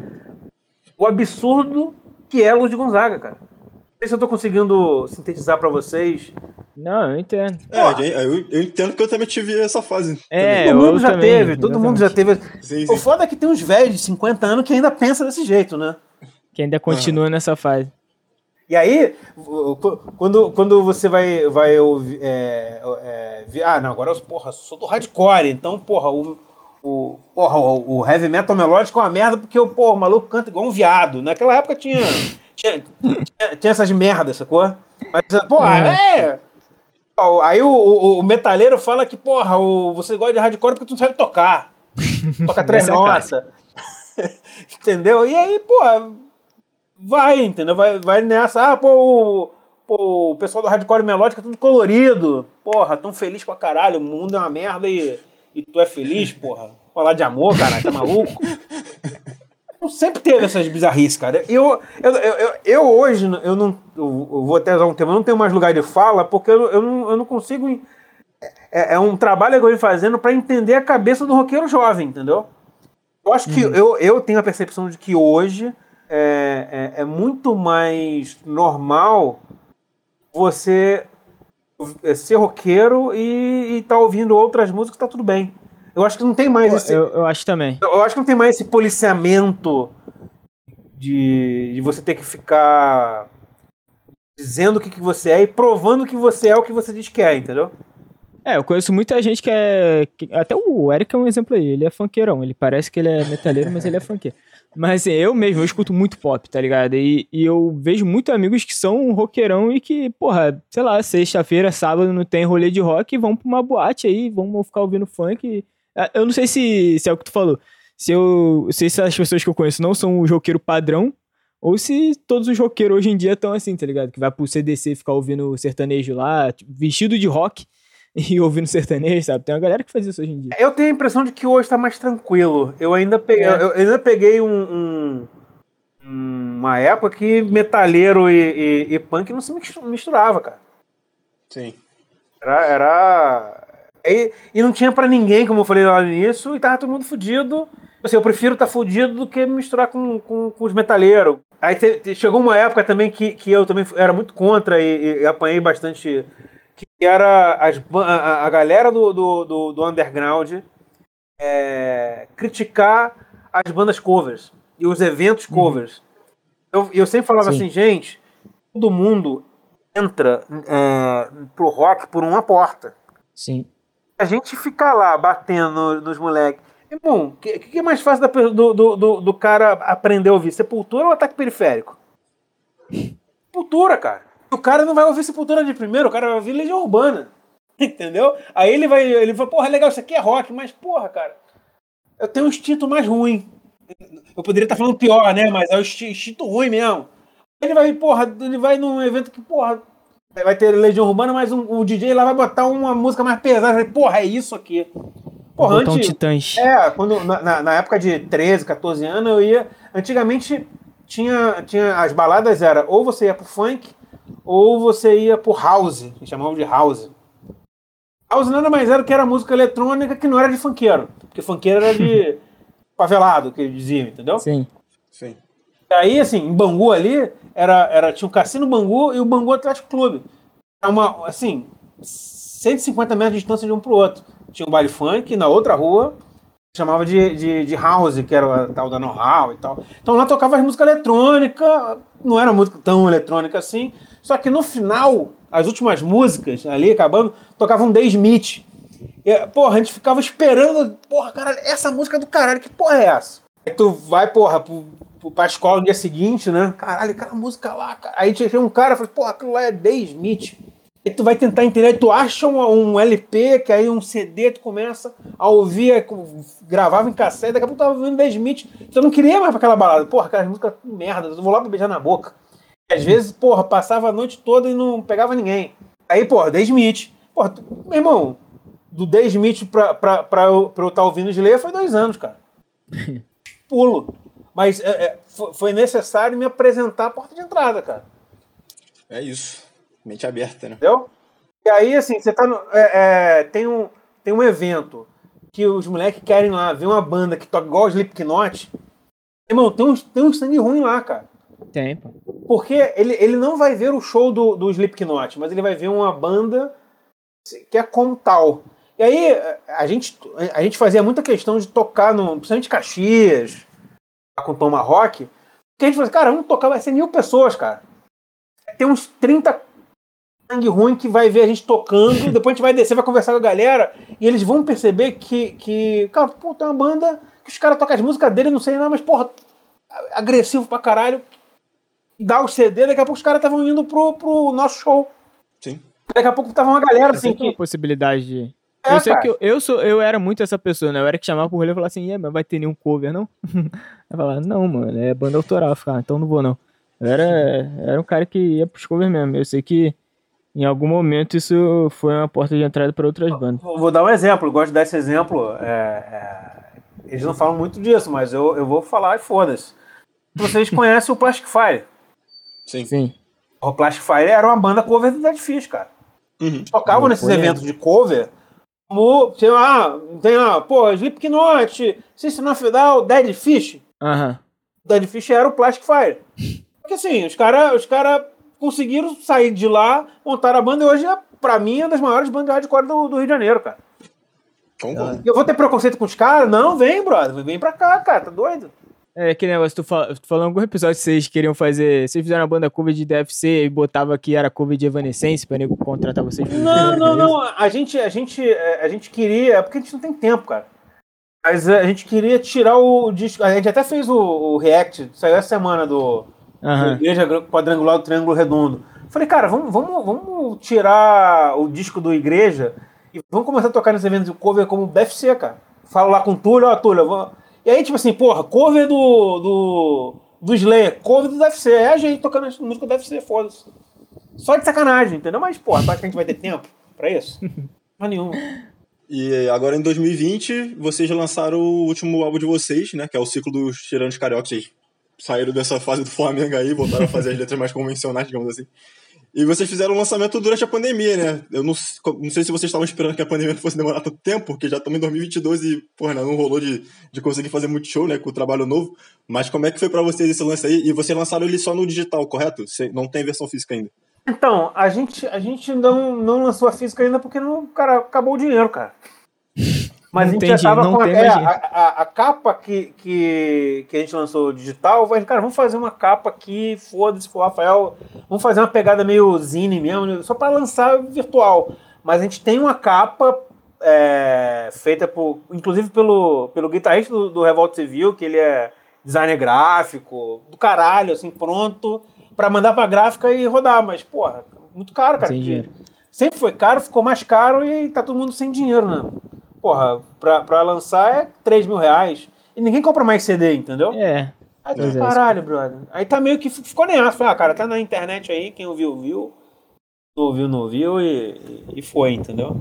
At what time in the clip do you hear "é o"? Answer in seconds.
96.48-96.62, 117.08-117.16, 195.70-195.80, 433.16-433.26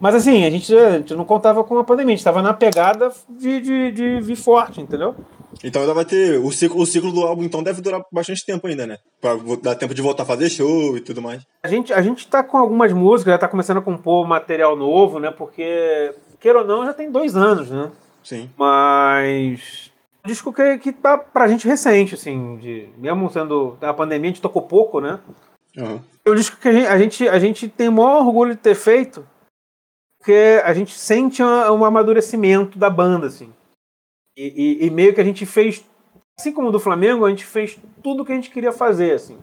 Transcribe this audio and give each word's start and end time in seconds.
Mas 0.00 0.14
assim, 0.14 0.44
a 0.44 0.50
gente, 0.50 0.72
a 0.72 0.98
gente 0.98 1.14
não 1.16 1.24
contava 1.24 1.64
com 1.64 1.76
a 1.78 1.84
pandemia, 1.84 2.14
a 2.14 2.16
gente 2.16 2.24
tava 2.24 2.40
na 2.42 2.54
pegada 2.54 3.10
de, 3.28 3.60
de, 3.60 3.90
de 3.90 4.20
vir 4.20 4.36
forte, 4.36 4.80
entendeu? 4.80 5.16
Então 5.62 5.82
ainda 5.82 5.94
vai 5.94 6.04
ter. 6.04 6.38
O 6.38 6.50
ciclo, 6.52 6.80
o 6.80 6.86
ciclo 6.86 7.12
do 7.12 7.22
álbum 7.22 7.42
então 7.42 7.62
deve 7.62 7.80
durar 7.80 8.02
bastante 8.12 8.44
tempo 8.44 8.66
ainda, 8.66 8.86
né? 8.86 8.98
Pra 9.20 9.36
dar 9.62 9.74
tempo 9.74 9.94
de 9.94 10.02
voltar 10.02 10.22
a 10.22 10.26
fazer 10.26 10.48
show 10.48 10.96
e 10.96 11.00
tudo 11.00 11.20
mais. 11.20 11.42
A 11.62 11.68
gente, 11.68 11.92
a 11.92 12.00
gente 12.00 12.26
tá 12.26 12.42
com 12.42 12.56
algumas 12.56 12.92
músicas, 12.92 13.32
já 13.32 13.38
tá 13.38 13.48
começando 13.48 13.78
a 13.78 13.82
compor 13.82 14.26
material 14.26 14.76
novo, 14.76 15.18
né? 15.18 15.30
Porque, 15.30 16.14
queira 16.38 16.60
ou 16.60 16.66
não, 16.66 16.84
já 16.84 16.94
tem 16.94 17.10
dois 17.10 17.36
anos, 17.36 17.70
né? 17.70 17.90
Sim. 18.22 18.50
Mas. 18.56 19.90
Disco 20.24 20.52
que, 20.52 20.78
que 20.78 20.92
tá 20.92 21.16
pra 21.16 21.48
gente 21.48 21.66
recente, 21.66 22.14
assim, 22.14 22.56
de, 22.58 22.88
mesmo 22.98 23.30
sendo 23.30 23.76
a 23.80 23.94
pandemia, 23.94 24.30
a 24.30 24.32
gente 24.32 24.42
tocou 24.42 24.62
pouco, 24.62 25.00
né? 25.00 25.18
Uhum. 25.76 26.00
Eu 26.24 26.34
disco 26.34 26.58
que 26.58 26.68
a 26.68 26.72
gente, 26.72 26.86
a 26.86 26.98
gente, 26.98 27.28
a 27.28 27.38
gente 27.38 27.68
tem 27.68 27.88
o 27.88 27.92
maior 27.92 28.26
orgulho 28.26 28.54
de 28.54 28.60
ter 28.60 28.74
feito, 28.74 29.26
porque 30.18 30.60
a 30.62 30.74
gente 30.74 30.92
sente 30.98 31.42
um 31.42 31.84
amadurecimento 31.84 32.78
da 32.78 32.90
banda, 32.90 33.26
assim. 33.28 33.50
E, 34.36 34.82
e, 34.82 34.86
e, 34.86 34.90
meio 34.90 35.14
que 35.14 35.20
a 35.20 35.24
gente 35.24 35.44
fez, 35.44 35.84
assim 36.38 36.52
como 36.52 36.70
do 36.70 36.80
Flamengo, 36.80 37.26
a 37.26 37.30
gente 37.30 37.44
fez 37.44 37.78
tudo 38.02 38.22
o 38.22 38.26
que 38.26 38.32
a 38.32 38.34
gente 38.34 38.50
queria 38.50 38.72
fazer, 38.72 39.12
assim. 39.12 39.38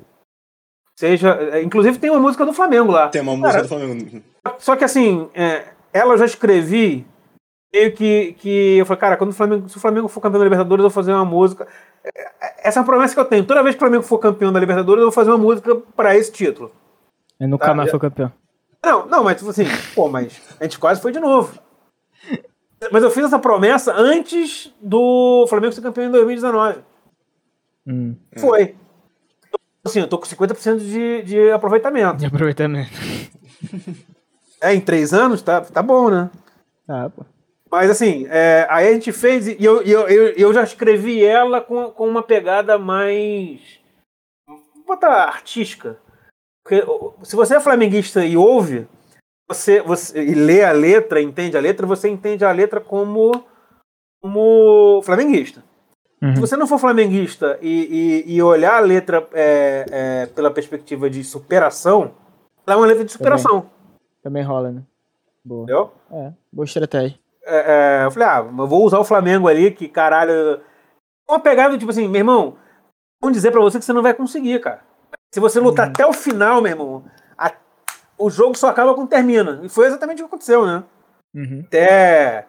Seja, 0.98 1.34
é, 1.52 1.62
inclusive 1.62 2.00
tem 2.00 2.10
uma 2.10 2.20
música 2.20 2.46
do 2.46 2.54
Flamengo 2.54 2.92
lá. 2.92 3.10
Tem 3.10 3.22
uma 3.22 3.36
música 3.36 3.62
do 3.62 3.68
Flamengo. 3.68 4.24
Só 4.58 4.76
que 4.76 4.84
assim, 4.84 5.30
é, 5.36 5.66
ela 5.94 6.14
eu 6.14 6.18
já 6.18 6.26
escrevi 6.26 7.06
meio 7.72 7.94
que, 7.94 8.34
que 8.40 8.78
eu 8.78 8.86
falei, 8.86 9.00
cara, 9.00 9.18
quando 9.18 9.30
o 9.30 9.34
Flamengo, 9.34 9.70
se 9.70 9.78
o 9.78 9.80
Flamengo 9.80 10.08
for 10.08 10.22
campeão 10.22 10.40
da 10.40 10.46
Libertadores, 10.46 10.84
eu 10.84 10.90
vou 10.90 10.96
fazer 10.96 11.14
uma 11.14 11.26
música. 11.26 11.68
É, 12.04 12.68
essa 12.68 12.80
é 12.80 12.82
uma 12.82 12.86
promessa 12.86 13.14
que 13.14 13.20
eu 13.20 13.26
tenho. 13.26 13.46
Toda 13.46 13.62
vez 13.62 13.76
que 13.76 13.80
o 13.80 13.86
Flamengo 13.86 14.04
for 14.04 14.18
campeão 14.18 14.52
da 14.52 14.60
Libertadores, 14.60 15.02
eu 15.02 15.08
vou 15.08 15.12
fazer 15.12 15.30
uma 15.30 15.38
música 15.38 15.76
para 15.96 16.16
esse 16.16 16.32
título. 16.32 16.72
E 17.40 17.46
nunca 17.46 17.68
tá? 17.68 17.74
mais 17.76 17.92
foi 17.92 18.00
campeão. 18.00 18.32
Não, 18.84 19.06
não, 19.06 19.24
mas 19.24 19.38
tipo 19.38 19.50
assim, 19.50 19.66
pô, 19.94 20.08
mas 20.08 20.42
a 20.60 20.64
gente 20.64 20.80
quase 20.80 21.02
foi 21.02 21.12
de 21.12 21.20
novo. 21.20 21.60
Mas 22.92 23.04
eu 23.04 23.12
fiz 23.12 23.26
essa 23.26 23.40
promessa 23.40 23.94
antes 23.94 24.74
do 24.82 25.46
Flamengo 25.48 25.74
ser 25.74 25.82
campeão 25.82 26.08
em 26.08 26.12
2019. 26.12 26.80
Hum. 27.88 28.16
Foi. 28.38 28.76
Assim, 29.84 30.02
eu 30.02 30.08
tô 30.08 30.18
com 30.18 30.26
50% 30.26 30.80
de, 30.80 31.24
de 31.24 31.52
aproveitamento. 31.52 32.18
De 32.18 32.26
aproveitamento. 32.26 32.92
É, 34.60 34.74
em 34.74 34.82
três 34.82 35.14
anos, 35.14 35.44
tá, 35.44 35.62
tá 35.62 35.84
bom, 35.84 36.10
né? 36.10 36.32
Ah, 36.88 37.12
pô. 37.16 37.24
Mas 37.70 37.90
assim, 37.90 38.26
é, 38.30 38.66
aí 38.70 38.88
a 38.88 38.94
gente 38.94 39.12
fez 39.12 39.48
e 39.48 39.64
eu, 39.64 39.82
eu, 39.84 40.08
eu, 40.08 40.28
eu 40.30 40.54
já 40.54 40.64
escrevi 40.64 41.24
ela 41.24 41.62
com, 41.62 41.92
com 41.92 42.08
uma 42.08 42.24
pegada 42.24 42.78
mais. 42.78 43.60
Vou 44.48 44.86
botar 44.88 45.26
artística. 45.26 46.00
Porque 46.64 46.84
se 47.24 47.36
você 47.36 47.56
é 47.56 47.60
flamenguista 47.60 48.26
e 48.26 48.36
ouve, 48.36 48.88
você, 49.50 49.82
você 49.82 50.24
e 50.24 50.34
lê 50.34 50.64
a 50.64 50.72
letra, 50.72 51.22
entende 51.22 51.58
a 51.58 51.62
letra, 51.62 51.88
você 51.88 52.10
entende 52.10 52.44
a 52.44 52.52
letra 52.52 52.82
como, 52.82 53.44
como 54.22 55.02
flamenguista. 55.04 55.64
Uhum. 56.22 56.36
Se 56.36 56.42
você 56.42 56.58
não 56.58 56.68
for 56.68 56.80
flamenguista 56.80 57.58
e, 57.62 58.24
e, 58.28 58.36
e 58.36 58.42
olhar 58.42 58.76
a 58.76 58.80
letra 58.80 59.28
é, 59.34 59.86
é, 59.90 60.26
pela 60.28 60.52
perspectiva 60.52 61.10
de 61.10 61.24
superação, 61.24 62.12
ela 62.66 62.76
é 62.76 62.80
uma 62.80 62.88
letra 62.88 63.06
de 63.06 63.12
superação. 63.12 63.62
Também, 63.62 63.72
Também 64.24 64.44
rola, 64.44 64.72
né? 64.72 64.82
Boa. 65.46 65.64
Entendeu? 65.64 65.94
É, 66.12 66.34
boa 66.52 66.66
estratégia. 66.66 67.18
É, 67.46 68.02
é, 68.02 68.06
eu 68.06 68.12
falei, 68.12 68.28
ah, 68.28 68.46
eu 68.46 68.68
vou 68.68 68.84
usar 68.84 69.00
o 69.00 69.06
Flamengo 69.06 69.48
ali, 69.48 69.72
que 69.72 69.88
caralho. 69.88 70.60
Uma 71.30 71.40
pegada 71.40 71.78
tipo 71.78 71.92
assim, 71.92 72.08
meu 72.08 72.20
irmão, 72.20 72.58
vamos 73.22 73.38
dizer 73.38 73.52
pra 73.52 73.62
você 73.62 73.80
que 73.80 73.86
você 73.86 73.94
não 73.94 74.02
vai 74.02 74.14
conseguir, 74.14 74.60
cara. 74.60 74.82
Se 75.34 75.40
você 75.40 75.60
lutar 75.60 75.86
uhum. 75.86 75.92
até 75.92 76.06
o 76.06 76.14
final, 76.14 76.62
meu 76.62 76.72
irmão, 76.72 77.06
o 78.18 78.30
jogo 78.30 78.58
só 78.58 78.70
acaba 78.70 78.94
quando 78.94 79.10
termina. 79.10 79.62
E 79.64 79.70
foi 79.70 79.88
exatamente 79.88 80.22
o 80.22 80.26
que 80.26 80.30
aconteceu, 80.30 80.66
né? 80.66 80.84
Uhum. 81.36 81.64
Até 81.66 82.46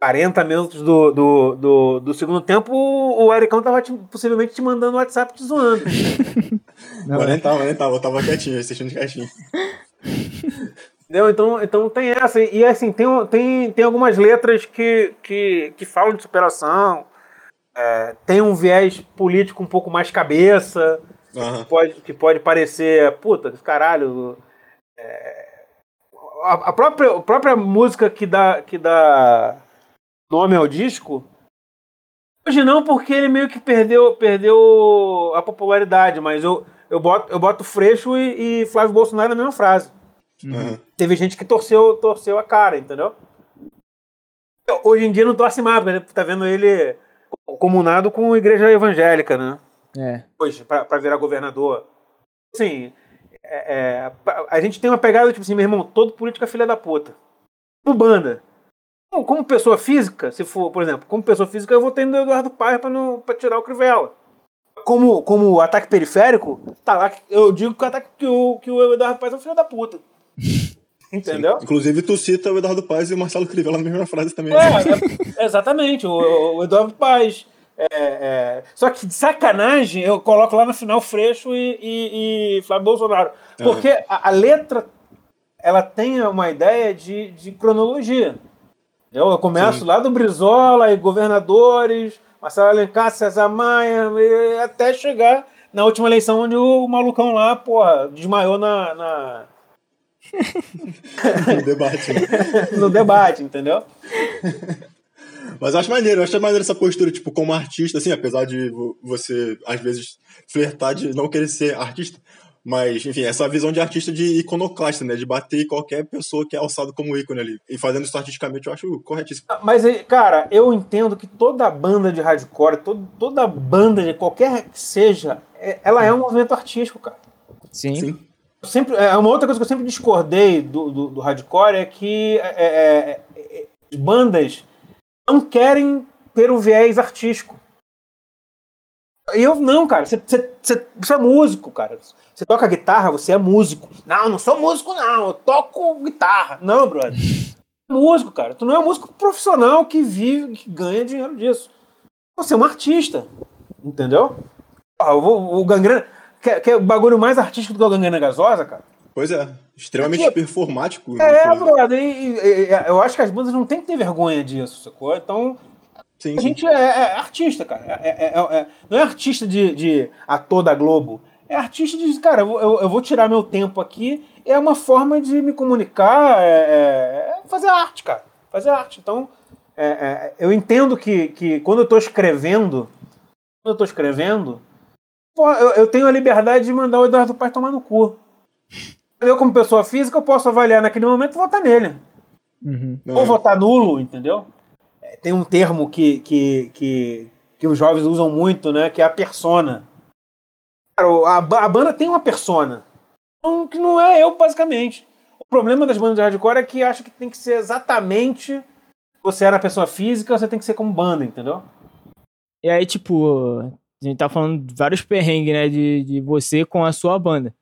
40 0.00 0.44
minutos 0.44 0.82
do, 0.82 1.10
do, 1.10 1.54
do, 1.56 2.00
do, 2.00 2.14
segundo 2.14 2.40
tempo, 2.40 2.72
o 2.72 3.34
Ericão 3.34 3.60
tava 3.60 3.82
te, 3.82 3.92
possivelmente 3.92 4.54
te 4.54 4.62
mandando 4.62 4.96
um 4.96 5.00
WhatsApp 5.00 5.34
te 5.34 5.44
zoando. 5.44 5.84
não, 7.06 7.24
nem 7.24 7.38
tava, 7.38 7.64
nem 7.64 7.74
tava, 7.74 7.96
eu 7.96 8.00
tava 8.00 8.22
quietinho, 8.22 8.58
assistindo 8.58 8.90
quietinho. 8.90 9.28
Entendeu? 11.02 11.30
Então, 11.30 11.62
então 11.62 11.88
tem 11.88 12.10
essa. 12.10 12.40
E 12.40 12.64
assim, 12.64 12.92
tem, 12.92 13.06
tem, 13.26 13.72
tem 13.72 13.84
algumas 13.84 14.16
letras 14.16 14.64
que, 14.66 15.14
que, 15.22 15.72
que 15.76 15.84
falam 15.84 16.14
de 16.14 16.22
superação. 16.22 17.06
É, 17.76 18.14
tem 18.26 18.40
um 18.40 18.54
viés 18.54 19.00
político 19.16 19.62
um 19.62 19.66
pouco 19.66 19.90
mais 19.90 20.10
cabeça. 20.10 21.00
Uhum. 21.34 21.58
Que, 21.58 21.64
pode, 21.64 21.94
que 22.02 22.12
pode 22.12 22.40
parecer, 22.40 23.12
puta, 23.18 23.52
caralho, 23.62 24.38
é, 24.98 25.64
a, 26.42 26.52
a, 26.54 26.72
própria, 26.72 27.16
a 27.16 27.22
própria 27.22 27.56
música 27.56 28.10
que 28.10 28.26
dá, 28.26 28.60
que 28.62 28.76
dá 28.76 29.56
nome 30.30 30.56
ao 30.56 30.66
disco. 30.66 31.24
Hoje 32.46 32.64
não, 32.64 32.82
porque 32.82 33.12
ele 33.12 33.28
meio 33.28 33.48
que 33.48 33.60
perdeu, 33.60 34.16
perdeu 34.16 35.32
a 35.34 35.42
popularidade, 35.42 36.20
mas 36.20 36.42
eu, 36.42 36.66
eu, 36.90 36.98
boto, 36.98 37.30
eu 37.32 37.38
boto 37.38 37.62
Freixo 37.62 38.16
e, 38.16 38.62
e 38.62 38.66
Flávio 38.66 38.92
Bolsonaro 38.92 39.30
na 39.30 39.34
mesma 39.34 39.52
frase. 39.52 39.92
Uhum. 40.42 40.78
Teve 40.96 41.16
gente 41.16 41.36
que 41.36 41.44
torceu, 41.44 41.96
torceu 41.96 42.38
a 42.38 42.44
cara, 42.44 42.78
entendeu? 42.78 43.14
Hoje 44.84 45.04
em 45.04 45.12
dia 45.12 45.24
não 45.24 45.34
torce 45.34 45.60
mais, 45.62 45.82
porque 45.82 46.12
tá 46.12 46.22
vendo 46.22 46.46
ele 46.46 46.96
comunado 47.58 48.10
com 48.10 48.32
a 48.32 48.38
igreja 48.38 48.70
evangélica, 48.70 49.36
né? 49.36 49.58
É. 49.96 50.24
Hoje, 50.38 50.64
pra, 50.64 50.84
pra 50.84 50.98
virar 50.98 51.16
governador. 51.16 51.86
Assim, 52.54 52.92
é, 53.48 53.64
é, 53.68 54.12
a 54.50 54.60
gente 54.60 54.80
tem 54.80 54.90
uma 54.90 54.98
pegada 54.98 55.32
tipo 55.32 55.40
assim, 55.40 55.54
meu 55.54 55.64
irmão, 55.64 55.82
todo 55.82 56.12
político 56.12 56.44
é 56.44 56.48
filha 56.48 56.66
da 56.66 56.76
puta. 56.76 57.14
Como 57.84 57.96
banda. 57.96 58.42
Como, 59.10 59.24
como 59.24 59.44
pessoa 59.44 59.78
física, 59.78 60.30
se 60.30 60.44
for, 60.44 60.70
por 60.70 60.82
exemplo, 60.82 61.06
como 61.08 61.22
pessoa 61.22 61.46
física, 61.46 61.72
eu 61.72 61.80
vou 61.80 61.90
ter 61.90 62.04
no 62.04 62.16
Eduardo 62.18 62.50
Paes 62.50 62.80
pra, 62.80 62.90
pra 63.24 63.34
tirar 63.34 63.58
o 63.58 63.62
Crivella. 63.62 64.12
Como, 64.84 65.22
como 65.22 65.60
ataque 65.60 65.88
periférico, 65.88 66.60
tá 66.84 66.94
lá, 66.94 67.12
eu 67.28 67.50
digo 67.50 67.74
que 67.74 67.82
o, 67.82 67.86
ataque, 67.86 68.08
que 68.18 68.26
o, 68.26 68.58
que 68.60 68.70
o 68.70 68.94
Eduardo 68.94 69.18
Paes 69.18 69.32
é 69.32 69.36
um 69.36 69.40
filho 69.40 69.54
da 69.54 69.64
puta. 69.64 69.98
Entendeu? 71.10 71.58
Sim. 71.58 71.64
Inclusive, 71.64 72.02
tu 72.02 72.16
cita 72.18 72.52
o 72.52 72.58
Eduardo 72.58 72.82
Paes 72.82 73.10
e 73.10 73.14
o 73.14 73.18
Marcelo 73.18 73.46
Crivella 73.46 73.78
na 73.78 73.84
mesma 73.84 74.06
frase 74.06 74.34
também. 74.34 74.52
É, 74.54 75.42
é 75.42 75.44
exatamente. 75.46 76.06
O, 76.06 76.56
o 76.56 76.64
Eduardo 76.64 76.92
Paes 76.92 77.46
é, 77.78 77.86
é... 77.90 78.62
Só 78.74 78.90
que 78.90 79.06
de 79.06 79.14
sacanagem 79.14 80.02
eu 80.02 80.20
coloco 80.20 80.56
lá 80.56 80.64
no 80.64 80.74
final 80.74 81.00
Freixo 81.00 81.54
e, 81.54 81.78
e, 81.80 82.58
e 82.58 82.62
Flávio 82.62 82.84
Bolsonaro. 82.84 83.30
Porque 83.56 83.88
uhum. 83.88 84.04
a, 84.08 84.28
a, 84.28 84.30
letra 84.30 84.86
ela 85.62 85.80
tem 85.82 86.20
uma 86.22 86.50
ideia 86.50 86.92
de, 86.92 87.30
de 87.30 87.52
cronologia. 87.52 88.34
Eu, 89.12 89.30
eu 89.30 89.38
começo 89.38 89.80
Sim. 89.80 89.84
lá 89.84 90.00
do 90.00 90.10
Brizola 90.10 90.92
e 90.92 90.96
governadores, 90.96 92.20
Marcelo 92.42 92.68
Alencar, 92.68 93.10
César 93.12 93.48
Maia, 93.48 94.10
até 94.62 94.92
chegar 94.92 95.46
na 95.72 95.84
última 95.84 96.08
eleição 96.08 96.40
onde 96.40 96.56
o 96.56 96.86
malucão 96.88 97.32
lá, 97.32 97.54
porra, 97.54 98.08
desmaiou 98.08 98.58
na. 98.58 98.94
na... 98.94 99.44
no 101.54 101.62
debate. 101.64 102.12
Né? 102.12 102.20
no 102.76 102.90
debate, 102.90 103.42
entendeu? 103.42 103.84
Mas 105.60 105.74
eu 105.74 105.80
acho 105.80 105.90
maneiro, 105.90 106.20
eu 106.20 106.24
acho 106.24 106.40
maneiro 106.40 106.62
essa 106.62 106.74
postura, 106.74 107.10
tipo, 107.10 107.30
como 107.30 107.52
artista, 107.52 107.98
assim, 107.98 108.12
apesar 108.12 108.44
de 108.44 108.70
você, 109.02 109.58
às 109.66 109.80
vezes, 109.80 110.18
flertar 110.46 110.94
de 110.94 111.14
não 111.14 111.28
querer 111.28 111.48
ser 111.48 111.74
artista. 111.76 112.20
Mas, 112.64 113.06
enfim, 113.06 113.22
essa 113.22 113.48
visão 113.48 113.72
de 113.72 113.80
artista 113.80 114.12
de 114.12 114.40
iconoclasta, 114.40 115.04
né? 115.04 115.16
De 115.16 115.24
bater 115.24 115.66
qualquer 115.66 116.04
pessoa 116.04 116.46
que 116.46 116.54
é 116.54 116.58
alçado 116.58 116.92
como 116.92 117.16
ícone 117.16 117.40
ali. 117.40 117.58
E 117.66 117.78
fazendo 117.78 118.04
isso 118.04 118.18
artisticamente, 118.18 118.66
eu 118.66 118.72
acho 118.72 119.00
corretíssimo. 119.00 119.46
Mas, 119.62 119.84
cara, 120.06 120.46
eu 120.50 120.70
entendo 120.74 121.16
que 121.16 121.26
toda 121.26 121.70
banda 121.70 122.12
de 122.12 122.20
hardcore, 122.20 122.78
todo, 122.78 123.08
toda 123.18 123.46
banda 123.46 124.02
de 124.02 124.12
qualquer 124.12 124.64
que 124.64 124.78
seja, 124.78 125.40
é, 125.58 125.78
ela 125.82 126.04
é 126.04 126.12
um 126.12 126.18
movimento 126.18 126.52
artístico, 126.52 126.98
cara. 126.98 127.16
Sim. 127.72 127.94
Sim. 127.94 128.18
Sempre, 128.62 128.96
é 128.96 129.16
uma 129.16 129.30
outra 129.30 129.46
coisa 129.46 129.58
que 129.58 129.64
eu 129.64 129.68
sempre 129.68 129.86
discordei 129.86 130.60
do, 130.60 130.90
do, 130.90 131.08
do 131.08 131.20
hardcore 131.20 131.76
é 131.76 131.86
que 131.86 132.38
é, 132.38 132.64
é, 132.64 133.20
é, 133.34 133.66
é 133.92 133.96
bandas 133.96 134.64
não 135.28 135.40
querem 135.40 136.06
ter 136.34 136.50
o 136.50 136.58
viés 136.58 136.98
artístico. 136.98 137.58
Eu 139.34 139.56
não, 139.56 139.86
cara. 139.86 140.06
Você, 140.06 140.16
você, 140.16 140.86
você, 140.98 141.14
é 141.14 141.18
músico, 141.18 141.70
cara. 141.70 141.98
Você 142.34 142.46
toca 142.46 142.66
guitarra, 142.66 143.10
você 143.10 143.32
é 143.32 143.38
músico. 143.38 143.88
Não, 144.06 144.28
não 144.28 144.38
sou 144.38 144.58
músico, 144.58 144.94
não. 144.94 145.28
Eu 145.28 145.34
toco 145.34 146.02
guitarra. 146.02 146.58
Não, 146.62 146.88
brother. 146.88 147.18
músico, 147.90 148.32
cara. 148.32 148.54
Tu 148.54 148.64
não 148.64 148.74
é 148.74 148.78
um 148.78 148.84
músico 148.84 149.12
profissional 149.12 149.84
que 149.84 150.02
vive, 150.02 150.56
que 150.56 150.70
ganha 150.70 151.04
dinheiro 151.04 151.36
disso. 151.36 151.70
Você 152.36 152.54
é 152.54 152.56
um 152.56 152.64
artista. 152.64 153.26
Entendeu? 153.84 154.36
Ah, 154.98 155.14
o, 155.14 155.60
o 155.60 155.64
gangrena. 155.64 156.06
Quer, 156.40 156.60
quer 156.60 156.80
bagulho 156.80 157.18
mais 157.18 157.36
artístico 157.36 157.74
do 157.74 157.78
que 157.78 157.84
o 157.84 157.90
gangrena 157.90 158.18
gasosa, 158.18 158.64
cara? 158.64 158.84
Pois 159.18 159.32
é. 159.32 159.48
Extremamente 159.76 160.22
Aqui, 160.22 160.34
performático. 160.34 161.20
É, 161.20 161.52
brother. 161.56 162.00
E, 162.00 162.36
e, 162.36 162.68
eu 162.86 163.02
acho 163.02 163.16
que 163.16 163.22
as 163.22 163.32
bandas 163.32 163.52
não 163.52 163.66
tem 163.66 163.80
que 163.80 163.88
ter 163.88 163.96
vergonha 163.96 164.44
disso, 164.44 164.84
sacou? 164.84 165.16
Então 165.16 165.58
Sim, 166.20 166.38
a 166.38 166.40
gente 166.40 166.64
é, 166.64 166.72
é, 166.72 167.12
artista, 167.16 167.64
cara. 167.64 167.98
É, 168.00 168.10
é, 168.10 168.58
é, 168.58 168.66
não 168.88 168.96
é 168.96 169.02
artista 169.02 169.44
de, 169.44 169.74
de 169.74 170.08
ator 170.24 170.62
da 170.62 170.72
Globo. 170.72 171.20
É 171.48 171.56
artista 171.56 171.98
de, 171.98 172.16
cara, 172.20 172.42
eu, 172.42 172.80
eu 172.80 172.88
vou 172.88 173.02
tirar 173.02 173.28
meu 173.28 173.42
tempo 173.42 173.80
aqui. 173.80 174.24
É 174.46 174.56
uma 174.56 174.76
forma 174.76 175.20
de 175.20 175.42
me 175.42 175.52
comunicar, 175.52 176.40
é, 176.40 177.40
fazer 177.48 177.66
arte, 177.66 178.04
cara. 178.04 178.24
Fazer 178.52 178.70
arte. 178.70 179.00
Então, 179.00 179.28
eu 180.38 180.52
entendo 180.52 180.96
que, 180.96 181.26
que 181.30 181.58
quando 181.58 181.78
eu 181.78 181.84
estou 181.84 181.98
escrevendo, 181.98 182.88
quando 183.64 183.70
eu 183.70 183.72
estou 183.72 183.84
escrevendo, 183.84 184.62
eu, 185.36 185.70
eu, 185.70 185.86
tenho 185.88 186.06
a 186.06 186.12
liberdade 186.12 186.66
de 186.66 186.72
mandar 186.72 187.00
o 187.00 187.06
Eduardo 187.06 187.34
Paz 187.34 187.52
tomar 187.52 187.72
no 187.72 187.80
cu. 187.80 188.16
Eu, 189.20 189.36
como 189.36 189.52
pessoa 189.52 189.84
física, 189.84 190.16
eu 190.18 190.22
posso 190.22 190.48
avaliar 190.48 190.80
naquele 190.80 191.06
momento 191.06 191.32
e 191.32 191.38
votar 191.38 191.60
nele. 191.60 191.96
Uhum. 192.62 193.00
Ou 193.08 193.26
votar 193.26 193.58
nulo, 193.58 194.00
entendeu? 194.00 194.46
tem 195.20 195.32
um 195.32 195.44
termo 195.44 195.88
que, 195.88 196.20
que, 196.20 196.70
que, 196.74 197.30
que 197.58 197.66
os 197.66 197.78
jovens 197.78 198.04
usam 198.04 198.30
muito, 198.30 198.72
né? 198.72 198.90
Que 198.90 199.02
é 199.02 199.04
a 199.04 199.10
persona. 199.10 199.88
A, 200.96 201.38
a 201.38 201.68
banda 201.68 201.92
tem 201.92 202.08
uma 202.08 202.20
persona. 202.20 202.84
Que 203.70 203.78
não 203.78 204.00
é 204.00 204.22
eu, 204.22 204.36
basicamente. 204.36 205.06
O 205.38 205.44
problema 205.44 205.86
das 205.86 205.96
bandas 205.96 206.16
de 206.16 206.22
hardcore 206.22 206.58
é 206.58 206.62
que 206.62 206.82
acha 206.82 207.02
que 207.02 207.10
tem 207.10 207.30
que 207.30 207.36
ser 207.36 207.54
exatamente 207.54 208.62
você 209.22 209.44
era 209.44 209.58
pessoa 209.58 209.86
física, 209.86 210.36
você 210.36 210.48
tem 210.48 210.58
que 210.58 210.64
ser 210.64 210.74
como 210.74 210.92
banda, 210.92 211.24
entendeu? 211.24 211.62
E 212.62 212.70
aí, 212.70 212.86
tipo, 212.86 213.60
a 213.60 214.04
gente 214.04 214.16
tá 214.16 214.28
falando 214.28 214.64
de 214.64 214.74
vários 214.74 215.02
perrengues, 215.02 215.52
né? 215.52 215.68
De, 215.68 216.02
de 216.04 216.20
você 216.20 216.64
com 216.64 216.84
a 216.84 216.92
sua 216.92 217.18
banda. 217.18 217.54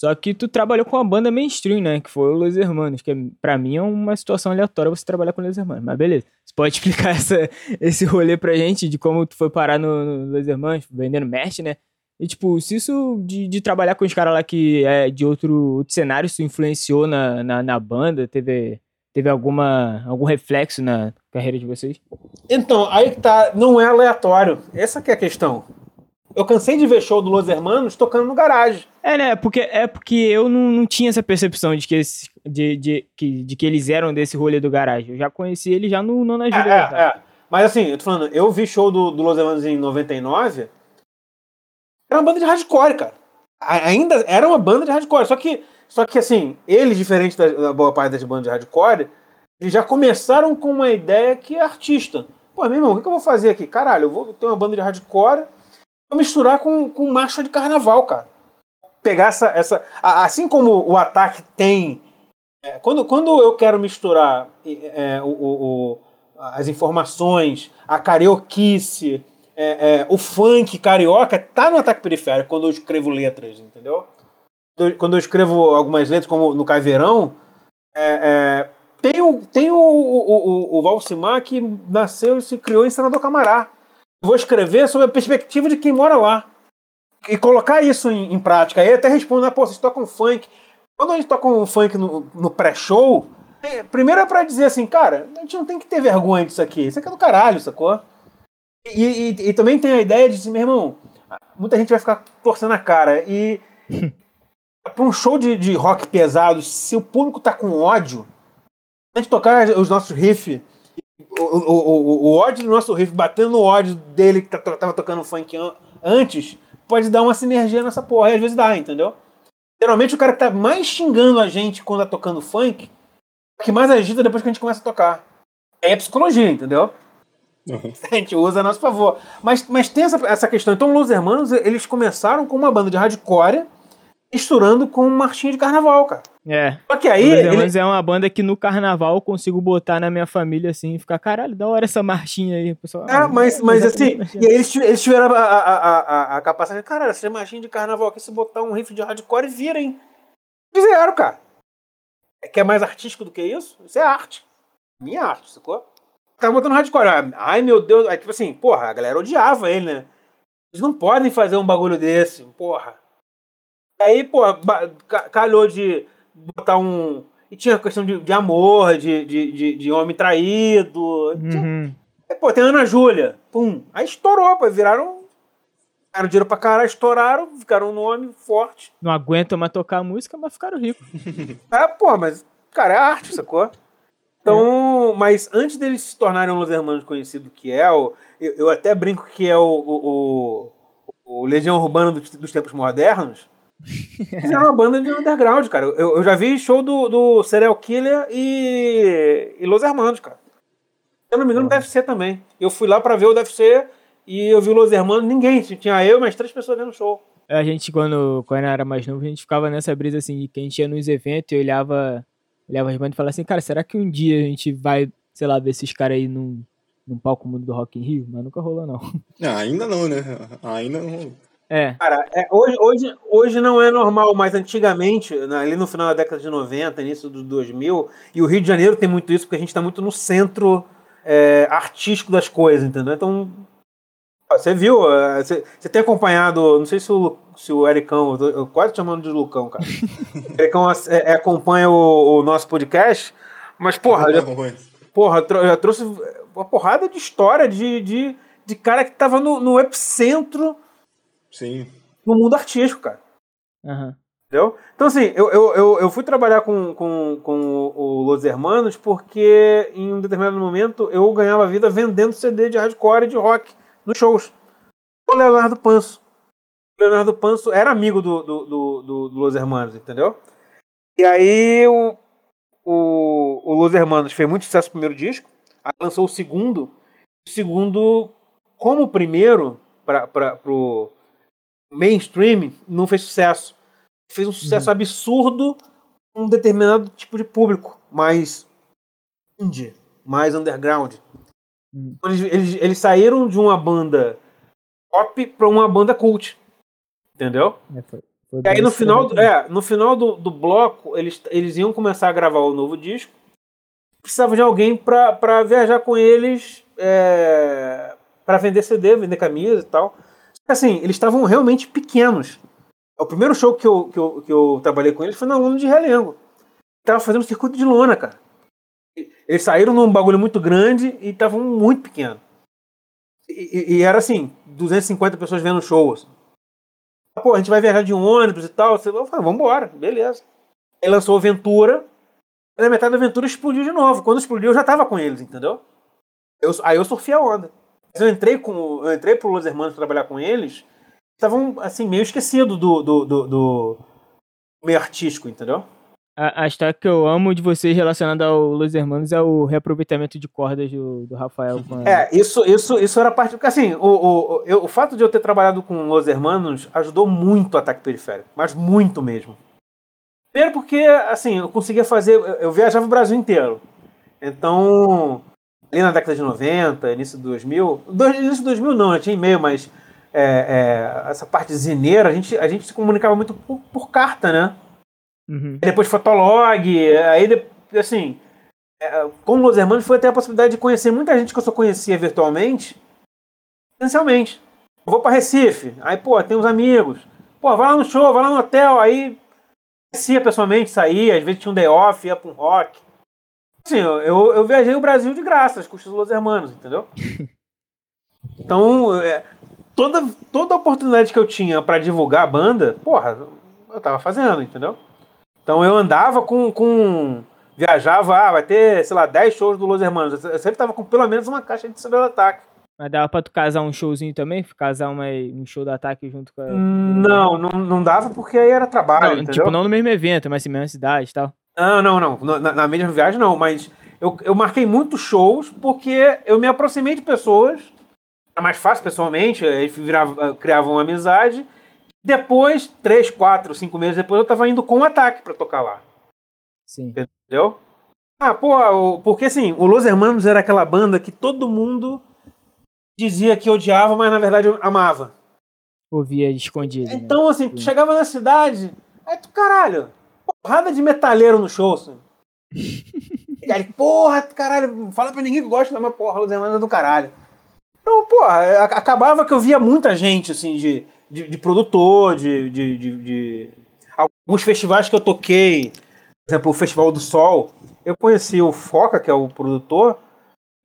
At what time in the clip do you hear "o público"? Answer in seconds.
106.96-107.38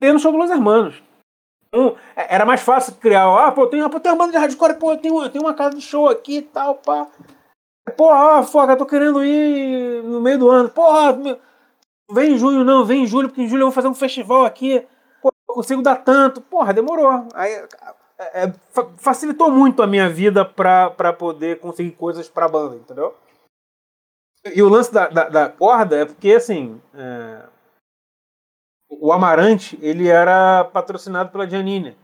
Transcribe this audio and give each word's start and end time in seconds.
no 0.02 0.20
show 0.20 0.32
dos 0.32 0.52
Hermanos. 0.52 1.02
Então, 1.68 1.96
era 2.16 2.46
mais 2.46 2.62
fácil 2.62 2.96
criar, 2.96 3.26
ah, 3.26 3.52
pô, 3.52 3.68
tem, 3.68 3.88
pô, 3.90 4.00
tem 4.00 4.12
uma 4.12 4.18
banda 4.18 4.32
de 4.32 4.38
hardcore, 4.38 4.76
pô, 4.76 4.96
tem 4.96 5.12
uma, 5.12 5.30
tem 5.30 5.42
uma 5.42 5.54
casa 5.54 5.76
de 5.76 5.82
show 5.82 6.08
aqui 6.08 6.38
e 6.38 6.42
tal, 6.42 6.76
pá. 6.76 7.08
Porra, 7.96 8.44
Foca, 8.44 8.76
tô 8.76 8.86
querendo 8.86 9.24
ir 9.24 10.04
no 10.04 10.22
meio 10.22 10.40
do 10.40 10.50
ano. 10.50 10.70
Porra, 10.70 11.18
vem 12.12 12.34
em 12.34 12.38
junho 12.38 12.64
não, 12.64 12.86
vem 12.86 13.04
em 13.04 13.08
julho, 13.08 13.30
porque 13.30 13.42
em 13.42 13.48
julho 13.48 13.62
eu 13.62 13.68
vou 13.68 13.74
fazer 13.74 13.88
um 13.88 13.94
festival 13.94 14.46
aqui 14.46 14.86
pô, 15.26 15.34
eu 15.50 15.56
consigo 15.56 15.82
dar 15.82 15.98
tanto. 15.98 16.42
Porra, 16.42 16.74
demorou. 16.74 17.28
Aí 17.34 17.52
é, 18.20 18.54
facilitou 18.98 19.50
muito 19.50 19.82
a 19.82 19.88
minha 19.88 20.10
vida 20.10 20.46
para 20.46 21.14
poder 21.14 21.60
conseguir 21.60 21.92
coisas 21.92 22.30
pra 22.30 22.48
banda, 22.48 22.76
entendeu? 22.76 23.16
E 24.54 24.62
o 24.62 24.70
lance 24.70 24.94
da, 24.94 25.08
da, 25.08 25.30
da 25.30 25.50
corda 25.50 25.98
é 25.98 26.06
porque, 26.06 26.34
assim, 26.34 26.80
é, 26.94 27.44
o 28.90 29.12
Amarante, 29.12 29.78
ele 29.82 30.08
era 30.08 30.64
patrocinado 30.66 31.32
pela 31.32 31.50
Giannini. 31.50 31.98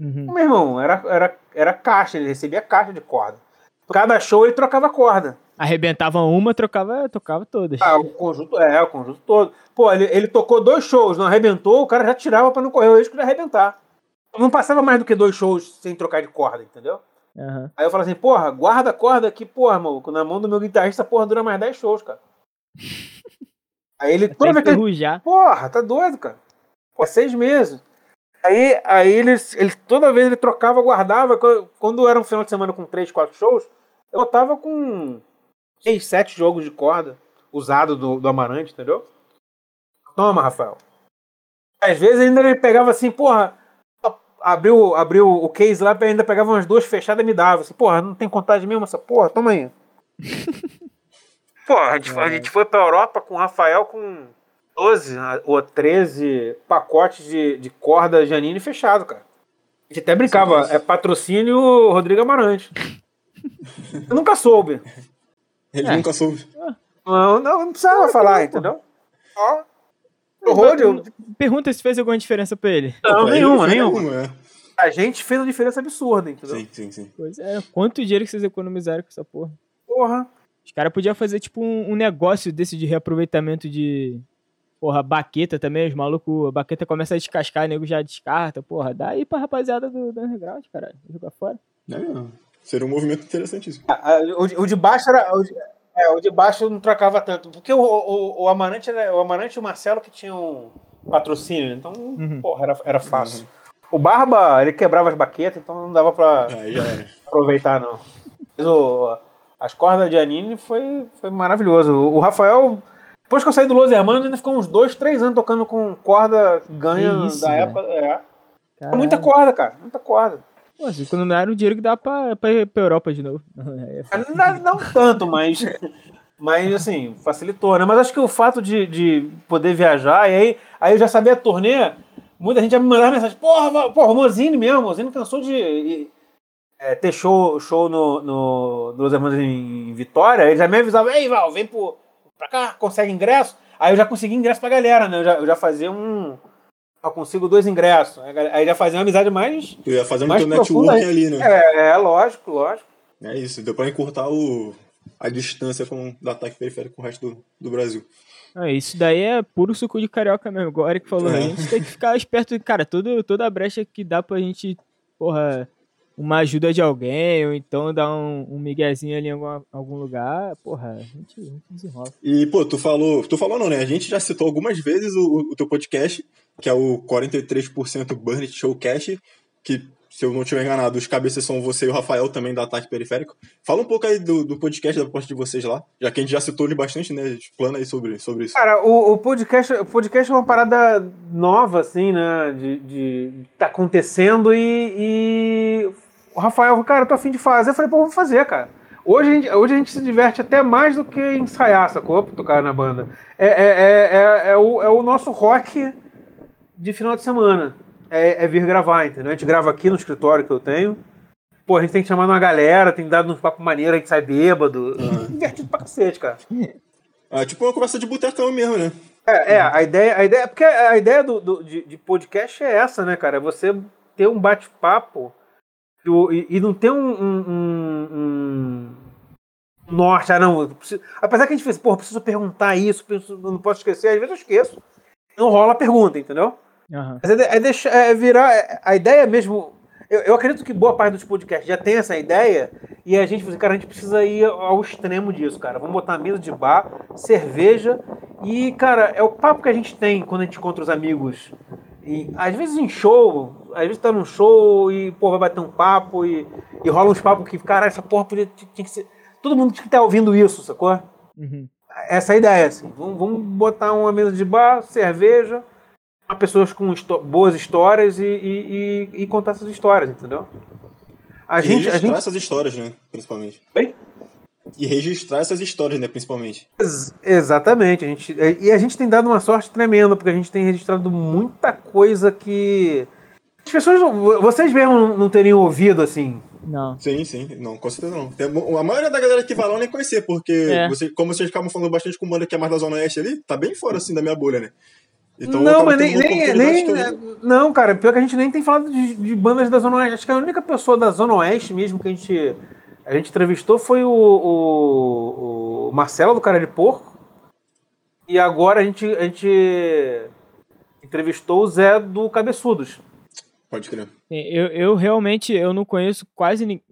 Uhum. 0.00 0.32
Meu 0.32 0.38
irmão, 0.38 0.80
era, 0.80 1.02
era, 1.06 1.38
era 1.54 1.72
caixa, 1.72 2.18
ele 2.18 2.26
recebia 2.26 2.60
caixa 2.60 2.92
de 2.92 3.00
corda. 3.00 3.38
Cada 3.92 4.18
show 4.18 4.44
ele 4.44 4.54
trocava 4.54 4.88
corda. 4.88 5.36
Arrebentava 5.56 6.20
uma, 6.20 6.54
trocava, 6.54 7.08
tocava 7.08 7.46
todas. 7.46 7.80
Ah, 7.80 7.96
o 7.96 8.04
conjunto, 8.04 8.58
é, 8.58 8.82
o 8.82 8.86
conjunto 8.88 9.20
todo. 9.26 9.52
Pô, 9.74 9.92
ele, 9.92 10.04
ele 10.04 10.26
tocou 10.26 10.62
dois 10.62 10.84
shows, 10.84 11.16
não 11.16 11.26
arrebentou, 11.26 11.82
o 11.82 11.86
cara 11.86 12.04
já 12.04 12.14
tirava 12.14 12.50
pra 12.50 12.62
não 12.62 12.70
correr 12.70 12.88
o 12.88 12.98
risco 12.98 13.16
de 13.16 13.22
arrebentar. 13.22 13.78
Não 14.36 14.50
passava 14.50 14.82
mais 14.82 14.98
do 14.98 15.04
que 15.04 15.14
dois 15.14 15.34
shows 15.36 15.78
sem 15.80 15.94
trocar 15.94 16.22
de 16.22 16.28
corda, 16.28 16.62
entendeu? 16.62 17.00
Uhum. 17.36 17.70
Aí 17.76 17.86
eu 17.86 17.90
falo 17.90 18.02
assim, 18.02 18.14
porra, 18.14 18.50
guarda 18.50 18.90
a 18.90 18.94
corda 18.94 19.28
aqui, 19.28 19.44
porra, 19.44 19.78
maluco, 19.78 20.10
na 20.10 20.24
mão 20.24 20.40
do 20.40 20.48
meu 20.48 20.58
guitarrista, 20.58 21.04
porra, 21.04 21.26
dura 21.26 21.42
mais 21.42 21.60
10 21.60 21.76
shows, 21.76 22.02
cara. 22.02 22.18
Aí 24.00 24.12
ele, 24.12 24.28
toda 24.28 24.52
vez 24.52 24.64
que 24.64 24.70
ele, 24.70 25.20
Porra, 25.20 25.68
tá 25.68 25.80
doido, 25.80 26.18
cara. 26.18 26.36
Pô, 26.94 27.06
seis 27.06 27.32
meses. 27.32 27.82
Aí, 28.44 28.78
aí 28.84 29.10
ele, 29.10 29.32
ele, 29.56 29.74
toda 29.88 30.12
vez 30.12 30.26
ele 30.26 30.36
trocava, 30.36 30.82
guardava. 30.82 31.38
Quando 31.78 32.06
era 32.06 32.20
um 32.20 32.24
final 32.24 32.44
de 32.44 32.50
semana 32.50 32.74
com 32.74 32.84
três, 32.84 33.10
quatro 33.10 33.34
shows, 33.34 33.66
eu 34.12 34.26
tava 34.26 34.56
com 34.56 35.20
seis, 35.80 36.04
sete 36.06 36.36
jogos 36.36 36.62
de 36.62 36.70
corda 36.70 37.16
usado 37.50 37.96
do, 37.96 38.20
do 38.20 38.28
Amarante, 38.28 38.72
entendeu? 38.72 39.06
Toma, 40.14 40.42
Rafael. 40.42 40.76
Às 41.80 41.98
vezes 41.98 42.20
ainda 42.20 42.40
ele 42.40 42.56
pegava 42.56 42.90
assim, 42.90 43.10
porra, 43.10 43.56
abriu, 44.40 44.94
abriu 44.94 45.28
o 45.28 45.48
case 45.48 45.82
lá, 45.82 45.96
ainda 45.98 46.22
pegava 46.22 46.50
umas 46.50 46.66
duas 46.66 46.84
fechadas 46.84 47.22
e 47.22 47.26
me 47.26 47.32
dava. 47.32 47.62
Assim, 47.62 47.74
porra, 47.74 48.02
não 48.02 48.14
tem 48.14 48.28
contagem 48.28 48.68
mesmo 48.68 48.84
essa 48.84 48.98
porra? 48.98 49.30
Toma 49.30 49.52
aí. 49.52 49.70
Porra, 51.66 51.92
a 51.92 51.94
gente, 51.94 52.18
a 52.18 52.28
gente 52.28 52.50
foi 52.50 52.66
pra 52.66 52.80
Europa 52.80 53.22
com 53.22 53.34
o 53.34 53.38
Rafael 53.38 53.86
com 53.86 54.26
12 54.76 55.16
ou 55.44 55.62
13 55.62 56.56
pacotes 56.66 57.24
de, 57.26 57.56
de 57.58 57.70
corda 57.70 58.26
Janine 58.26 58.58
fechado, 58.58 59.04
cara. 59.04 59.22
A 59.90 59.94
gente 59.94 60.02
até 60.02 60.14
brincava, 60.16 60.68
é 60.70 60.78
patrocínio 60.78 61.90
Rodrigo 61.92 62.22
Amarante. 62.22 62.70
Eu 64.08 64.16
nunca 64.16 64.34
soube. 64.34 64.80
Ele 65.72 65.88
é. 65.88 65.96
nunca 65.96 66.12
soube. 66.12 66.46
Não, 67.06 67.40
não, 67.40 67.58
não 67.64 67.70
precisava 67.70 68.08
falar, 68.08 68.44
entendeu? 68.44 68.80
Ó. 69.36 69.62
Pergunta 71.38 71.72
se 71.72 71.82
fez 71.82 71.98
alguma 71.98 72.18
diferença 72.18 72.56
pra 72.56 72.70
ele. 72.70 72.94
Não, 73.02 73.26
nenhuma, 73.26 73.66
nenhuma. 73.66 74.24
É. 74.24 74.30
A 74.76 74.90
gente 74.90 75.22
fez 75.22 75.40
uma 75.40 75.46
diferença 75.46 75.80
absurda, 75.80 76.30
entendeu? 76.30 76.56
Sim, 76.56 76.68
sim, 76.70 76.90
sim. 76.90 77.12
Pois 77.16 77.38
é, 77.38 77.62
quanto 77.72 78.02
dinheiro 78.02 78.24
que 78.24 78.30
vocês 78.30 78.44
economizaram 78.44 79.02
com 79.02 79.08
essa 79.08 79.24
porra? 79.24 79.52
Porra. 79.86 80.28
Os 80.64 80.72
caras 80.72 80.92
podiam 80.92 81.14
fazer, 81.14 81.40
tipo, 81.40 81.62
um, 81.62 81.92
um, 81.92 81.96
negócio 81.96 82.52
desse 82.52 82.76
de 82.76 82.86
reaproveitamento 82.86 83.68
de. 83.68 84.20
Porra, 84.84 85.02
baqueta 85.02 85.58
também, 85.58 85.88
os 85.88 85.94
malucos. 85.94 86.48
A 86.48 86.52
baqueta 86.52 86.84
começa 86.84 87.14
a 87.14 87.16
descascar, 87.16 87.64
o 87.64 87.68
nego 87.68 87.86
já 87.86 88.02
descarta. 88.02 88.62
Porra, 88.62 88.92
dá 88.92 89.08
aí 89.08 89.24
pra 89.24 89.38
rapaziada 89.38 89.88
do, 89.88 90.12
do 90.12 90.20
underground, 90.20 90.62
caralho. 90.70 90.94
Jogar 91.10 91.30
fora. 91.30 91.58
É, 91.90 91.96
seria 92.62 92.86
um 92.86 92.90
movimento 92.90 93.24
interessantíssimo. 93.24 93.82
Ah, 93.88 94.18
o, 94.36 94.42
o, 94.42 94.66
de 94.66 94.76
baixo 94.76 95.08
era. 95.08 95.34
O 95.34 95.42
de, 95.42 95.54
é, 95.96 96.10
o 96.10 96.20
de 96.20 96.30
baixo 96.30 96.68
não 96.68 96.80
trocava 96.80 97.18
tanto. 97.22 97.48
Porque 97.48 97.72
o, 97.72 97.80
o, 97.80 98.42
o 98.42 98.48
Amarante 98.50 98.90
era, 98.90 99.16
o 99.16 99.20
Amarante 99.20 99.56
e 99.56 99.58
o 99.58 99.62
Marcelo 99.62 100.02
que 100.02 100.10
tinham 100.10 100.70
patrocínio, 101.08 101.72
então, 101.72 101.94
uhum. 101.96 102.42
porra, 102.42 102.64
era, 102.64 102.80
era 102.84 103.00
fácil. 103.00 103.46
Uhum. 103.90 103.96
O 103.96 103.98
Barba, 103.98 104.60
ele 104.60 104.74
quebrava 104.74 105.08
as 105.08 105.14
baquetas, 105.14 105.62
então 105.62 105.74
não 105.86 105.94
dava 105.94 106.12
pra 106.12 106.46
aproveitar, 107.26 107.80
não. 107.80 107.98
Mas 108.54 108.66
o, 108.66 109.16
as 109.58 109.72
cordas 109.72 110.10
de 110.10 110.18
Anine 110.18 110.58
foi, 110.58 111.06
foi 111.22 111.30
maravilhoso. 111.30 111.90
O 111.90 112.20
Rafael, 112.20 112.82
depois 113.24 113.42
que 113.42 113.48
eu 113.48 113.52
saí 113.52 113.66
do 113.66 113.74
Los 113.74 113.90
Hermanos, 113.90 114.24
ainda 114.24 114.36
ficou 114.36 114.56
uns 114.56 114.66
dois, 114.66 114.94
três 114.94 115.22
anos 115.22 115.34
tocando 115.34 115.66
com 115.66 115.94
corda 115.96 116.62
ganha 116.70 117.26
isso, 117.26 117.40
da 117.40 117.52
época. 117.52 117.80
É. 117.80 118.20
Muita 118.94 119.18
corda, 119.18 119.52
cara, 119.52 119.74
muita 119.80 119.98
corda. 119.98 120.44
Pô, 120.76 120.86
assim, 120.86 121.04
quando 121.04 121.24
não 121.24 121.36
era 121.36 121.50
o 121.50 121.54
dinheiro 121.56 121.76
que 121.76 121.82
dava 121.82 121.96
pra, 121.96 122.36
pra 122.36 122.52
ir 122.52 122.66
pra 122.66 122.82
Europa 122.82 123.12
de 123.12 123.22
novo. 123.22 123.42
Não, 123.56 124.58
não 124.58 124.76
tanto, 124.92 125.26
mas. 125.26 125.64
Mas, 126.36 126.74
assim, 126.74 127.14
facilitou, 127.24 127.78
né? 127.78 127.84
Mas 127.84 127.96
acho 127.96 128.12
que 128.12 128.18
o 128.18 128.26
fato 128.26 128.60
de, 128.60 128.86
de 128.88 129.30
poder 129.48 129.72
viajar, 129.72 130.28
e 130.28 130.34
aí, 130.34 130.58
aí 130.80 130.92
eu 130.92 130.98
já 130.98 131.06
sabia 131.06 131.32
a 131.32 131.36
turnê, 131.36 131.92
muita 132.38 132.60
gente 132.60 132.72
já 132.72 132.78
me 132.78 132.86
mandava 132.86 133.12
mensagem, 133.12 133.38
porra, 133.38 133.90
porra, 133.92 134.12
o 134.12 134.14
Mozini 134.14 134.56
mesmo, 134.56 134.80
o 134.80 134.82
Mozini 134.82 135.12
cansou 135.12 135.40
de 135.40 136.08
é, 136.78 136.94
ter 136.96 137.12
show, 137.12 137.58
show 137.60 137.88
no, 137.88 138.20
no, 138.20 138.92
no 138.92 139.02
Los 139.04 139.12
Hermanos 139.12 139.38
em 139.38 139.94
Vitória, 139.94 140.42
ele 140.42 140.56
já 140.56 140.66
me 140.66 140.80
avisava, 140.80 141.16
ei, 141.16 141.28
Val, 141.28 141.52
vem 141.52 141.66
pro, 141.66 141.96
pra 142.44 142.48
cá, 142.48 142.74
consegue 142.74 143.12
ingresso. 143.12 143.56
Aí 143.78 143.92
eu 143.92 143.96
já 143.96 144.06
consegui 144.06 144.34
ingresso 144.34 144.60
pra 144.60 144.68
galera, 144.68 145.08
né? 145.08 145.20
Eu 145.20 145.24
já, 145.24 145.34
eu 145.34 145.46
já 145.46 145.56
fazia 145.56 145.90
um. 145.90 146.36
Eu 147.02 147.10
consigo 147.10 147.48
dois 147.48 147.66
ingressos. 147.66 148.22
Aí 148.52 148.64
já 148.64 148.74
fazia 148.74 148.98
uma 148.98 149.02
amizade 149.02 149.30
mais. 149.30 149.76
Eu 149.84 149.94
ia 149.94 150.04
fazer 150.04 150.26
muito 150.26 150.46
networking 150.46 151.04
ali, 151.04 151.30
né? 151.30 151.38
É, 151.42 151.90
é, 151.90 151.96
lógico, 151.96 152.50
lógico. 152.50 152.88
É 153.22 153.38
isso, 153.38 153.62
deu 153.62 153.74
pra 153.74 153.88
encurtar 153.88 154.28
o, 154.28 154.74
a 155.18 155.28
distância 155.28 155.84
com, 155.86 156.14
do 156.20 156.30
ataque 156.30 156.56
periférico 156.56 156.96
com 156.96 157.02
o 157.02 157.04
resto 157.04 157.30
do, 157.30 157.44
do 157.60 157.70
Brasil. 157.70 158.06
Ah, 158.54 158.70
isso 158.70 158.96
daí 158.96 159.20
é 159.20 159.42
puro 159.42 159.74
suco 159.74 160.00
de 160.00 160.08
carioca 160.08 160.50
mesmo. 160.50 160.72
O 160.74 160.88
Eric 160.88 161.08
falou, 161.08 161.30
é. 161.30 161.38
a 161.38 161.40
gente 161.40 161.68
tem 161.68 161.82
que 161.82 161.90
ficar 161.90 162.16
esperto. 162.16 162.58
Cara, 162.60 162.86
todo, 162.86 163.22
toda 163.22 163.46
a 163.46 163.50
brecha 163.50 163.84
que 163.84 164.04
dá 164.04 164.22
pra 164.22 164.38
gente, 164.38 164.76
porra, 165.18 165.68
uma 166.16 166.38
ajuda 166.38 166.72
de 166.72 166.80
alguém, 166.80 167.46
ou 167.46 167.54
então 167.54 167.92
dar 167.92 168.14
um, 168.14 168.46
um 168.48 168.58
miguezinho 168.58 169.16
ali 169.16 169.28
em 169.28 169.32
algum, 169.32 169.60
algum 169.72 169.96
lugar, 169.96 170.56
porra, 170.56 170.92
a 170.92 170.98
gente, 171.02 171.40
a 171.40 171.44
gente 171.44 171.62
desenrola. 171.68 172.12
E, 172.22 172.46
pô, 172.46 172.64
tu 172.64 172.78
falou, 172.78 173.26
tu 173.26 173.36
falou 173.36 173.58
não, 173.58 173.68
né? 173.68 173.78
A 173.78 173.84
gente 173.84 174.08
já 174.08 174.20
citou 174.20 174.46
algumas 174.46 174.78
vezes 174.78 175.12
o, 175.14 175.50
o 175.50 175.56
teu 175.56 175.68
podcast, 175.68 176.24
que 176.60 176.68
é 176.68 176.72
o 176.72 176.98
43% 176.98 178.14
Burn 178.14 178.46
Showcast, 178.46 179.18
que, 179.62 179.82
se 180.08 180.24
eu 180.24 180.32
não 180.32 180.42
estiver 180.42 180.62
enganado, 180.62 180.96
os 180.96 181.08
cabeças 181.08 181.44
são 181.44 181.60
você 181.60 181.86
e 181.86 181.88
o 181.88 181.92
Rafael 181.92 182.28
também 182.28 182.54
da 182.54 182.62
Ataque 182.62 182.88
Periférico. 182.88 183.36
Fala 183.64 183.82
um 183.82 183.84
pouco 183.84 184.06
aí 184.06 184.20
do, 184.20 184.44
do 184.44 184.56
podcast, 184.56 184.96
da 184.96 185.04
proposta 185.04 185.26
de 185.26 185.34
vocês 185.34 185.64
lá, 185.64 185.82
já 186.00 186.12
que 186.12 186.20
a 186.20 186.22
gente 186.22 186.30
já 186.30 186.40
citou 186.40 186.66
ele 186.66 186.76
bastante, 186.76 187.12
né? 187.12 187.36
Plana 187.58 187.78
aí 187.78 187.84
sobre, 187.84 188.20
sobre 188.20 188.44
isso. 188.44 188.54
Cara, 188.54 188.84
o, 188.84 189.14
o, 189.14 189.18
podcast, 189.18 189.72
o 189.72 189.84
podcast 189.84 190.30
é 190.30 190.34
uma 190.34 190.46
parada 190.46 191.04
nova, 191.32 191.80
assim, 191.80 192.12
né? 192.12 192.52
De, 192.52 192.78
de 192.78 193.32
tá 193.58 193.66
acontecendo 193.66 194.54
e, 194.54 194.94
e 194.96 195.90
o 196.34 196.40
Rafael, 196.40 196.82
cara, 196.84 197.02
eu 197.02 197.06
tô 197.06 197.14
afim 197.14 197.30
de 197.30 197.38
fazer. 197.38 197.70
Eu 197.70 197.74
falei, 197.74 197.90
pô, 197.90 197.98
vamos 197.98 198.14
fazer, 198.14 198.44
cara. 198.44 198.68
Hoje 199.04 199.30
a, 199.30 199.34
gente, 199.34 199.50
hoje 199.50 199.74
a 199.74 199.76
gente 199.76 199.90
se 199.90 200.00
diverte 200.00 200.40
até 200.40 200.62
mais 200.62 200.96
do 200.96 201.04
que 201.04 201.20
ensaiar, 201.20 201.90
sacou? 201.90 202.22
Pra 202.22 202.34
tocar 202.34 202.62
na 202.62 202.72
banda. 202.72 203.08
É, 203.38 203.46
é, 203.46 203.52
é, 203.52 204.48
é, 204.48 204.50
é, 204.52 204.56
o, 204.56 204.82
é 204.82 204.88
o 204.88 205.02
nosso 205.02 205.30
rock 205.30 205.92
de 206.76 206.92
final 206.92 207.14
de 207.14 207.22
semana. 207.22 207.76
É, 208.10 208.44
é 208.44 208.48
vir 208.48 208.64
gravar, 208.64 209.06
entendeu? 209.06 209.28
A 209.28 209.34
gente 209.34 209.44
grava 209.44 209.70
aqui 209.70 209.90
no 209.90 209.96
escritório 209.96 210.44
que 210.44 210.50
eu 210.50 210.60
tenho. 210.60 210.96
Pô, 211.66 211.76
a 211.76 211.82
gente 211.82 211.92
tem 211.92 212.02
que 212.02 212.08
chamar 212.08 212.26
uma 212.26 212.38
galera, 212.38 212.92
tem 212.92 213.04
que 213.04 213.10
dar 213.10 213.26
uns 213.26 213.40
papo 213.40 213.62
maneiro, 213.62 213.92
a 213.92 213.98
gente 213.98 214.08
sai 214.08 214.22
bêbado. 214.22 214.96
Uhum. 214.98 215.26
Divertido 215.36 215.68
pra 215.68 215.80
cacete, 215.80 216.18
cara. 216.18 216.38
É 217.30 217.44
tipo 217.44 217.64
uma 217.64 217.72
conversa 217.72 217.98
de 217.98 218.06
botecão 218.06 218.50
mesmo, 218.52 218.76
né? 218.76 218.92
É, 219.26 219.54
é, 219.54 219.60
a 219.60 219.82
ideia, 219.82 220.16
a 220.16 220.24
ideia, 220.24 220.48
porque 220.48 220.64
a 220.64 220.96
ideia 220.96 221.24
do, 221.24 221.40
do 221.40 221.62
de, 221.62 221.86
de 221.86 221.96
podcast 221.96 222.62
é 222.62 222.74
essa, 222.74 223.04
né, 223.04 223.16
cara? 223.16 223.38
É 223.38 223.40
você 223.40 223.74
ter 224.16 224.28
um 224.28 224.38
bate-papo 224.38 225.32
e, 226.06 226.46
e, 226.50 226.60
não 226.60 226.74
tem 226.74 226.90
um, 226.90 227.22
um, 227.22 227.44
um, 228.12 228.94
norte, 229.90 230.32
ah, 230.32 230.38
não. 230.38 230.68
Preciso, 230.68 231.00
apesar 231.20 231.46
que 231.46 231.54
a 231.54 231.56
gente 231.56 231.64
fez, 231.64 231.78
pô, 231.78 231.96
preciso 231.96 232.20
perguntar 232.20 232.76
isso, 232.76 233.04
preciso, 233.04 233.38
não 233.38 233.58
posso 233.58 233.80
esquecer, 233.80 234.08
às 234.08 234.14
vezes 234.14 234.30
eu 234.30 234.36
esqueço. 234.36 234.82
Não 235.36 235.50
rola 235.50 235.72
a 235.72 235.76
pergunta, 235.76 236.18
entendeu? 236.18 236.58
Uhum. 236.90 237.18
Mas 237.22 237.30
é, 237.30 237.56
é, 237.56 237.60
deixar, 237.60 237.90
é 237.90 238.14
virar. 238.14 238.52
É, 238.54 238.80
a 238.84 238.94
ideia 238.94 239.26
mesmo. 239.26 239.72
Eu, 240.10 240.20
eu, 240.20 240.34
acredito 240.34 240.64
que 240.64 240.72
boa 240.72 240.94
parte 240.94 241.14
dos 241.14 241.24
podcasts 241.24 241.66
já 241.66 241.78
tem 241.78 241.96
essa 241.96 242.16
ideia 242.16 242.70
e 243.06 243.16
a 243.16 243.24
gente, 243.24 243.44
cara, 243.56 243.72
a 243.72 243.76
gente 243.76 243.86
precisa 243.86 244.22
ir 244.22 244.44
ao 244.44 244.80
extremo 244.80 245.32
disso, 245.32 245.58
cara. 245.58 245.78
Vamos 245.78 245.94
botar 245.94 246.18
mesa 246.18 246.38
de 246.38 246.52
bar, 246.52 247.06
cerveja 247.16 247.98
e, 248.44 248.72
cara, 248.72 249.12
é 249.14 249.22
o 249.22 249.30
papo 249.30 249.62
que 249.62 249.68
a 249.68 249.72
gente 249.72 249.96
tem 249.96 250.22
quando 250.22 250.42
a 250.42 250.44
gente 250.44 250.58
encontra 250.58 250.82
os 250.82 250.90
amigos 250.90 251.50
e 252.06 252.30
às 252.36 252.54
vezes 252.54 252.76
em 252.76 252.88
show, 252.88 253.70
às 253.74 253.82
vezes 253.86 253.98
tá 253.98 254.12
num 254.12 254.24
show 254.24 254.92
e, 254.92 255.10
pô, 255.12 255.30
vai 255.30 255.38
bater 255.38 255.60
um 255.60 255.70
papo 255.70 256.24
e, 256.26 256.46
e 256.84 256.90
rola 256.90 257.10
uns 257.10 257.20
papos 257.20 257.48
que, 257.48 257.58
cara, 257.58 257.86
essa 257.86 258.02
porra 258.02 258.26
podia, 258.26 258.46
tinha 258.46 258.84
que 258.84 258.90
ser. 258.90 259.06
Todo 259.42 259.56
mundo 259.56 259.72
tinha 259.72 259.82
que 259.82 259.88
estar 259.88 259.98
tá 259.98 260.04
ouvindo 260.04 260.36
isso, 260.36 260.62
sacou? 260.62 261.00
Uhum. 261.36 261.68
Essa 262.08 262.32
é 262.32 262.34
a 262.34 262.38
ideia, 262.38 262.66
assim. 262.66 262.92
Vamos, 262.96 263.18
vamos 263.18 263.40
botar 263.42 263.92
uma 263.92 264.12
mesa 264.12 264.32
de 264.32 264.44
bar, 264.44 264.82
cerveja, 264.82 265.62
pessoas 266.38 266.72
com 266.72 266.92
boas 267.22 267.54
histórias 267.54 268.18
e, 268.18 268.24
e, 268.24 269.08
e, 269.14 269.22
e, 269.22 269.26
contar 269.26 269.52
essas 269.52 269.68
histórias, 269.68 270.10
entendeu? 270.10 270.46
A 271.46 271.60
e 271.60 271.62
gente, 271.62 271.88
a 271.88 271.98
gente... 271.98 272.14
essas 272.14 272.34
histórias, 272.34 272.76
né? 272.76 272.92
Principalmente. 273.10 273.62
Bem? 273.72 273.94
E 274.78 274.86
registrar 274.86 275.38
essas 275.40 275.60
histórias, 275.60 276.00
né, 276.00 276.08
principalmente. 276.08 276.66
Ex 276.80 277.14
exatamente. 277.22 278.04
A 278.04 278.08
gente, 278.08 278.34
e 278.60 278.72
a 278.72 278.78
gente 278.78 278.96
tem 278.96 279.08
dado 279.08 279.26
uma 279.28 279.38
sorte 279.40 279.70
tremenda, 279.70 280.16
porque 280.16 280.30
a 280.30 280.34
gente 280.34 280.50
tem 280.50 280.64
registrado 280.64 281.10
muita 281.10 281.72
coisa 281.72 282.32
que 282.32 283.06
pessoas. 283.70 284.00
Vocês 284.40 284.72
mesmo 284.72 285.16
não 285.18 285.28
teriam 285.28 285.60
ouvido 285.60 286.00
assim. 286.02 286.40
Não. 286.66 286.98
Sim, 286.98 287.24
sim. 287.26 287.48
Não, 287.58 287.76
com 287.76 287.90
certeza 287.90 288.16
não. 288.16 288.30
Tem, 288.30 288.46
a 288.46 288.82
maioria 288.82 289.10
da 289.10 289.20
galera 289.20 289.44
que 289.44 289.54
vai 289.54 289.68
lá 289.68 289.74
eu 289.74 289.78
nem 289.78 289.88
conhecia, 289.88 290.22
porque 290.22 290.52
É. 290.52 290.88
você, 290.88 291.10
como 291.10 291.34
vocês 291.34 291.48
ficavam 291.50 291.68
falando 291.68 291.90
bastante 291.90 292.18
com 292.18 292.26
banda 292.28 292.46
que 292.46 292.54
é 292.54 292.58
mais 292.58 292.72
da 292.72 292.78
Zona 292.78 292.96
Oeste 292.96 293.20
ali, 293.20 293.36
tá 293.46 293.56
bem 293.58 293.74
fora 293.74 293.98
assim 293.98 294.14
da 294.14 294.22
minha 294.22 294.34
bolha, 294.34 294.60
né? 294.60 294.70
Então, 295.38 295.60
eu 295.60 295.64
não, 295.72 295.84
mas 295.84 295.98
nem. 295.98 296.16
nem, 296.16 296.54
nem 296.54 296.88
eu- 296.88 297.38
não, 297.42 297.72
cara, 297.72 297.94
pior 297.94 298.12
que 298.12 298.18
a 298.18 298.22
gente 298.22 298.36
nem 298.36 298.50
tem 298.50 298.62
falado 298.62 298.90
de, 298.90 299.14
de 299.14 299.34
bandas 299.34 299.68
da 299.68 299.78
Zona 299.78 299.96
Oeste. 299.96 300.14
Acho 300.14 300.26
que 300.26 300.32
a 300.32 300.36
única 300.36 300.62
pessoa 300.62 300.96
da 300.96 301.10
Zona 301.10 301.34
Oeste 301.34 301.74
mesmo 301.74 301.98
que 301.98 302.08
a 302.08 302.10
gente, 302.10 302.54
a 303.06 303.12
gente 303.12 303.30
entrevistou 303.30 303.78
foi 303.78 304.02
o, 304.04 304.10
o, 304.10 305.88
o 305.88 305.92
Marcelo 305.92 306.34
do 306.34 306.40
Cara 306.40 306.58
de 306.60 306.66
Porco. 306.66 307.12
E 308.28 308.38
agora 308.38 308.80
a 308.80 308.84
gente, 308.84 309.04
a 309.06 309.22
gente 309.24 309.46
entrevistou 311.02 311.62
o 311.62 311.66
Zé 311.66 312.00
do 312.00 312.28
Cabeçudos. 312.30 312.98
Pode 313.68 313.90
crer. 313.90 314.08
Eu, 314.30 314.66
eu 314.68 314.94
realmente 314.94 315.52
eu 315.52 315.72
não 315.74 315.84
conheço 315.84 316.26
quase 316.34 316.64
ninguém. 316.64 316.84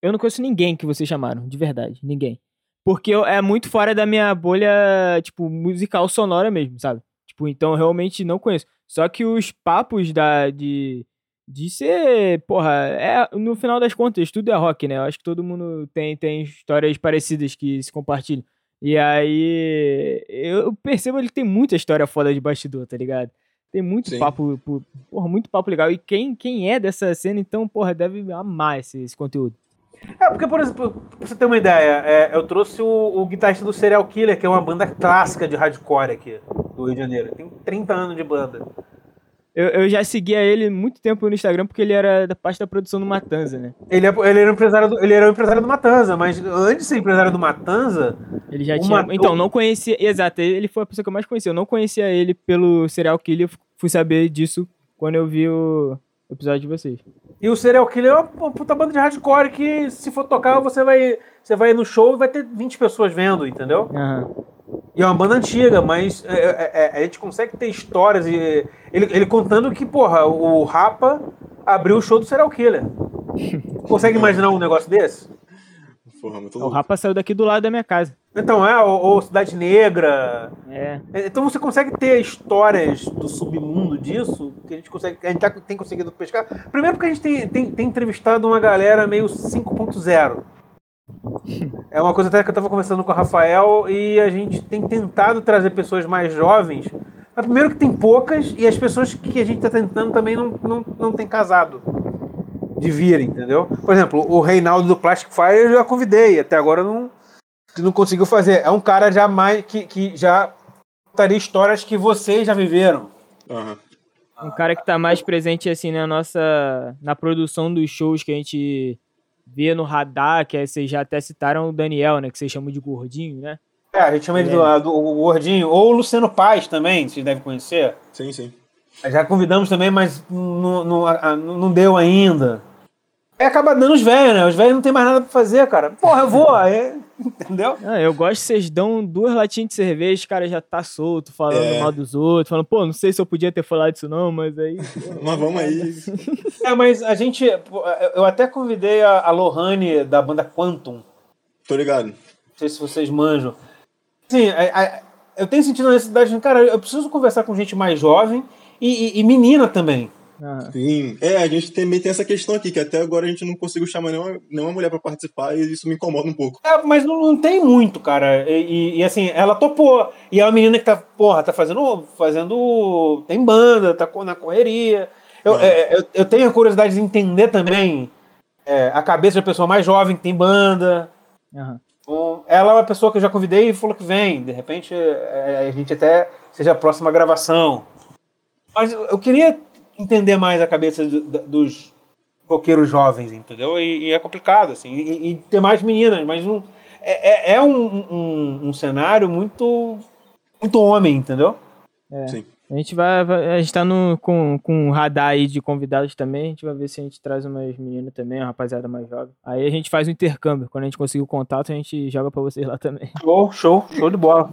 Eu 0.00 0.12
não 0.12 0.18
conheço 0.18 0.42
ninguém 0.42 0.76
que 0.76 0.86
vocês 0.86 1.08
chamaram, 1.08 1.48
de 1.48 1.56
verdade. 1.56 1.98
Ninguém. 2.02 2.38
Porque 2.84 3.10
eu- 3.10 3.24
é 3.24 3.40
muito 3.40 3.68
fora 3.70 3.94
da 3.94 4.04
minha 4.06 4.34
bolha, 4.34 5.20
tipo, 5.22 5.48
musical 5.48 6.08
sonora 6.08 6.50
mesmo, 6.50 6.78
sabe? 6.78 7.00
Tipo, 7.26 7.48
então 7.48 7.70
eu 7.72 7.76
realmente 7.76 8.24
não 8.24 8.38
conheço. 8.38 8.66
Só 8.86 9.08
que 9.08 9.24
os 9.24 9.50
papos 9.50 10.12
da, 10.12 10.50
de, 10.50 11.06
de 11.46 11.68
ser, 11.68 12.42
porra, 12.46 12.72
é, 12.88 13.28
no 13.36 13.54
final 13.54 13.78
das 13.78 13.92
contas, 13.92 14.30
tudo 14.30 14.50
é 14.50 14.56
rock, 14.56 14.88
né? 14.88 14.96
Eu 14.96 15.02
acho 15.02 15.18
que 15.18 15.24
todo 15.24 15.44
mundo 15.44 15.86
tem, 15.92 16.16
tem 16.16 16.42
histórias 16.42 16.96
parecidas 16.96 17.54
que 17.54 17.82
se 17.82 17.92
compartilham. 17.92 18.44
E 18.80 18.98
aí, 18.98 20.24
eu 20.28 20.74
percebo 20.74 21.20
que 21.22 21.32
tem 21.32 21.44
muita 21.44 21.76
história 21.76 22.06
foda 22.06 22.32
de 22.32 22.40
bastidor, 22.40 22.86
tá 22.86 22.96
ligado? 22.96 23.30
Tem 23.72 23.82
muito 23.82 24.10
Sim. 24.10 24.18
papo, 24.18 24.60
porra, 25.10 25.28
muito 25.28 25.50
papo 25.50 25.70
legal. 25.70 25.90
E 25.90 25.98
quem, 25.98 26.34
quem 26.34 26.70
é 26.70 26.78
dessa 26.78 27.14
cena, 27.14 27.40
então, 27.40 27.66
porra, 27.66 27.94
deve 27.94 28.30
amar 28.32 28.78
esse, 28.78 29.02
esse 29.02 29.16
conteúdo. 29.16 29.54
É, 30.20 30.28
porque, 30.28 30.46
por 30.46 30.60
exemplo, 30.60 30.90
pra 31.18 31.26
você 31.26 31.34
ter 31.34 31.44
uma 31.44 31.56
ideia, 31.56 32.02
é, 32.04 32.36
eu 32.36 32.46
trouxe 32.46 32.80
o, 32.82 32.86
o 32.86 33.26
guitarrista 33.26 33.64
do 33.64 33.72
Serial 33.72 34.06
Killer, 34.06 34.38
que 34.38 34.46
é 34.46 34.48
uma 34.48 34.60
banda 34.60 34.86
clássica 34.86 35.48
de 35.48 35.56
hardcore 35.56 36.12
aqui 36.12 36.40
do 36.76 36.84
Rio 36.84 36.94
de 36.94 37.00
Janeiro. 37.00 37.34
Tem 37.34 37.48
30 37.64 37.94
anos 37.94 38.16
de 38.16 38.22
banda. 38.22 38.66
Eu, 39.54 39.68
eu 39.68 39.88
já 39.88 40.02
seguia 40.02 40.42
ele 40.42 40.68
muito 40.68 41.00
tempo 41.00 41.28
no 41.28 41.34
Instagram 41.34 41.64
porque 41.66 41.80
ele 41.80 41.92
era 41.92 42.26
da 42.26 42.34
parte 42.34 42.58
da 42.58 42.66
produção 42.66 42.98
do 42.98 43.06
Matanza, 43.06 43.56
né? 43.56 43.72
Ele, 43.88 44.06
é, 44.06 44.10
ele, 44.10 44.40
era 44.40 44.50
empresário 44.50 44.88
do, 44.88 44.98
ele 44.98 45.14
era 45.14 45.28
o 45.28 45.30
empresário 45.30 45.62
do 45.62 45.68
Matanza, 45.68 46.16
mas 46.16 46.44
antes 46.44 46.78
de 46.78 46.84
ser 46.84 46.98
empresário 46.98 47.30
do 47.30 47.38
Matanza, 47.38 48.18
Ele 48.50 48.64
já 48.64 48.78
tinha. 48.78 48.96
Matou- 48.96 49.14
Então, 49.14 49.36
não 49.36 49.48
conhecia. 49.48 49.96
Exato, 49.98 50.40
ele 50.40 50.66
foi 50.66 50.82
a 50.82 50.86
pessoa 50.86 51.04
que 51.04 51.08
eu 51.08 51.12
mais 51.12 51.24
conhecia. 51.26 51.50
Eu 51.50 51.54
não 51.54 51.64
conhecia 51.66 52.08
ele 52.10 52.34
pelo 52.34 52.88
serial 52.88 53.18
killer. 53.18 53.48
eu 53.48 53.58
Fui 53.76 53.88
saber 53.88 54.28
disso 54.28 54.66
quando 54.96 55.14
eu 55.16 55.26
vi 55.26 55.48
o 55.48 55.96
episódio 56.30 56.60
de 56.60 56.66
vocês. 56.66 56.98
E 57.40 57.48
o 57.48 57.54
Serial 57.56 57.86
Killer 57.86 58.12
é 58.12 58.14
uma 58.14 58.50
puta 58.50 58.74
banda 58.74 58.92
de 58.92 58.98
hardcore 58.98 59.50
que, 59.50 59.90
se 59.90 60.10
for 60.10 60.24
tocar, 60.24 60.60
você 60.60 60.82
vai, 60.82 61.18
você 61.44 61.54
vai 61.54 61.74
no 61.74 61.84
show 61.84 62.14
e 62.14 62.16
vai 62.16 62.28
ter 62.28 62.42
20 62.42 62.78
pessoas 62.78 63.12
vendo, 63.12 63.46
entendeu? 63.46 63.90
Aham. 63.94 64.30
E 64.96 65.02
é 65.02 65.06
uma 65.06 65.14
banda 65.14 65.34
antiga, 65.34 65.82
mas 65.82 66.24
é, 66.24 66.32
é, 66.32 66.70
é, 66.72 66.98
a 66.98 67.02
gente 67.02 67.18
consegue 67.18 67.56
ter 67.56 67.68
histórias. 67.68 68.26
E, 68.26 68.66
ele, 68.92 69.08
ele 69.10 69.26
contando 69.26 69.70
que, 69.72 69.84
porra, 69.84 70.24
o 70.24 70.64
Rapa 70.64 71.20
abriu 71.66 71.98
o 71.98 72.02
show 72.02 72.18
do 72.18 72.24
Serial 72.24 72.48
Killer. 72.48 72.82
Consegue 73.88 74.18
imaginar 74.18 74.48
um 74.50 74.58
negócio 74.58 74.88
desse? 74.88 75.28
Porra, 76.22 76.40
muito 76.40 76.58
O. 76.58 76.68
Rapa 76.68 76.96
saiu 76.96 77.12
daqui 77.12 77.34
do 77.34 77.44
lado 77.44 77.62
da 77.62 77.70
minha 77.70 77.84
casa. 77.84 78.16
Então, 78.34 78.66
é, 78.66 78.82
ou, 78.82 79.00
ou 79.00 79.20
Cidade 79.20 79.54
Negra. 79.54 80.50
É. 80.70 81.00
Então 81.26 81.44
você 81.44 81.58
consegue 81.58 81.96
ter 81.98 82.20
histórias 82.20 83.04
do 83.04 83.28
submundo 83.28 83.98
disso, 83.98 84.54
que 84.66 84.72
a 84.74 84.76
gente 84.78 84.90
consegue. 84.90 85.18
A 85.22 85.28
gente 85.28 85.40
tá- 85.40 85.50
tem 85.50 85.76
conseguido 85.76 86.10
pescar. 86.10 86.46
Primeiro 86.70 86.96
porque 86.96 87.10
a 87.10 87.14
gente 87.14 87.20
tem, 87.20 87.46
tem, 87.48 87.70
tem 87.70 87.86
entrevistado 87.86 88.46
uma 88.48 88.58
galera 88.58 89.06
meio 89.06 89.26
5.0. 89.26 90.42
É 91.90 92.00
uma 92.00 92.14
coisa 92.14 92.28
até 92.28 92.42
que 92.42 92.48
eu 92.48 92.52
estava 92.52 92.70
conversando 92.70 93.04
com 93.04 93.12
o 93.12 93.14
Rafael 93.14 93.86
e 93.88 94.18
a 94.18 94.30
gente 94.30 94.62
tem 94.62 94.86
tentado 94.86 95.42
trazer 95.42 95.70
pessoas 95.70 96.06
mais 96.06 96.32
jovens. 96.32 96.86
Mas 97.36 97.44
primeiro 97.44 97.70
que 97.70 97.76
tem 97.76 97.92
poucas 97.92 98.54
e 98.56 98.66
as 98.66 98.76
pessoas 98.78 99.12
que 99.12 99.40
a 99.40 99.44
gente 99.44 99.58
está 99.58 99.70
tentando 99.70 100.12
também 100.12 100.36
não, 100.36 100.58
não, 100.62 100.84
não 100.98 101.12
tem 101.12 101.26
casado 101.26 101.82
de 102.78 102.90
vir, 102.90 103.20
entendeu? 103.20 103.66
Por 103.66 103.92
exemplo, 103.92 104.24
o 104.28 104.40
Reinaldo 104.40 104.88
do 104.88 104.96
Plastic 104.96 105.32
Fire 105.32 105.56
eu 105.56 105.72
já 105.72 105.84
convidei, 105.84 106.40
até 106.40 106.56
agora 106.56 106.82
não, 106.82 107.10
não 107.78 107.92
conseguiu 107.92 108.24
fazer. 108.24 108.62
É 108.62 108.70
um 108.70 108.80
cara 108.80 109.10
já 109.10 109.28
mais 109.28 109.64
que, 109.64 109.86
que 109.86 110.16
já 110.16 110.54
contaria 111.10 111.36
histórias 111.36 111.84
que 111.84 111.98
vocês 111.98 112.46
já 112.46 112.54
viveram. 112.54 113.10
Aham. 113.50 113.78
Um 114.42 114.50
cara 114.50 114.74
que 114.74 114.84
tá 114.84 114.98
mais 114.98 115.22
presente, 115.22 115.70
assim, 115.70 115.92
na 115.92 116.06
nossa. 116.06 116.96
Na 117.00 117.14
produção 117.14 117.72
dos 117.72 117.88
shows 117.88 118.22
que 118.22 118.32
a 118.32 118.34
gente 118.34 118.98
vê 119.54 119.74
no 119.74 119.84
radar, 119.84 120.46
que 120.46 120.56
aí 120.56 120.66
vocês 120.66 120.90
já 120.90 121.00
até 121.02 121.20
citaram 121.20 121.68
o 121.68 121.72
Daniel, 121.72 122.18
né? 122.20 122.30
Que 122.30 122.38
vocês 122.38 122.50
chamam 122.50 122.70
de 122.70 122.80
gordinho, 122.80 123.40
né? 123.40 123.58
É, 123.92 124.00
a 124.00 124.12
gente 124.12 124.24
chama 124.24 124.40
ele 124.40 124.50
do, 124.50 124.80
do, 124.80 124.92
o 124.92 125.14
Gordinho, 125.14 125.68
ou 125.68 125.90
o 125.90 125.92
Luciano 125.92 126.28
Paz 126.28 126.66
também, 126.66 127.08
vocês 127.08 127.24
devem 127.24 127.42
conhecer. 127.42 127.94
Sim, 128.12 128.32
sim. 128.32 128.52
Já 129.04 129.24
convidamos 129.24 129.68
também, 129.68 129.88
mas 129.90 130.24
não, 130.28 130.84
não, 130.84 131.36
não 131.36 131.72
deu 131.72 131.96
ainda. 131.96 132.60
Aí 133.38 133.46
acaba 133.46 133.74
dando 133.74 133.94
os 133.94 134.00
velhos, 134.02 134.34
né? 134.34 134.46
Os 134.46 134.54
velhos 134.54 134.74
não 134.74 134.80
tem 134.82 134.92
mais 134.92 135.06
nada 135.06 135.20
pra 135.20 135.28
fazer, 135.30 135.66
cara. 135.66 135.90
Porra, 135.90 136.20
eu 136.22 136.28
vou, 136.28 136.50
aí, 136.54 136.94
entendeu? 137.18 137.76
Ah, 137.84 138.00
eu 138.00 138.14
gosto 138.14 138.40
que 138.40 138.46
vocês 138.46 138.70
dão 138.70 139.04
duas 139.04 139.34
latinhas 139.34 139.68
de 139.70 139.74
cerveja, 139.74 140.24
o 140.24 140.28
cara 140.28 140.46
já 140.48 140.60
tá 140.60 140.84
solto, 140.84 141.32
falando 141.32 141.64
É. 141.64 141.80
mal 141.80 141.90
dos 141.90 142.14
outros, 142.14 142.48
falando, 142.48 142.64
pô, 142.64 142.86
não 142.86 142.92
sei 142.92 143.12
se 143.12 143.20
eu 143.20 143.26
podia 143.26 143.50
ter 143.50 143.64
falado 143.64 143.96
isso 143.96 144.08
não, 144.08 144.30
mas 144.30 144.56
aí. 144.58 144.76
Mas 145.20 145.38
vamos 145.38 145.60
aí. 145.60 145.94
É, 146.62 146.74
mas 146.76 147.02
a 147.02 147.14
gente. 147.16 147.44
Eu 148.14 148.24
até 148.24 148.46
convidei 148.46 149.02
a, 149.02 149.20
a 149.20 149.30
Lohane 149.32 150.04
da 150.04 150.22
banda 150.22 150.44
Quantum. 150.44 151.02
Tô 151.66 151.74
ligado. 151.76 152.06
Não 152.08 152.14
sei 152.56 152.68
se 152.68 152.78
vocês 152.78 153.10
manjam. 153.10 153.54
Sim, 154.28 154.48
a- 154.50 154.80
a- 154.80 155.00
eu 155.36 155.46
tenho 155.48 155.62
sentido 155.64 155.88
a 155.88 155.92
necessidade 155.92 156.30
de, 156.30 156.38
cara, 156.40 156.60
eu 156.62 156.78
preciso 156.78 157.10
conversar 157.10 157.42
com 157.42 157.54
gente 157.56 157.74
mais 157.74 157.98
jovem 157.98 158.44
e, 158.80 159.18
e- 159.18 159.20
e 159.20 159.24
menina 159.24 159.66
também. 159.66 160.08
Sim. 160.72 161.16
É, 161.20 161.36
a 161.36 161.46
gente 161.46 161.72
também 161.72 162.00
tem 162.00 162.10
essa 162.10 162.24
questão 162.24 162.54
aqui, 162.54 162.70
que 162.70 162.80
até 162.80 163.00
agora 163.00 163.24
a 163.26 163.28
gente 163.28 163.44
não 163.44 163.56
conseguiu 163.56 163.86
chamar 163.86 164.10
nenhuma, 164.10 164.38
nenhuma 164.50 164.72
mulher 164.72 164.90
pra 164.90 164.98
participar 164.98 165.56
e 165.56 165.72
isso 165.72 165.88
me 165.88 165.94
incomoda 165.94 166.28
um 166.28 166.32
pouco. 166.32 166.60
É, 166.64 166.82
mas 166.82 167.04
não, 167.04 167.20
não 167.20 167.36
tem 167.40 167.64
muito, 167.64 168.00
cara. 168.00 168.48
E, 168.50 168.62
e- 168.64 168.96
e, 168.98 169.04
assim, 169.04 169.30
ela 169.34 169.54
topou. 169.54 170.12
E 170.32 170.40
é 170.40 170.44
uma 170.44 170.52
menina 170.52 170.78
que 170.78 170.84
tá, 170.84 170.96
porra, 170.96 171.42
tá 171.42 171.52
fazendo. 171.52 172.04
fazendo. 172.18 173.24
Tem 173.28 173.44
banda, 173.44 173.94
tá 173.94 174.08
na 174.24 174.34
correria. 174.34 175.08
Eu, 175.44 175.54
Ah. 175.56 175.64
é, 175.64 175.96
eu, 175.98 176.04
eu 176.14 176.24
tenho 176.24 176.48
a 176.48 176.52
curiosidade 176.52 176.94
de 176.94 177.00
entender 177.00 177.48
também 177.48 178.10
é, 178.66 178.90
a 178.94 179.02
cabeça 179.02 179.36
da 179.40 179.42
pessoa 179.46 179.68
mais 179.68 179.84
jovem 179.86 180.16
que 180.16 180.22
tem 180.22 180.34
banda. 180.34 181.10
Então, 182.00 182.44
ela 182.48 182.72
é 182.72 182.74
uma 182.74 182.84
pessoa 182.84 183.10
que 183.12 183.18
eu 183.18 183.22
já 183.22 183.30
convidei 183.30 183.68
e 183.70 183.74
falou 183.74 183.94
que 183.94 184.04
vem. 184.04 184.42
De 184.42 184.52
repente, 184.52 184.92
é, 184.94 185.66
a 185.68 185.70
gente 185.70 185.92
até 185.92 186.28
seja 186.52 186.72
a 186.72 186.74
próxima 186.74 187.10
gravação. 187.12 187.84
Mas 188.74 188.92
eu 188.92 189.18
queria 189.18 189.58
entender 189.98 190.36
mais 190.36 190.60
a 190.60 190.66
cabeça 190.66 191.04
do- 191.04 191.22
da- 191.22 191.42
dos 191.42 191.92
roqueiros 192.48 192.88
jovens, 192.88 193.32
entendeu? 193.32 193.78
E, 193.78 194.04
e 194.08 194.12
é 194.12 194.18
complicado, 194.18 194.72
assim. 194.72 194.92
E, 194.92 195.30
e 195.30 195.34
ter 195.36 195.60
mais 195.60 195.82
meninas, 195.82 196.24
mas 196.26 196.44
não, 196.44 196.62
é, 197.00 197.52
é- 197.52 197.54
é 197.56 197.62
um, 197.62 197.74
um, 198.12 198.68
um 198.68 198.72
cenário 198.72 199.28
muito, 199.28 199.98
muito 200.60 200.80
homem, 200.80 201.16
entendeu? 201.16 201.56
Sim. 202.28 202.44
A 202.70 202.76
gente 202.76 202.94
vai, 202.94 203.22
vai- 203.24 203.50
A 203.54 203.58
gente 203.58 203.72
tá 203.72 203.84
no, 203.84 204.16
com, 204.20 204.58
com 204.62 204.88
um 204.88 204.90
radar 204.90 205.28
aí 205.28 205.46
de 205.46 205.60
convidados 205.60 206.14
também. 206.14 206.46
A 206.46 206.48
gente 206.48 206.64
vai 206.64 206.74
ver 206.74 206.88
se 206.88 206.98
a 207.00 207.04
gente 207.04 207.20
traz 207.20 207.44
umas 207.44 207.76
meninas 207.76 208.12
também, 208.14 208.38
uma 208.40 208.46
rapaziada 208.46 208.88
mais 208.88 209.08
jovem. 209.08 209.32
Aí 209.44 209.66
a 209.66 209.70
gente 209.70 209.90
faz 209.90 210.08
um 210.08 210.10
intercâmbio. 210.10 210.68
Quando 210.70 210.84
a 210.84 210.86
gente 210.86 210.96
conseguir 210.96 211.22
o 211.22 211.26
contato, 211.26 211.70
a 211.70 211.74
gente 211.74 212.08
joga 212.10 212.30
pra 212.30 212.40
vocês 212.40 212.66
lá 212.66 212.78
também. 212.78 213.10
Show, 213.20 213.52
show, 213.52 213.84
show 213.92 214.10
de 214.10 214.16
bola. 214.16 214.50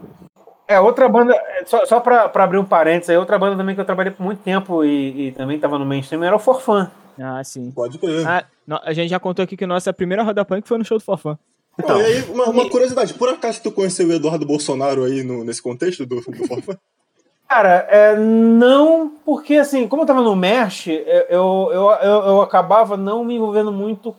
É, 0.71 0.79
outra 0.79 1.09
banda, 1.09 1.33
é, 1.33 1.63
só, 1.65 1.85
só 1.85 1.99
pra, 1.99 2.29
pra 2.29 2.43
abrir 2.45 2.57
um 2.57 2.63
parênteses 2.65 3.09
aí, 3.09 3.17
outra 3.17 3.37
banda 3.37 3.57
também 3.57 3.75
que 3.75 3.81
eu 3.81 3.85
trabalhei 3.85 4.11
por 4.11 4.23
muito 4.23 4.39
tempo 4.41 4.83
e, 4.85 5.27
e 5.27 5.31
também 5.33 5.59
tava 5.59 5.77
no 5.77 5.85
mainstream 5.85 6.23
era 6.23 6.35
o 6.35 6.39
Forfã. 6.39 6.89
Ah, 7.19 7.43
sim. 7.43 7.71
Pode 7.71 7.97
crer. 7.97 8.25
Ah, 8.27 8.45
no- 8.65 8.79
a 8.83 8.93
gente 8.93 9.09
já 9.09 9.19
contou 9.19 9.43
aqui 9.43 9.57
que 9.57 9.65
nossa 9.65 9.91
primeira 9.91 10.23
roda 10.23 10.45
punk 10.45 10.67
foi 10.67 10.77
no 10.77 10.85
show 10.85 10.97
do 10.97 11.03
Fofã. 11.03 11.37
Pô, 11.77 11.93
e 11.97 12.01
aí, 12.05 12.21
uma, 12.29 12.45
uma 12.45 12.69
curiosidade, 12.69 13.13
por 13.15 13.27
acaso 13.29 13.61
tu 13.61 13.71
conheceu 13.71 14.07
o 14.07 14.11
Eduardo 14.13 14.45
Bolsonaro 14.45 15.03
aí 15.03 15.23
no, 15.23 15.43
nesse 15.43 15.61
contexto 15.61 16.05
do, 16.05 16.15
do 16.21 16.47
Forfã? 16.47 16.77
Cara, 17.49 17.85
é, 17.89 18.15
não, 18.15 19.09
porque 19.25 19.55
assim, 19.55 19.85
como 19.87 20.03
eu 20.03 20.05
tava 20.05 20.21
no 20.21 20.33
Merch, 20.37 20.87
eu, 20.87 21.03
eu, 21.29 21.69
eu, 21.73 21.89
eu- 22.01 22.23
eu 22.27 22.41
acabava 22.41 22.95
não 22.95 23.25
me 23.25 23.35
envolvendo 23.35 23.73
muito 23.73 24.15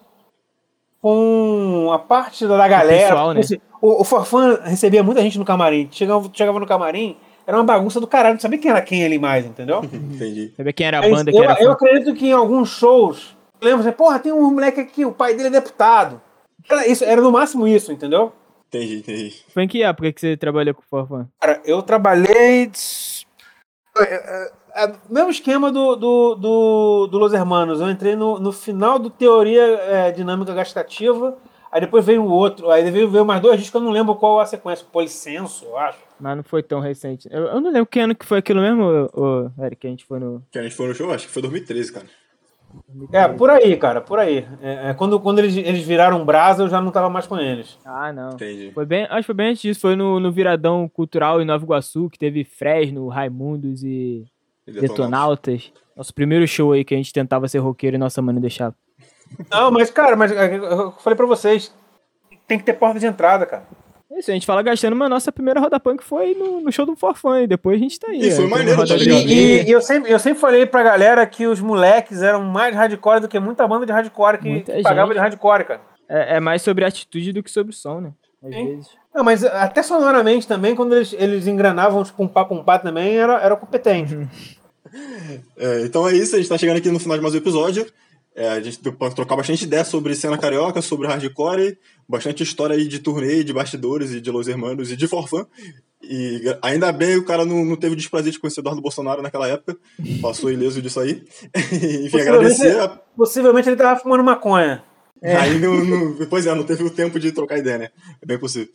com 1.02 1.90
a 1.92 1.98
parte 1.98 2.46
da 2.46 2.68
galera. 2.68 3.08
pessoal, 3.08 3.34
porque, 3.34 3.34
né? 3.34 3.40
assim, 3.40 3.60
o, 3.80 4.00
o 4.00 4.04
Forfã 4.04 4.60
recebia 4.62 5.02
muita 5.02 5.20
gente 5.20 5.36
no 5.36 5.44
camarim. 5.44 5.88
Chegava, 5.90 6.30
chegava 6.32 6.60
no 6.60 6.66
camarim, 6.66 7.16
era 7.44 7.56
uma 7.56 7.64
bagunça 7.64 8.00
do 8.00 8.06
caralho, 8.06 8.34
não 8.34 8.40
sabia 8.40 8.58
quem 8.58 8.70
era 8.70 8.80
quem 8.80 9.04
ali 9.04 9.18
mais, 9.18 9.44
entendeu? 9.44 9.82
Entendi. 9.92 10.54
Sabe 10.56 10.72
quem 10.72 10.86
era 10.86 10.98
a 11.00 11.02
banda 11.02 11.32
que 11.32 11.36
eu, 11.36 11.42
era 11.42 11.60
eu 11.60 11.72
acredito 11.72 12.14
que 12.14 12.28
em 12.28 12.32
alguns 12.32 12.68
shows, 12.68 13.36
lembra 13.60 13.80
assim, 13.80 13.96
porra, 13.96 14.20
tem 14.20 14.32
um 14.32 14.52
moleque 14.52 14.80
aqui, 14.80 15.04
o 15.04 15.12
pai 15.12 15.34
dele 15.34 15.48
é 15.48 15.50
deputado. 15.50 16.22
Era, 16.70 16.86
isso, 16.86 17.04
era 17.04 17.20
no 17.20 17.32
máximo 17.32 17.66
isso, 17.66 17.90
entendeu? 17.90 18.32
Entendi, 18.68 18.98
entendi. 18.98 19.44
Foi 19.52 19.64
em 19.64 19.68
que 19.68 19.82
época 19.82 20.12
que 20.12 20.20
você 20.20 20.36
trabalhou 20.36 20.72
com 20.72 20.82
o 20.82 20.84
Fofã? 20.88 21.28
Cara, 21.40 21.60
eu 21.64 21.82
trabalhei. 21.82 22.70
É, 24.74 24.92
mesmo 25.08 25.30
esquema 25.30 25.70
do, 25.70 25.96
do, 25.96 26.34
do, 26.34 27.06
do 27.06 27.18
Los 27.18 27.32
Hermanos. 27.32 27.80
Eu 27.80 27.90
entrei 27.90 28.16
no, 28.16 28.38
no 28.38 28.52
final 28.52 28.98
do 28.98 29.10
Teoria 29.10 29.62
é, 29.62 30.10
Dinâmica 30.10 30.54
Gastativa, 30.54 31.36
aí 31.70 31.80
depois 31.80 32.04
veio 32.04 32.22
o 32.22 32.30
outro, 32.30 32.70
aí 32.70 32.88
veio, 32.90 33.10
veio 33.10 33.24
mais 33.24 33.40
dois 33.40 33.56
discos 33.58 33.70
que 33.70 33.76
eu 33.76 33.82
não 33.82 33.90
lembro 33.90 34.14
qual 34.16 34.40
a 34.40 34.46
sequência. 34.46 34.86
Policenso, 34.90 35.64
eu 35.64 35.76
acho. 35.76 35.98
Mas 36.18 36.36
não 36.36 36.44
foi 36.44 36.62
tão 36.62 36.80
recente. 36.80 37.28
Eu, 37.30 37.44
eu 37.44 37.60
não 37.60 37.70
lembro 37.70 37.86
que 37.86 38.00
ano 38.00 38.14
que 38.14 38.24
foi 38.24 38.38
aquilo 38.38 38.60
mesmo, 38.60 39.10
o, 39.12 39.50
Eric, 39.62 39.80
que 39.80 39.86
a 39.86 39.90
gente 39.90 40.04
foi 40.04 40.18
no. 40.18 40.42
Que 40.50 40.58
a 40.58 40.62
gente 40.62 40.74
foi 40.74 40.88
no 40.88 40.94
show? 40.94 41.12
Acho 41.12 41.26
que 41.26 41.32
foi 41.32 41.42
2013, 41.42 41.92
cara. 41.92 42.06
É, 43.12 43.28
por 43.28 43.50
aí, 43.50 43.76
cara, 43.76 44.00
por 44.00 44.18
aí. 44.18 44.46
É, 44.62 44.90
é, 44.90 44.94
quando 44.94 45.20
quando 45.20 45.40
eles, 45.40 45.54
eles 45.56 45.82
viraram 45.82 46.24
brasa, 46.24 46.62
eu 46.62 46.68
já 46.68 46.80
não 46.80 46.90
tava 46.90 47.10
mais 47.10 47.26
com 47.26 47.38
eles. 47.38 47.78
Ah, 47.84 48.12
não. 48.12 48.30
Entendi. 48.30 48.70
Foi 48.72 48.86
bem, 48.86 49.04
acho 49.04 49.18
que 49.18 49.24
foi 49.24 49.34
bem 49.34 49.50
antes 49.50 49.60
disso. 49.60 49.80
Foi 49.80 49.94
no, 49.94 50.18
no 50.18 50.32
Viradão 50.32 50.88
Cultural 50.88 51.42
em 51.42 51.44
Nova 51.44 51.62
Iguaçu, 51.62 52.08
que 52.08 52.18
teve 52.18 52.44
Fresno, 52.44 53.08
Raimundos 53.08 53.82
e, 53.82 54.24
e 54.66 54.72
Detonautas. 54.72 55.72
Nosso 55.96 56.14
primeiro 56.14 56.46
show 56.46 56.72
aí 56.72 56.84
que 56.84 56.94
a 56.94 56.96
gente 56.96 57.12
tentava 57.12 57.48
ser 57.48 57.58
roqueiro 57.58 57.96
e 57.96 57.98
nossa 57.98 58.22
mãe 58.22 58.34
não 58.34 58.40
deixava. 58.40 58.74
Não, 59.50 59.70
mas, 59.70 59.90
cara, 59.90 60.16
mas 60.16 60.32
é, 60.32 60.56
eu 60.56 60.92
falei 60.92 61.16
pra 61.16 61.26
vocês, 61.26 61.74
tem 62.46 62.58
que 62.58 62.64
ter 62.64 62.74
porta 62.74 62.98
de 62.98 63.06
entrada, 63.06 63.46
cara. 63.46 63.66
Isso, 64.18 64.30
a 64.30 64.34
gente 64.34 64.44
fala 64.44 64.62
gastando, 64.62 64.94
mas 64.94 65.08
nossa 65.08 65.32
primeira 65.32 65.58
roda 65.58 65.80
punk 65.80 66.04
foi 66.04 66.34
no, 66.34 66.60
no 66.60 66.70
show 66.70 66.84
do 66.84 66.94
Forfã, 66.94 67.40
e 67.40 67.46
depois 67.46 67.76
a 67.76 67.82
gente 67.82 67.98
tá 67.98 68.08
aí. 68.10 68.20
E 68.20 68.30
foi 68.30 68.46
maneiro, 68.46 68.86
tá 68.86 68.94
ligado? 68.94 69.26
E, 69.26 69.62
e, 69.62 69.70
eu, 69.70 69.80
sempre, 69.80 70.12
eu 70.12 70.18
sempre 70.18 70.38
falei 70.38 70.66
pra 70.66 70.82
galera 70.82 71.26
que 71.26 71.46
os 71.46 71.60
moleques 71.60 72.20
eram 72.20 72.42
mais 72.42 72.74
hardcore 72.76 73.20
do 73.20 73.28
que 73.28 73.40
muita 73.40 73.66
banda 73.66 73.86
de 73.86 73.92
hardcore 73.92 74.38
que, 74.38 74.60
que 74.60 74.82
pagava 74.82 75.14
de 75.14 75.18
hardcore, 75.18 75.64
cara. 75.64 75.80
É, 76.08 76.36
é, 76.36 76.40
mais 76.40 76.60
sobre 76.60 76.84
atitude 76.84 77.32
do 77.32 77.42
que 77.42 77.50
sobre 77.50 77.72
som, 77.72 78.00
né? 78.00 78.12
Às 78.42 78.54
Sim. 78.54 78.66
vezes. 78.66 79.01
Não, 79.14 79.22
mas 79.22 79.44
até 79.44 79.82
sonoramente 79.82 80.48
também, 80.48 80.74
quando 80.74 80.96
eles, 80.96 81.12
eles 81.12 81.46
engranavam 81.46 82.02
tipo, 82.02 82.22
um 82.22 82.28
papo 82.28 82.54
um 82.54 82.64
pá 82.64 82.78
também, 82.78 83.16
era, 83.16 83.40
era 83.40 83.56
competente. 83.56 84.28
É, 85.56 85.82
então 85.82 86.08
é 86.08 86.14
isso, 86.14 86.34
a 86.34 86.38
gente 86.38 86.48
tá 86.48 86.58
chegando 86.58 86.78
aqui 86.78 86.90
no 86.90 86.98
final 86.98 87.16
de 87.16 87.22
mais 87.22 87.34
um 87.34 87.38
episódio. 87.38 87.86
É, 88.34 88.48
a 88.48 88.60
gente 88.60 88.78
pode 88.92 89.14
trocar 89.14 89.36
bastante 89.36 89.64
ideia 89.64 89.84
sobre 89.84 90.14
cena 90.14 90.38
carioca, 90.38 90.80
sobre 90.80 91.06
hardcore, 91.06 91.78
bastante 92.08 92.42
história 92.42 92.74
aí 92.74 92.88
de 92.88 92.98
turnê, 92.98 93.44
de 93.44 93.52
bastidores 93.52 94.12
e 94.12 94.20
de 94.20 94.30
Los 94.30 94.48
Hermanos 94.48 94.90
e 94.90 94.96
de 94.96 95.06
Forfã. 95.06 95.46
E 96.02 96.42
ainda 96.62 96.90
bem 96.90 97.16
o 97.16 97.24
cara 97.24 97.44
não, 97.44 97.64
não 97.64 97.76
teve 97.76 97.92
o 97.92 97.96
desprazer 97.96 98.32
de 98.32 98.38
conhecer 98.38 98.60
Eduardo 98.60 98.80
Bolsonaro 98.80 99.22
naquela 99.22 99.46
época. 99.46 99.76
Passou 100.20 100.50
ileso 100.50 100.80
disso 100.80 100.98
aí. 100.98 101.22
Enfim, 101.54 102.10
possivelmente, 102.10 102.28
agradecer. 102.28 102.80
A... 102.80 102.88
Possivelmente 102.88 103.68
ele 103.68 103.76
tava 103.76 104.00
fumando 104.00 104.24
maconha. 104.24 104.82
É. 105.22 105.36
Aí 105.36 105.58
não, 105.60 105.84
não, 105.84 106.26
pois 106.26 106.46
é, 106.46 106.54
não 106.54 106.64
teve 106.64 106.82
o 106.82 106.90
tempo 106.90 107.20
de 107.20 107.30
trocar 107.30 107.58
ideia, 107.58 107.78
né? 107.78 107.90
É 108.20 108.26
bem 108.26 108.38
possível. 108.38 108.68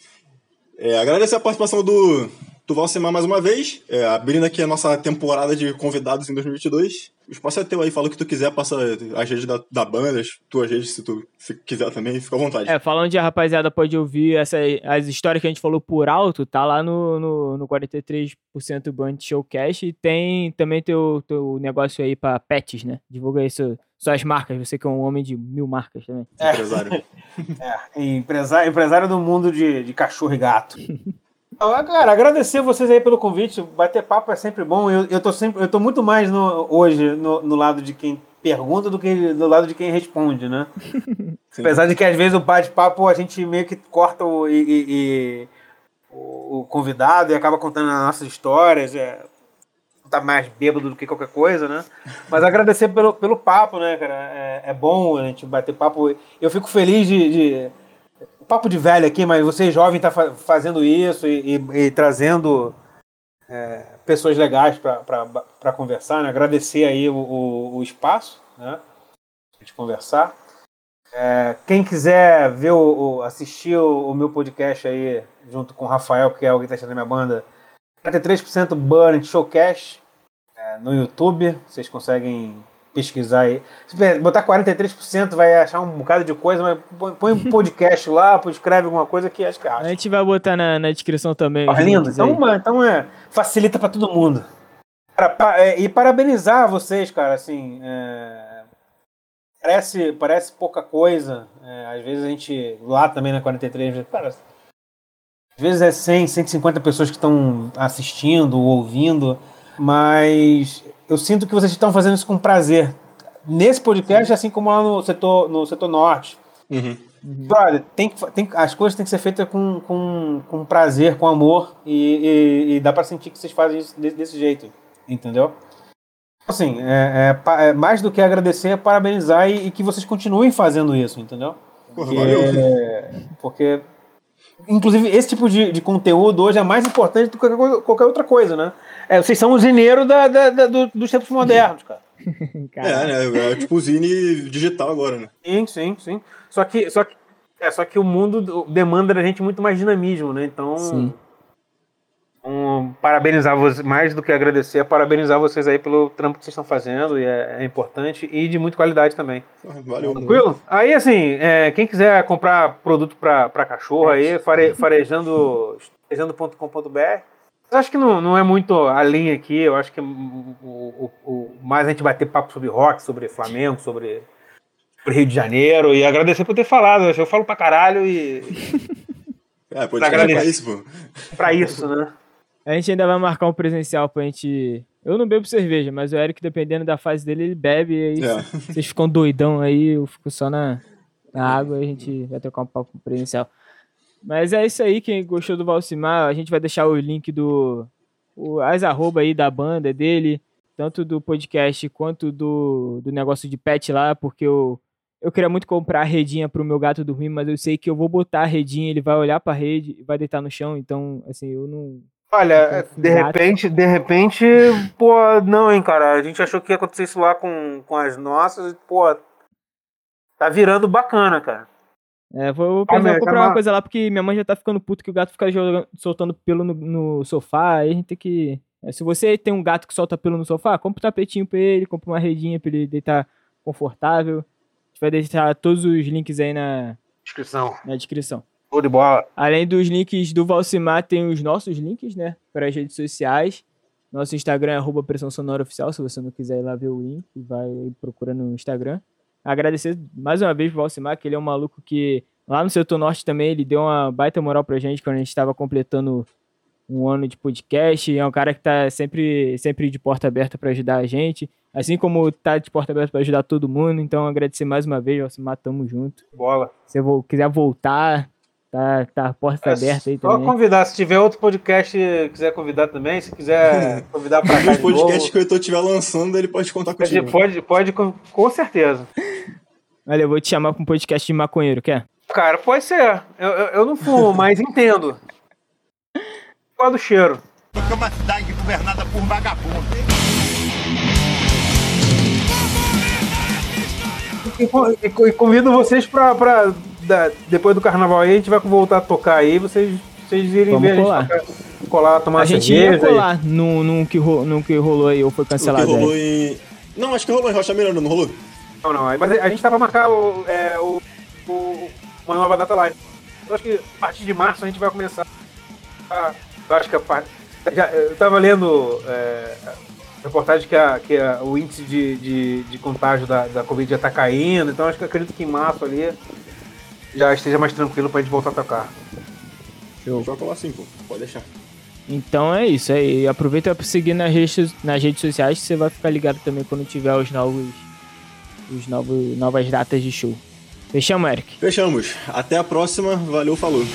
É, 0.77 0.99
agradecer 0.99 1.35
a 1.35 1.39
participação 1.39 1.83
do, 1.83 2.29
do 2.67 2.75
Valsemar 2.75 3.13
mais 3.13 3.23
uma 3.23 3.39
vez, 3.39 3.81
é, 3.87 4.05
abrindo 4.05 4.45
aqui 4.45 4.61
a 4.61 4.67
nossa 4.67 4.97
temporada 4.97 5.55
de 5.55 5.73
convidados 5.73 6.29
em 6.29 6.33
2022. 6.33 7.13
O 7.25 7.31
espaço 7.31 7.61
é 7.61 7.63
teu 7.63 7.81
aí, 7.81 7.89
fala 7.89 8.07
o 8.07 8.09
que 8.09 8.17
tu 8.17 8.25
quiser, 8.25 8.51
passa 8.51 8.75
as 9.15 9.29
redes 9.29 9.45
da, 9.45 9.61
da 9.71 9.85
banda, 9.85 10.19
as 10.19 10.27
tuas 10.49 10.69
redes, 10.69 10.91
se 10.91 11.01
tu 11.01 11.25
se 11.37 11.55
quiser 11.55 11.89
também, 11.91 12.19
fica 12.19 12.35
à 12.35 12.39
vontade. 12.39 12.69
É, 12.69 12.77
falando 12.77 13.09
de 13.09 13.17
a 13.17 13.21
rapaziada 13.21 13.71
pode 13.71 13.97
ouvir 13.97 14.35
essa, 14.35 14.57
as 14.83 15.07
histórias 15.07 15.39
que 15.39 15.47
a 15.47 15.49
gente 15.49 15.61
falou 15.61 15.79
por 15.79 16.09
alto, 16.09 16.45
tá 16.45 16.65
lá 16.65 16.83
no, 16.83 17.19
no, 17.19 17.57
no 17.57 17.67
43% 17.67 18.35
Band 18.91 19.15
Showcast 19.17 19.85
e 19.85 19.93
tem 19.93 20.51
também 20.51 20.81
teu, 20.81 21.23
teu 21.25 21.57
negócio 21.61 22.03
aí 22.03 22.17
pra 22.17 22.37
pets, 22.37 22.83
né? 22.83 22.99
Divulga 23.09 23.45
isso, 23.45 23.79
suas 23.97 24.25
marcas, 24.25 24.57
você 24.57 24.77
que 24.77 24.85
é 24.85 24.89
um 24.89 24.99
homem 24.99 25.23
de 25.23 25.37
mil 25.37 25.67
marcas 25.67 26.05
também. 26.05 26.27
É. 26.37 26.51
Empresário. 26.51 26.91
é, 27.95 28.03
empresário, 28.03 28.69
empresário 28.69 29.07
do 29.07 29.19
mundo 29.19 29.53
de, 29.53 29.83
de 29.83 29.93
cachorro 29.93 30.33
e 30.33 30.37
gato. 30.37 30.77
Cara, 31.57 32.11
agradecer 32.11 32.61
vocês 32.61 32.89
aí 32.89 32.99
pelo 32.99 33.17
convite. 33.17 33.61
Bater 33.61 34.03
papo 34.03 34.31
é 34.31 34.35
sempre 34.35 34.63
bom. 34.63 34.91
Eu, 34.91 35.05
eu 35.05 35.19
tô 35.19 35.33
sempre, 35.33 35.63
eu 35.63 35.67
tô 35.67 35.79
muito 35.79 36.03
mais 36.03 36.29
no, 36.29 36.67
hoje 36.69 37.15
no, 37.15 37.41
no 37.41 37.55
lado 37.55 37.81
de 37.81 37.93
quem 37.93 38.21
pergunta 38.41 38.89
do 38.89 38.99
que 38.99 39.33
do 39.33 39.47
lado 39.47 39.65
de 39.65 39.73
quem 39.73 39.91
responde, 39.91 40.47
né? 40.47 40.67
Apesar 41.57 41.87
de 41.87 41.95
que 41.95 42.03
às 42.03 42.15
vezes 42.15 42.35
o 42.35 42.39
bate-papo 42.39 43.07
a 43.07 43.13
gente 43.13 43.43
meio 43.45 43.65
que 43.65 43.75
corta 43.75 44.23
o, 44.23 44.47
e, 44.47 44.53
e, 44.53 44.85
e, 44.87 45.47
o, 46.11 46.63
convidado 46.69 47.31
e 47.31 47.35
acaba 47.35 47.57
contando 47.57 47.89
as 47.89 48.05
nossas 48.05 48.27
histórias. 48.27 48.93
É, 48.93 49.25
tá 50.09 50.21
mais 50.21 50.47
bêbado 50.47 50.89
do 50.89 50.95
que 50.95 51.07
qualquer 51.07 51.27
coisa, 51.27 51.67
né? 51.67 51.83
Mas 52.29 52.43
agradecer 52.43 52.87
pelo, 52.89 53.13
pelo 53.13 53.35
papo, 53.35 53.79
né, 53.79 53.97
cara? 53.97 54.13
É, 54.13 54.61
é 54.67 54.73
bom 54.73 55.17
a 55.17 55.23
gente 55.23 55.45
bater 55.45 55.73
papo. 55.73 56.15
Eu 56.39 56.49
fico 56.51 56.69
feliz 56.69 57.07
de, 57.07 57.29
de 57.29 57.71
papo 58.47 58.69
de 58.69 58.77
velho 58.77 59.05
aqui, 59.05 59.25
mas 59.25 59.43
você 59.43 59.71
jovem 59.71 59.97
está 59.97 60.11
fazendo 60.11 60.83
isso 60.83 61.27
e, 61.27 61.55
e, 61.55 61.85
e 61.85 61.91
trazendo 61.91 62.73
é, 63.49 63.85
pessoas 64.05 64.37
legais 64.37 64.79
para 64.79 65.73
conversar, 65.73 66.23
né? 66.23 66.29
Agradecer 66.29 66.85
aí 66.85 67.09
o, 67.09 67.15
o, 67.15 67.77
o 67.77 67.83
espaço, 67.83 68.41
né? 68.57 68.79
De 69.61 69.73
conversar. 69.73 70.35
É, 71.13 71.55
quem 71.65 71.83
quiser 71.83 72.51
ver 72.51 72.71
o, 72.71 73.21
assistir 73.23 73.77
o, 73.77 74.13
meu 74.13 74.29
podcast 74.29 74.87
aí 74.87 75.23
junto 75.49 75.73
com 75.73 75.85
o 75.85 75.87
Rafael, 75.87 76.33
que 76.33 76.45
é 76.45 76.53
o 76.53 76.59
guitarrista 76.59 76.87
da 76.87 76.93
minha 76.93 77.05
banda, 77.05 77.43
43% 78.05 78.75
Burn 78.75 79.23
Showcast 79.23 80.01
é, 80.55 80.77
no 80.79 80.93
YouTube. 80.93 81.57
Vocês 81.67 81.89
conseguem 81.89 82.63
pesquisar 82.97 83.41
aí. 83.41 83.61
Se 83.85 83.95
botar 84.19 84.43
43%, 84.43 85.35
vai 85.35 85.53
achar 85.53 85.79
um 85.81 85.99
bocado 85.99 86.23
de 86.23 86.33
coisa, 86.33 86.63
mas 86.63 87.13
põe 87.19 87.31
um 87.33 87.43
podcast 87.51 88.09
lá, 88.09 88.41
escreve 88.47 88.85
alguma 88.85 89.05
coisa 89.05 89.29
que 89.29 89.45
acho 89.45 89.59
que 89.59 89.67
acha. 89.67 89.85
A 89.85 89.89
gente 89.89 90.09
vai 90.09 90.25
botar 90.25 90.57
na, 90.57 90.79
na 90.79 90.91
descrição 90.91 91.35
também. 91.35 91.69
Ah, 91.69 91.79
lindo. 91.79 92.09
Então, 92.09 92.55
então 92.55 92.83
é, 92.83 93.05
facilita 93.29 93.77
para 93.77 93.89
todo 93.89 94.11
mundo. 94.11 94.43
Cara, 95.15 95.29
pa, 95.29 95.59
é, 95.59 95.79
e 95.79 95.87
parabenizar 95.87 96.67
vocês, 96.67 97.11
cara, 97.11 97.35
assim. 97.35 97.79
É, 97.83 98.63
parece, 99.61 100.11
parece 100.13 100.51
pouca 100.53 100.81
coisa. 100.81 101.47
É, 101.63 101.97
às 101.97 102.03
vezes 102.03 102.23
a 102.23 102.29
gente, 102.29 102.79
lá 102.81 103.07
também 103.07 103.31
na 103.31 103.41
43, 103.41 104.07
cara, 104.11 104.29
às 104.29 104.37
vezes 105.59 105.83
é 105.83 105.91
100, 105.91 106.25
150 106.27 106.79
pessoas 106.79 107.11
que 107.11 107.15
estão 107.15 107.71
assistindo 107.77 108.57
ou 108.57 108.63
ouvindo, 108.77 109.37
mas 109.77 110.83
eu 111.09 111.17
sinto 111.17 111.47
que 111.47 111.53
vocês 111.53 111.71
estão 111.71 111.91
fazendo 111.91 112.15
isso 112.15 112.27
com 112.27 112.37
prazer. 112.37 112.93
Nesse 113.45 113.79
podcast, 113.79 114.33
assim 114.33 114.49
como 114.49 114.69
lá 114.69 114.83
no 114.83 115.01
setor, 115.01 115.49
no 115.49 115.65
setor 115.65 115.87
norte. 115.87 116.37
Uhum. 116.69 116.97
Brother, 117.23 117.83
tem, 117.95 118.09
tem, 118.33 118.49
as 118.53 118.75
coisas 118.75 118.95
têm 118.95 119.03
que 119.03 119.09
ser 119.09 119.17
feitas 119.17 119.47
com, 119.49 119.81
com, 119.81 120.41
com 120.47 120.65
prazer, 120.65 121.17
com 121.17 121.27
amor, 121.27 121.75
e, 121.85 122.15
e, 122.15 122.75
e 122.75 122.79
dá 122.79 122.93
para 122.93 123.03
sentir 123.03 123.29
que 123.29 123.39
vocês 123.39 123.51
fazem 123.51 123.79
isso 123.79 123.99
desse, 123.99 124.15
desse 124.15 124.39
jeito, 124.39 124.71
entendeu? 125.07 125.51
Assim, 126.47 126.77
é, 126.81 127.35
é, 127.45 127.69
é, 127.69 127.73
mais 127.73 128.01
do 128.01 128.11
que 128.11 128.21
agradecer, 128.21 128.69
é 128.69 128.77
parabenizar 128.77 129.49
e, 129.49 129.67
e, 129.67 129.71
que 129.71 129.83
vocês 129.83 130.05
continuem 130.05 130.51
fazendo 130.51 130.95
isso, 130.95 131.19
entendeu? 131.19 131.55
Porra, 131.93 132.13
valeu. 132.13 132.39
Porque, 133.41 133.81
inclusive, 134.67 135.09
esse 135.09 135.27
tipo 135.27 135.49
de, 135.49 135.71
de 135.73 135.81
conteúdo 135.81 136.43
hoje 136.43 136.57
é 136.57 136.63
mais 136.63 136.85
importante 136.85 137.31
do 137.31 137.37
que 137.37 137.81
qualquer 137.81 138.05
outra 138.05 138.23
coisa, 138.23 138.55
né? 138.55 138.71
É, 139.09 139.21
vocês 139.21 139.37
são 139.37 139.51
o 139.51 139.59
zineiro 139.59 140.05
da, 140.05 140.27
da, 140.27 140.49
da 140.49 140.67
do, 140.67 140.91
dos 140.93 141.09
tempos 141.09 141.29
modernos, 141.29 141.83
cara. 141.83 142.01
é, 142.75 143.29
né? 143.29 143.51
É 143.51 143.55
tipo 143.55 143.79
zine 143.79 144.49
digital 144.49 144.91
agora, 144.91 145.17
né? 145.17 145.29
Sim, 145.43 145.65
sim, 145.67 145.95
sim. 145.99 146.21
Só 146.49 146.63
que, 146.63 146.89
só 146.89 147.03
que, 147.03 147.15
é, 147.59 147.71
só 147.71 147.85
que 147.85 147.97
o 147.97 148.03
mundo 148.03 148.65
demanda 148.67 149.13
da 149.13 149.23
gente 149.23 149.41
muito 149.41 149.61
mais 149.61 149.77
dinamismo, 149.77 150.33
né? 150.33 150.45
Então. 150.45 150.77
Sim. 150.77 151.13
Um, 152.49 152.93
parabenizar 153.01 153.57
vocês, 153.57 153.85
mais 153.85 154.13
do 154.13 154.23
que 154.23 154.31
agradecer, 154.31 154.79
é 154.79 154.83
parabenizar 154.83 155.37
vocês 155.37 155.67
aí 155.67 155.77
pelo 155.77 156.09
trampo 156.09 156.39
que 156.39 156.45
vocês 156.45 156.53
estão 156.53 156.63
fazendo, 156.63 157.19
e 157.19 157.25
é, 157.25 157.57
é 157.59 157.65
importante, 157.65 158.29
e 158.31 158.47
de 158.47 158.57
muita 158.57 158.77
qualidade 158.77 159.17
também. 159.17 159.43
Valeu. 159.85 160.13
Tranquilo? 160.13 160.57
Aí, 160.65 160.93
assim, 160.93 161.33
é, 161.41 161.71
quem 161.71 161.85
quiser 161.85 162.23
comprar 162.23 162.75
produto 162.81 163.17
para 163.17 163.65
cachorro 163.65 164.07
aí, 164.07 164.39
fare, 164.39 164.73
farejando, 164.75 165.77
farejando.com.br, 166.07 167.19
eu 167.69 167.77
acho 167.77 167.91
que 167.91 167.97
não, 167.97 168.21
não 168.21 168.37
é 168.37 168.43
muito 168.43 168.87
a 168.87 169.03
linha 169.03 169.33
aqui. 169.33 169.57
Eu 169.57 169.75
acho 169.75 169.91
que 169.91 169.99
o, 169.99 170.03
o, 170.03 171.11
o, 171.25 171.55
mais 171.61 171.85
a 171.85 171.89
gente 171.89 172.03
bater 172.03 172.25
papo 172.25 172.51
sobre 172.53 172.69
rock, 172.69 173.01
sobre 173.01 173.27
Flamengo, 173.27 173.79
sobre, 173.79 174.23
sobre 174.99 175.19
Rio 175.19 175.25
de 175.25 175.35
Janeiro. 175.35 175.93
E 175.93 176.05
agradecer 176.05 176.45
por 176.45 176.55
ter 176.55 176.63
falado. 176.63 177.05
Eu 177.05 177.25
falo 177.25 177.43
pra 177.45 177.55
caralho 177.55 178.05
e. 178.05 178.41
É, 179.69 179.85
pode 179.85 180.09
pra, 180.09 180.25
pra 180.25 180.45
isso, 180.45 180.63
pô. 180.63 180.83
Pra 181.35 181.53
isso, 181.53 181.87
né? 181.87 182.13
A 182.65 182.73
gente 182.73 182.89
ainda 182.89 183.05
vai 183.05 183.19
marcar 183.19 183.47
um 183.47 183.53
presencial 183.53 184.07
pra 184.07 184.23
gente. 184.23 184.83
Eu 185.03 185.17
não 185.17 185.27
bebo 185.27 185.45
cerveja, 185.45 185.91
mas 185.91 186.13
o 186.13 186.17
Eric, 186.17 186.41
dependendo 186.41 186.85
da 186.85 186.97
fase 186.97 187.25
dele, 187.25 187.43
ele 187.43 187.55
bebe. 187.55 187.93
E 187.93 188.07
aí 188.07 188.23
é. 188.23 188.41
vocês 188.41 188.87
ficam 188.87 189.07
doidão 189.07 189.59
aí, 189.59 189.89
eu 189.89 190.05
fico 190.05 190.31
só 190.31 190.49
na, 190.49 190.81
na 191.33 191.47
água 191.47 191.79
e 191.79 191.83
a 191.83 191.85
gente 191.85 192.23
vai 192.25 192.39
trocar 192.39 192.61
um 192.61 192.65
papo 192.65 192.97
presencial. 193.03 193.49
Mas 194.23 194.53
é 194.53 194.65
isso 194.65 194.83
aí, 194.83 195.01
quem 195.01 195.25
gostou 195.25 195.55
do 195.57 195.65
Valsimar, 195.65 196.27
a 196.27 196.33
gente 196.33 196.51
vai 196.51 196.59
deixar 196.59 196.87
o 196.87 196.95
link 196.95 197.31
do. 197.31 197.87
O, 198.35 198.59
as 198.59 198.83
arroba 198.83 199.21
aí 199.21 199.33
da 199.33 199.49
banda 199.49 199.93
dele, 199.93 200.41
tanto 200.75 201.03
do 201.03 201.19
podcast 201.19 201.89
quanto 201.89 202.31
do, 202.31 203.01
do 203.03 203.11
negócio 203.11 203.49
de 203.49 203.57
pet 203.57 203.91
lá, 203.91 204.13
porque 204.13 204.45
eu, 204.45 204.79
eu 205.21 205.31
queria 205.31 205.49
muito 205.49 205.65
comprar 205.65 206.01
a 206.01 206.05
redinha 206.05 206.47
pro 206.47 206.63
meu 206.63 206.77
gato 206.77 207.03
dormir, 207.03 207.29
mas 207.29 207.47
eu 207.47 207.57
sei 207.57 207.77
que 207.77 207.89
eu 207.89 207.95
vou 207.95 208.07
botar 208.07 208.41
a 208.41 208.45
redinha, 208.45 208.91
ele 208.91 209.01
vai 209.01 209.15
olhar 209.15 209.39
pra 209.39 209.53
rede 209.53 209.95
e 209.99 210.03
vai 210.03 210.17
deitar 210.17 210.41
no 210.41 210.51
chão, 210.51 210.77
então, 210.77 211.23
assim, 211.27 211.47
eu 211.47 211.67
não 211.67 212.01
Olha, 212.31 212.85
de 212.97 213.09
repente, 213.09 213.69
de 213.69 213.85
repente, 213.85 214.45
pô, 214.97 215.15
não, 215.45 215.71
hein, 215.71 215.81
cara. 215.81 216.13
A 216.13 216.21
gente 216.21 216.41
achou 216.41 216.59
que 216.59 216.73
ia 216.73 216.75
acontecer 216.75 217.03
isso 217.03 217.19
lá 217.19 217.33
com, 217.33 217.81
com 217.87 217.95
as 217.95 218.17
nossas, 218.17 218.73
pô, 218.85 219.15
tá 220.37 220.49
virando 220.49 220.87
bacana, 220.89 221.39
cara. 221.39 221.69
É, 222.33 222.51
vou 222.51 222.85
pensar 222.85 223.19
comprar 223.19 223.47
uma 223.47 223.53
coisa 223.53 223.71
lá, 223.71 223.81
porque 223.81 224.09
minha 224.09 224.23
mãe 224.23 224.35
já 224.35 224.43
tá 224.43 224.55
ficando 224.55 224.79
puto 224.79 225.03
que 225.03 225.09
o 225.09 225.13
gato 225.13 225.31
fica 225.31 225.51
jogando, 225.51 225.87
soltando 225.95 226.33
pelo 226.33 226.63
no, 226.63 226.73
no, 226.73 227.25
sofá, 227.25 227.77
aí 227.77 227.91
a 227.91 227.93
gente 227.93 228.05
tem 228.05 228.17
que... 228.17 228.59
É, 228.83 228.91
se 228.91 229.03
você 229.03 229.37
tem 229.37 229.53
um 229.53 229.63
gato 229.63 229.87
que 229.87 229.93
solta 229.93 230.17
pelo 230.17 230.37
no 230.37 230.45
sofá, 230.45 230.77
compra 230.77 230.99
um 230.99 231.01
tapetinho 231.01 231.47
pra 231.47 231.57
ele, 231.57 231.85
compra 231.85 232.11
uma 232.11 232.19
redinha 232.19 232.59
pra 232.59 232.69
ele 232.69 232.85
deitar 232.85 233.27
confortável. 233.63 234.39
A 234.39 234.89
gente 234.89 235.01
vai 235.01 235.11
deixar 235.11 235.55
todos 235.55 235.83
os 235.83 236.05
links 236.05 236.39
aí 236.39 236.53
na 236.53 236.97
descrição. 237.23 237.75
Na 237.85 237.95
descrição. 237.95 238.43
Show 238.71 238.81
de 238.81 238.89
bola. 238.89 239.25
Além 239.35 239.65
dos 239.65 239.87
links 239.87 240.33
do 240.33 240.45
Valcimar, 240.45 241.03
tem 241.03 241.27
os 241.27 241.41
nossos 241.41 241.77
links, 241.77 242.15
né? 242.15 242.35
Para 242.53 242.67
as 242.67 242.75
redes 242.75 242.95
sociais. 242.95 243.63
Nosso 244.11 244.35
Instagram 244.35 244.73
é 244.73 244.75
arroba 244.77 245.03
Pressão 245.03 245.29
Sonora 245.29 245.63
Oficial, 245.63 245.91
se 245.91 246.01
você 246.01 246.21
não 246.21 246.31
quiser 246.31 246.59
ir 246.59 246.61
lá 246.61 246.75
ver 246.75 246.87
o 246.87 247.01
link, 247.01 247.25
vai 247.35 247.67
procurando 247.99 248.43
no 248.43 248.53
Instagram. 248.53 249.01
Agradecer 249.47 249.97
mais 250.13 250.41
uma 250.41 250.53
vez 250.53 250.73
pro 250.73 250.81
Valcimar, 250.81 251.17
que 251.17 251.25
ele 251.25 251.35
é 251.35 251.39
um 251.39 251.41
maluco 251.41 251.81
que 251.81 252.21
lá 252.45 252.61
no 252.61 252.69
setor 252.69 252.97
norte 252.97 253.23
também, 253.23 253.51
ele 253.51 253.63
deu 253.63 253.79
uma 253.79 254.11
baita 254.11 254.41
moral 254.41 254.61
pra 254.61 254.77
gente 254.77 255.01
quando 255.01 255.15
a 255.15 255.19
gente 255.19 255.29
estava 255.29 255.53
completando 255.53 256.27
um 256.89 257.07
ano 257.07 257.25
de 257.29 257.37
podcast. 257.37 258.17
É 258.17 258.25
um 258.25 258.31
cara 258.31 258.53
que 258.53 258.59
tá 258.59 258.89
sempre, 258.89 259.57
sempre 259.57 259.89
de 259.89 259.97
porta 259.97 260.27
aberta 260.27 260.57
para 260.57 260.71
ajudar 260.71 260.97
a 260.97 261.05
gente. 261.05 261.49
Assim 261.73 261.97
como 261.97 262.29
tá 262.29 262.57
de 262.57 262.69
porta 262.69 262.91
aberta 262.91 263.09
para 263.09 263.21
ajudar 263.21 263.41
todo 263.41 263.69
mundo. 263.69 264.01
Então, 264.01 264.27
agradecer 264.27 264.65
mais 264.65 264.85
uma 264.85 264.99
vez, 264.99 265.21
Valcimar, 265.21 265.55
tamo 265.55 265.87
junto. 265.87 266.25
Bola. 266.35 266.69
Se 266.85 266.99
você 266.99 267.27
quiser 267.29 267.47
voltar, 267.47 268.29
Tá, 268.69 269.07
tá 269.15 269.27
a 269.27 269.33
porta 269.33 269.69
é, 269.69 269.73
aberta 269.73 270.09
aí 270.09 270.17
também. 270.17 270.37
Só 270.37 270.43
convidar, 270.43 270.83
se 270.85 270.95
tiver 270.95 271.17
outro 271.19 271.39
podcast 271.39 271.97
quiser 272.33 272.51
convidar 272.51 272.89
também, 272.89 273.21
se 273.21 273.33
quiser 273.33 274.03
convidar 274.11 274.41
para 274.41 274.61
cá. 274.61 274.71
Os 274.71 274.77
podcasts 274.77 275.29
que 275.29 275.37
eu 275.37 275.57
estiver 275.57 275.79
lançando, 275.79 276.37
ele 276.37 276.49
pode 276.49 276.73
contar 276.73 276.93
contigo. 276.93 277.31
Pode, 277.31 277.61
pode, 277.61 277.91
com, 277.93 278.13
com 278.33 278.49
certeza. 278.49 279.07
Olha, 280.05 280.21
eu 280.21 280.29
vou 280.29 280.41
te 280.41 280.49
chamar 280.49 280.73
para 280.73 280.81
um 280.81 280.85
podcast 280.85 281.25
de 281.25 281.33
maconheiro, 281.33 281.81
quer? 281.81 282.05
Cara, 282.33 282.57
pode 282.57 282.83
ser. 282.83 283.23
Eu, 283.39 283.49
eu, 283.49 283.65
eu 283.67 283.85
não 283.85 283.95
fumo, 283.95 284.33
mas 284.33 284.59
entendo. 284.59 285.17
Qual 286.75 286.91
do 286.91 286.97
cheiro? 286.97 287.41
Porque 287.71 287.93
é 287.93 287.95
uma 287.95 288.11
cidade 288.11 288.51
governada 288.51 289.05
por 289.05 289.21
vagabundo. 289.21 289.87
E, 294.59 294.63
e, 294.63 295.27
e 295.27 295.31
convido 295.31 295.71
vocês 295.71 296.05
para 296.05 296.73
da, 297.07 297.31
depois 297.47 297.73
do 297.73 297.81
carnaval 297.81 298.19
aí, 298.19 298.31
a 298.31 298.35
gente 298.35 298.49
vai 298.49 298.59
voltar 298.59 298.97
a 298.97 299.01
tocar 299.01 299.37
aí, 299.37 299.57
vocês, 299.57 299.99
vocês 300.27 300.53
irem 300.53 300.73
Vamos 300.73 300.89
ver 300.89 301.01
colar. 301.01 301.17
a 301.17 301.21
gente 301.21 301.29
tocar, 301.29 301.89
colar, 301.89 302.19
tomar 302.19 302.41
a 302.41 302.45
gente 302.45 302.65
cerveja. 302.67 302.93
ia 302.93 302.99
colar 302.99 303.43
no, 303.43 303.83
no, 303.83 304.05
que 304.05 304.17
ro, 304.17 304.45
no 304.45 304.61
que 304.61 304.75
rolou 304.77 305.07
aí, 305.07 305.23
ou 305.23 305.31
foi 305.31 305.45
cancelado. 305.45 305.85
O 305.85 305.87
que 305.87 305.93
rolou 305.93 306.15
em... 306.15 306.57
Não, 306.95 307.15
acho 307.15 307.25
que 307.25 307.31
rolou 307.31 307.49
em 307.49 307.53
Rocha 307.53 307.73
Miranda, 307.73 308.01
não 308.01 308.09
rolou? 308.09 308.29
Não, 308.83 308.93
não, 308.93 309.17
mas 309.17 309.31
a 309.31 309.49
gente 309.49 309.61
tá 309.61 309.69
pra 309.69 309.79
marcar 309.79 310.09
o, 310.09 310.45
é, 310.47 310.77
o, 310.79 311.01
o, 311.47 311.89
uma 312.27 312.35
nova 312.35 312.57
data 312.57 312.75
lá. 312.75 312.89
Eu 313.47 313.55
acho 313.55 313.63
que 313.63 313.73
a 313.73 313.99
partir 313.99 314.23
de 314.25 314.33
março 314.33 314.63
a 314.63 314.67
gente 314.67 314.79
vai 314.79 314.89
começar 314.89 315.25
a, 316.09 316.31
eu 316.69 316.75
acho 316.75 316.89
que 316.89 316.95
a 316.95 316.99
parte... 316.99 317.29
Já, 317.73 317.87
eu 317.87 318.15
tava 318.15 318.39
lendo 318.39 319.01
é, 319.07 319.55
reportagem 320.23 320.67
que, 320.67 320.75
a, 320.75 320.99
que 320.99 321.17
a, 321.17 321.39
o 321.41 321.57
índice 321.57 321.83
de, 321.83 322.15
de, 322.15 322.63
de 322.63 322.77
contágio 322.77 323.27
da, 323.27 323.47
da 323.47 323.63
Covid 323.63 323.89
já 323.89 323.97
tá 323.97 324.09
caindo, 324.09 324.71
então 324.71 324.87
acho 324.87 324.97
que 324.97 325.03
acredito 325.03 325.33
que 325.33 325.43
em 325.43 325.47
março 325.47 325.83
ali 325.83 326.09
já 327.15 327.33
esteja 327.33 327.57
mais 327.57 327.73
tranquilo 327.73 328.09
pra 328.09 328.21
gente 328.21 328.29
voltar 328.29 328.49
a 328.49 328.53
tocar. 328.53 328.93
Show. 330.03 330.23
Joga 330.23 330.45
lá 330.45 330.55
sim, 330.55 330.71
pô. 330.71 330.83
Pode 331.07 331.19
deixar. 331.21 331.43
Então 332.09 332.53
é 332.53 332.65
isso 332.65 332.93
aí. 332.93 333.27
Aproveita 333.27 333.75
para 333.75 333.85
seguir 333.85 334.13
nas 334.13 334.33
redes, 334.33 334.73
nas 334.83 335.03
redes 335.03 335.19
sociais 335.19 335.59
que 335.59 335.65
você 335.65 335.75
vai 335.75 335.89
ficar 335.89 336.09
ligado 336.09 336.39
também 336.43 336.63
quando 336.63 336.87
tiver 336.87 337.15
os 337.15 337.31
novos, 337.31 337.67
os 338.71 338.87
novos, 338.87 339.37
novas 339.37 339.69
datas 339.69 340.01
de 340.01 340.11
show. 340.11 340.33
Fechamos, 340.91 341.29
Eric? 341.29 341.57
Fechamos. 341.57 342.15
Até 342.29 342.57
a 342.57 342.63
próxima. 342.63 343.15
Valeu, 343.17 343.57
falou. 343.57 343.85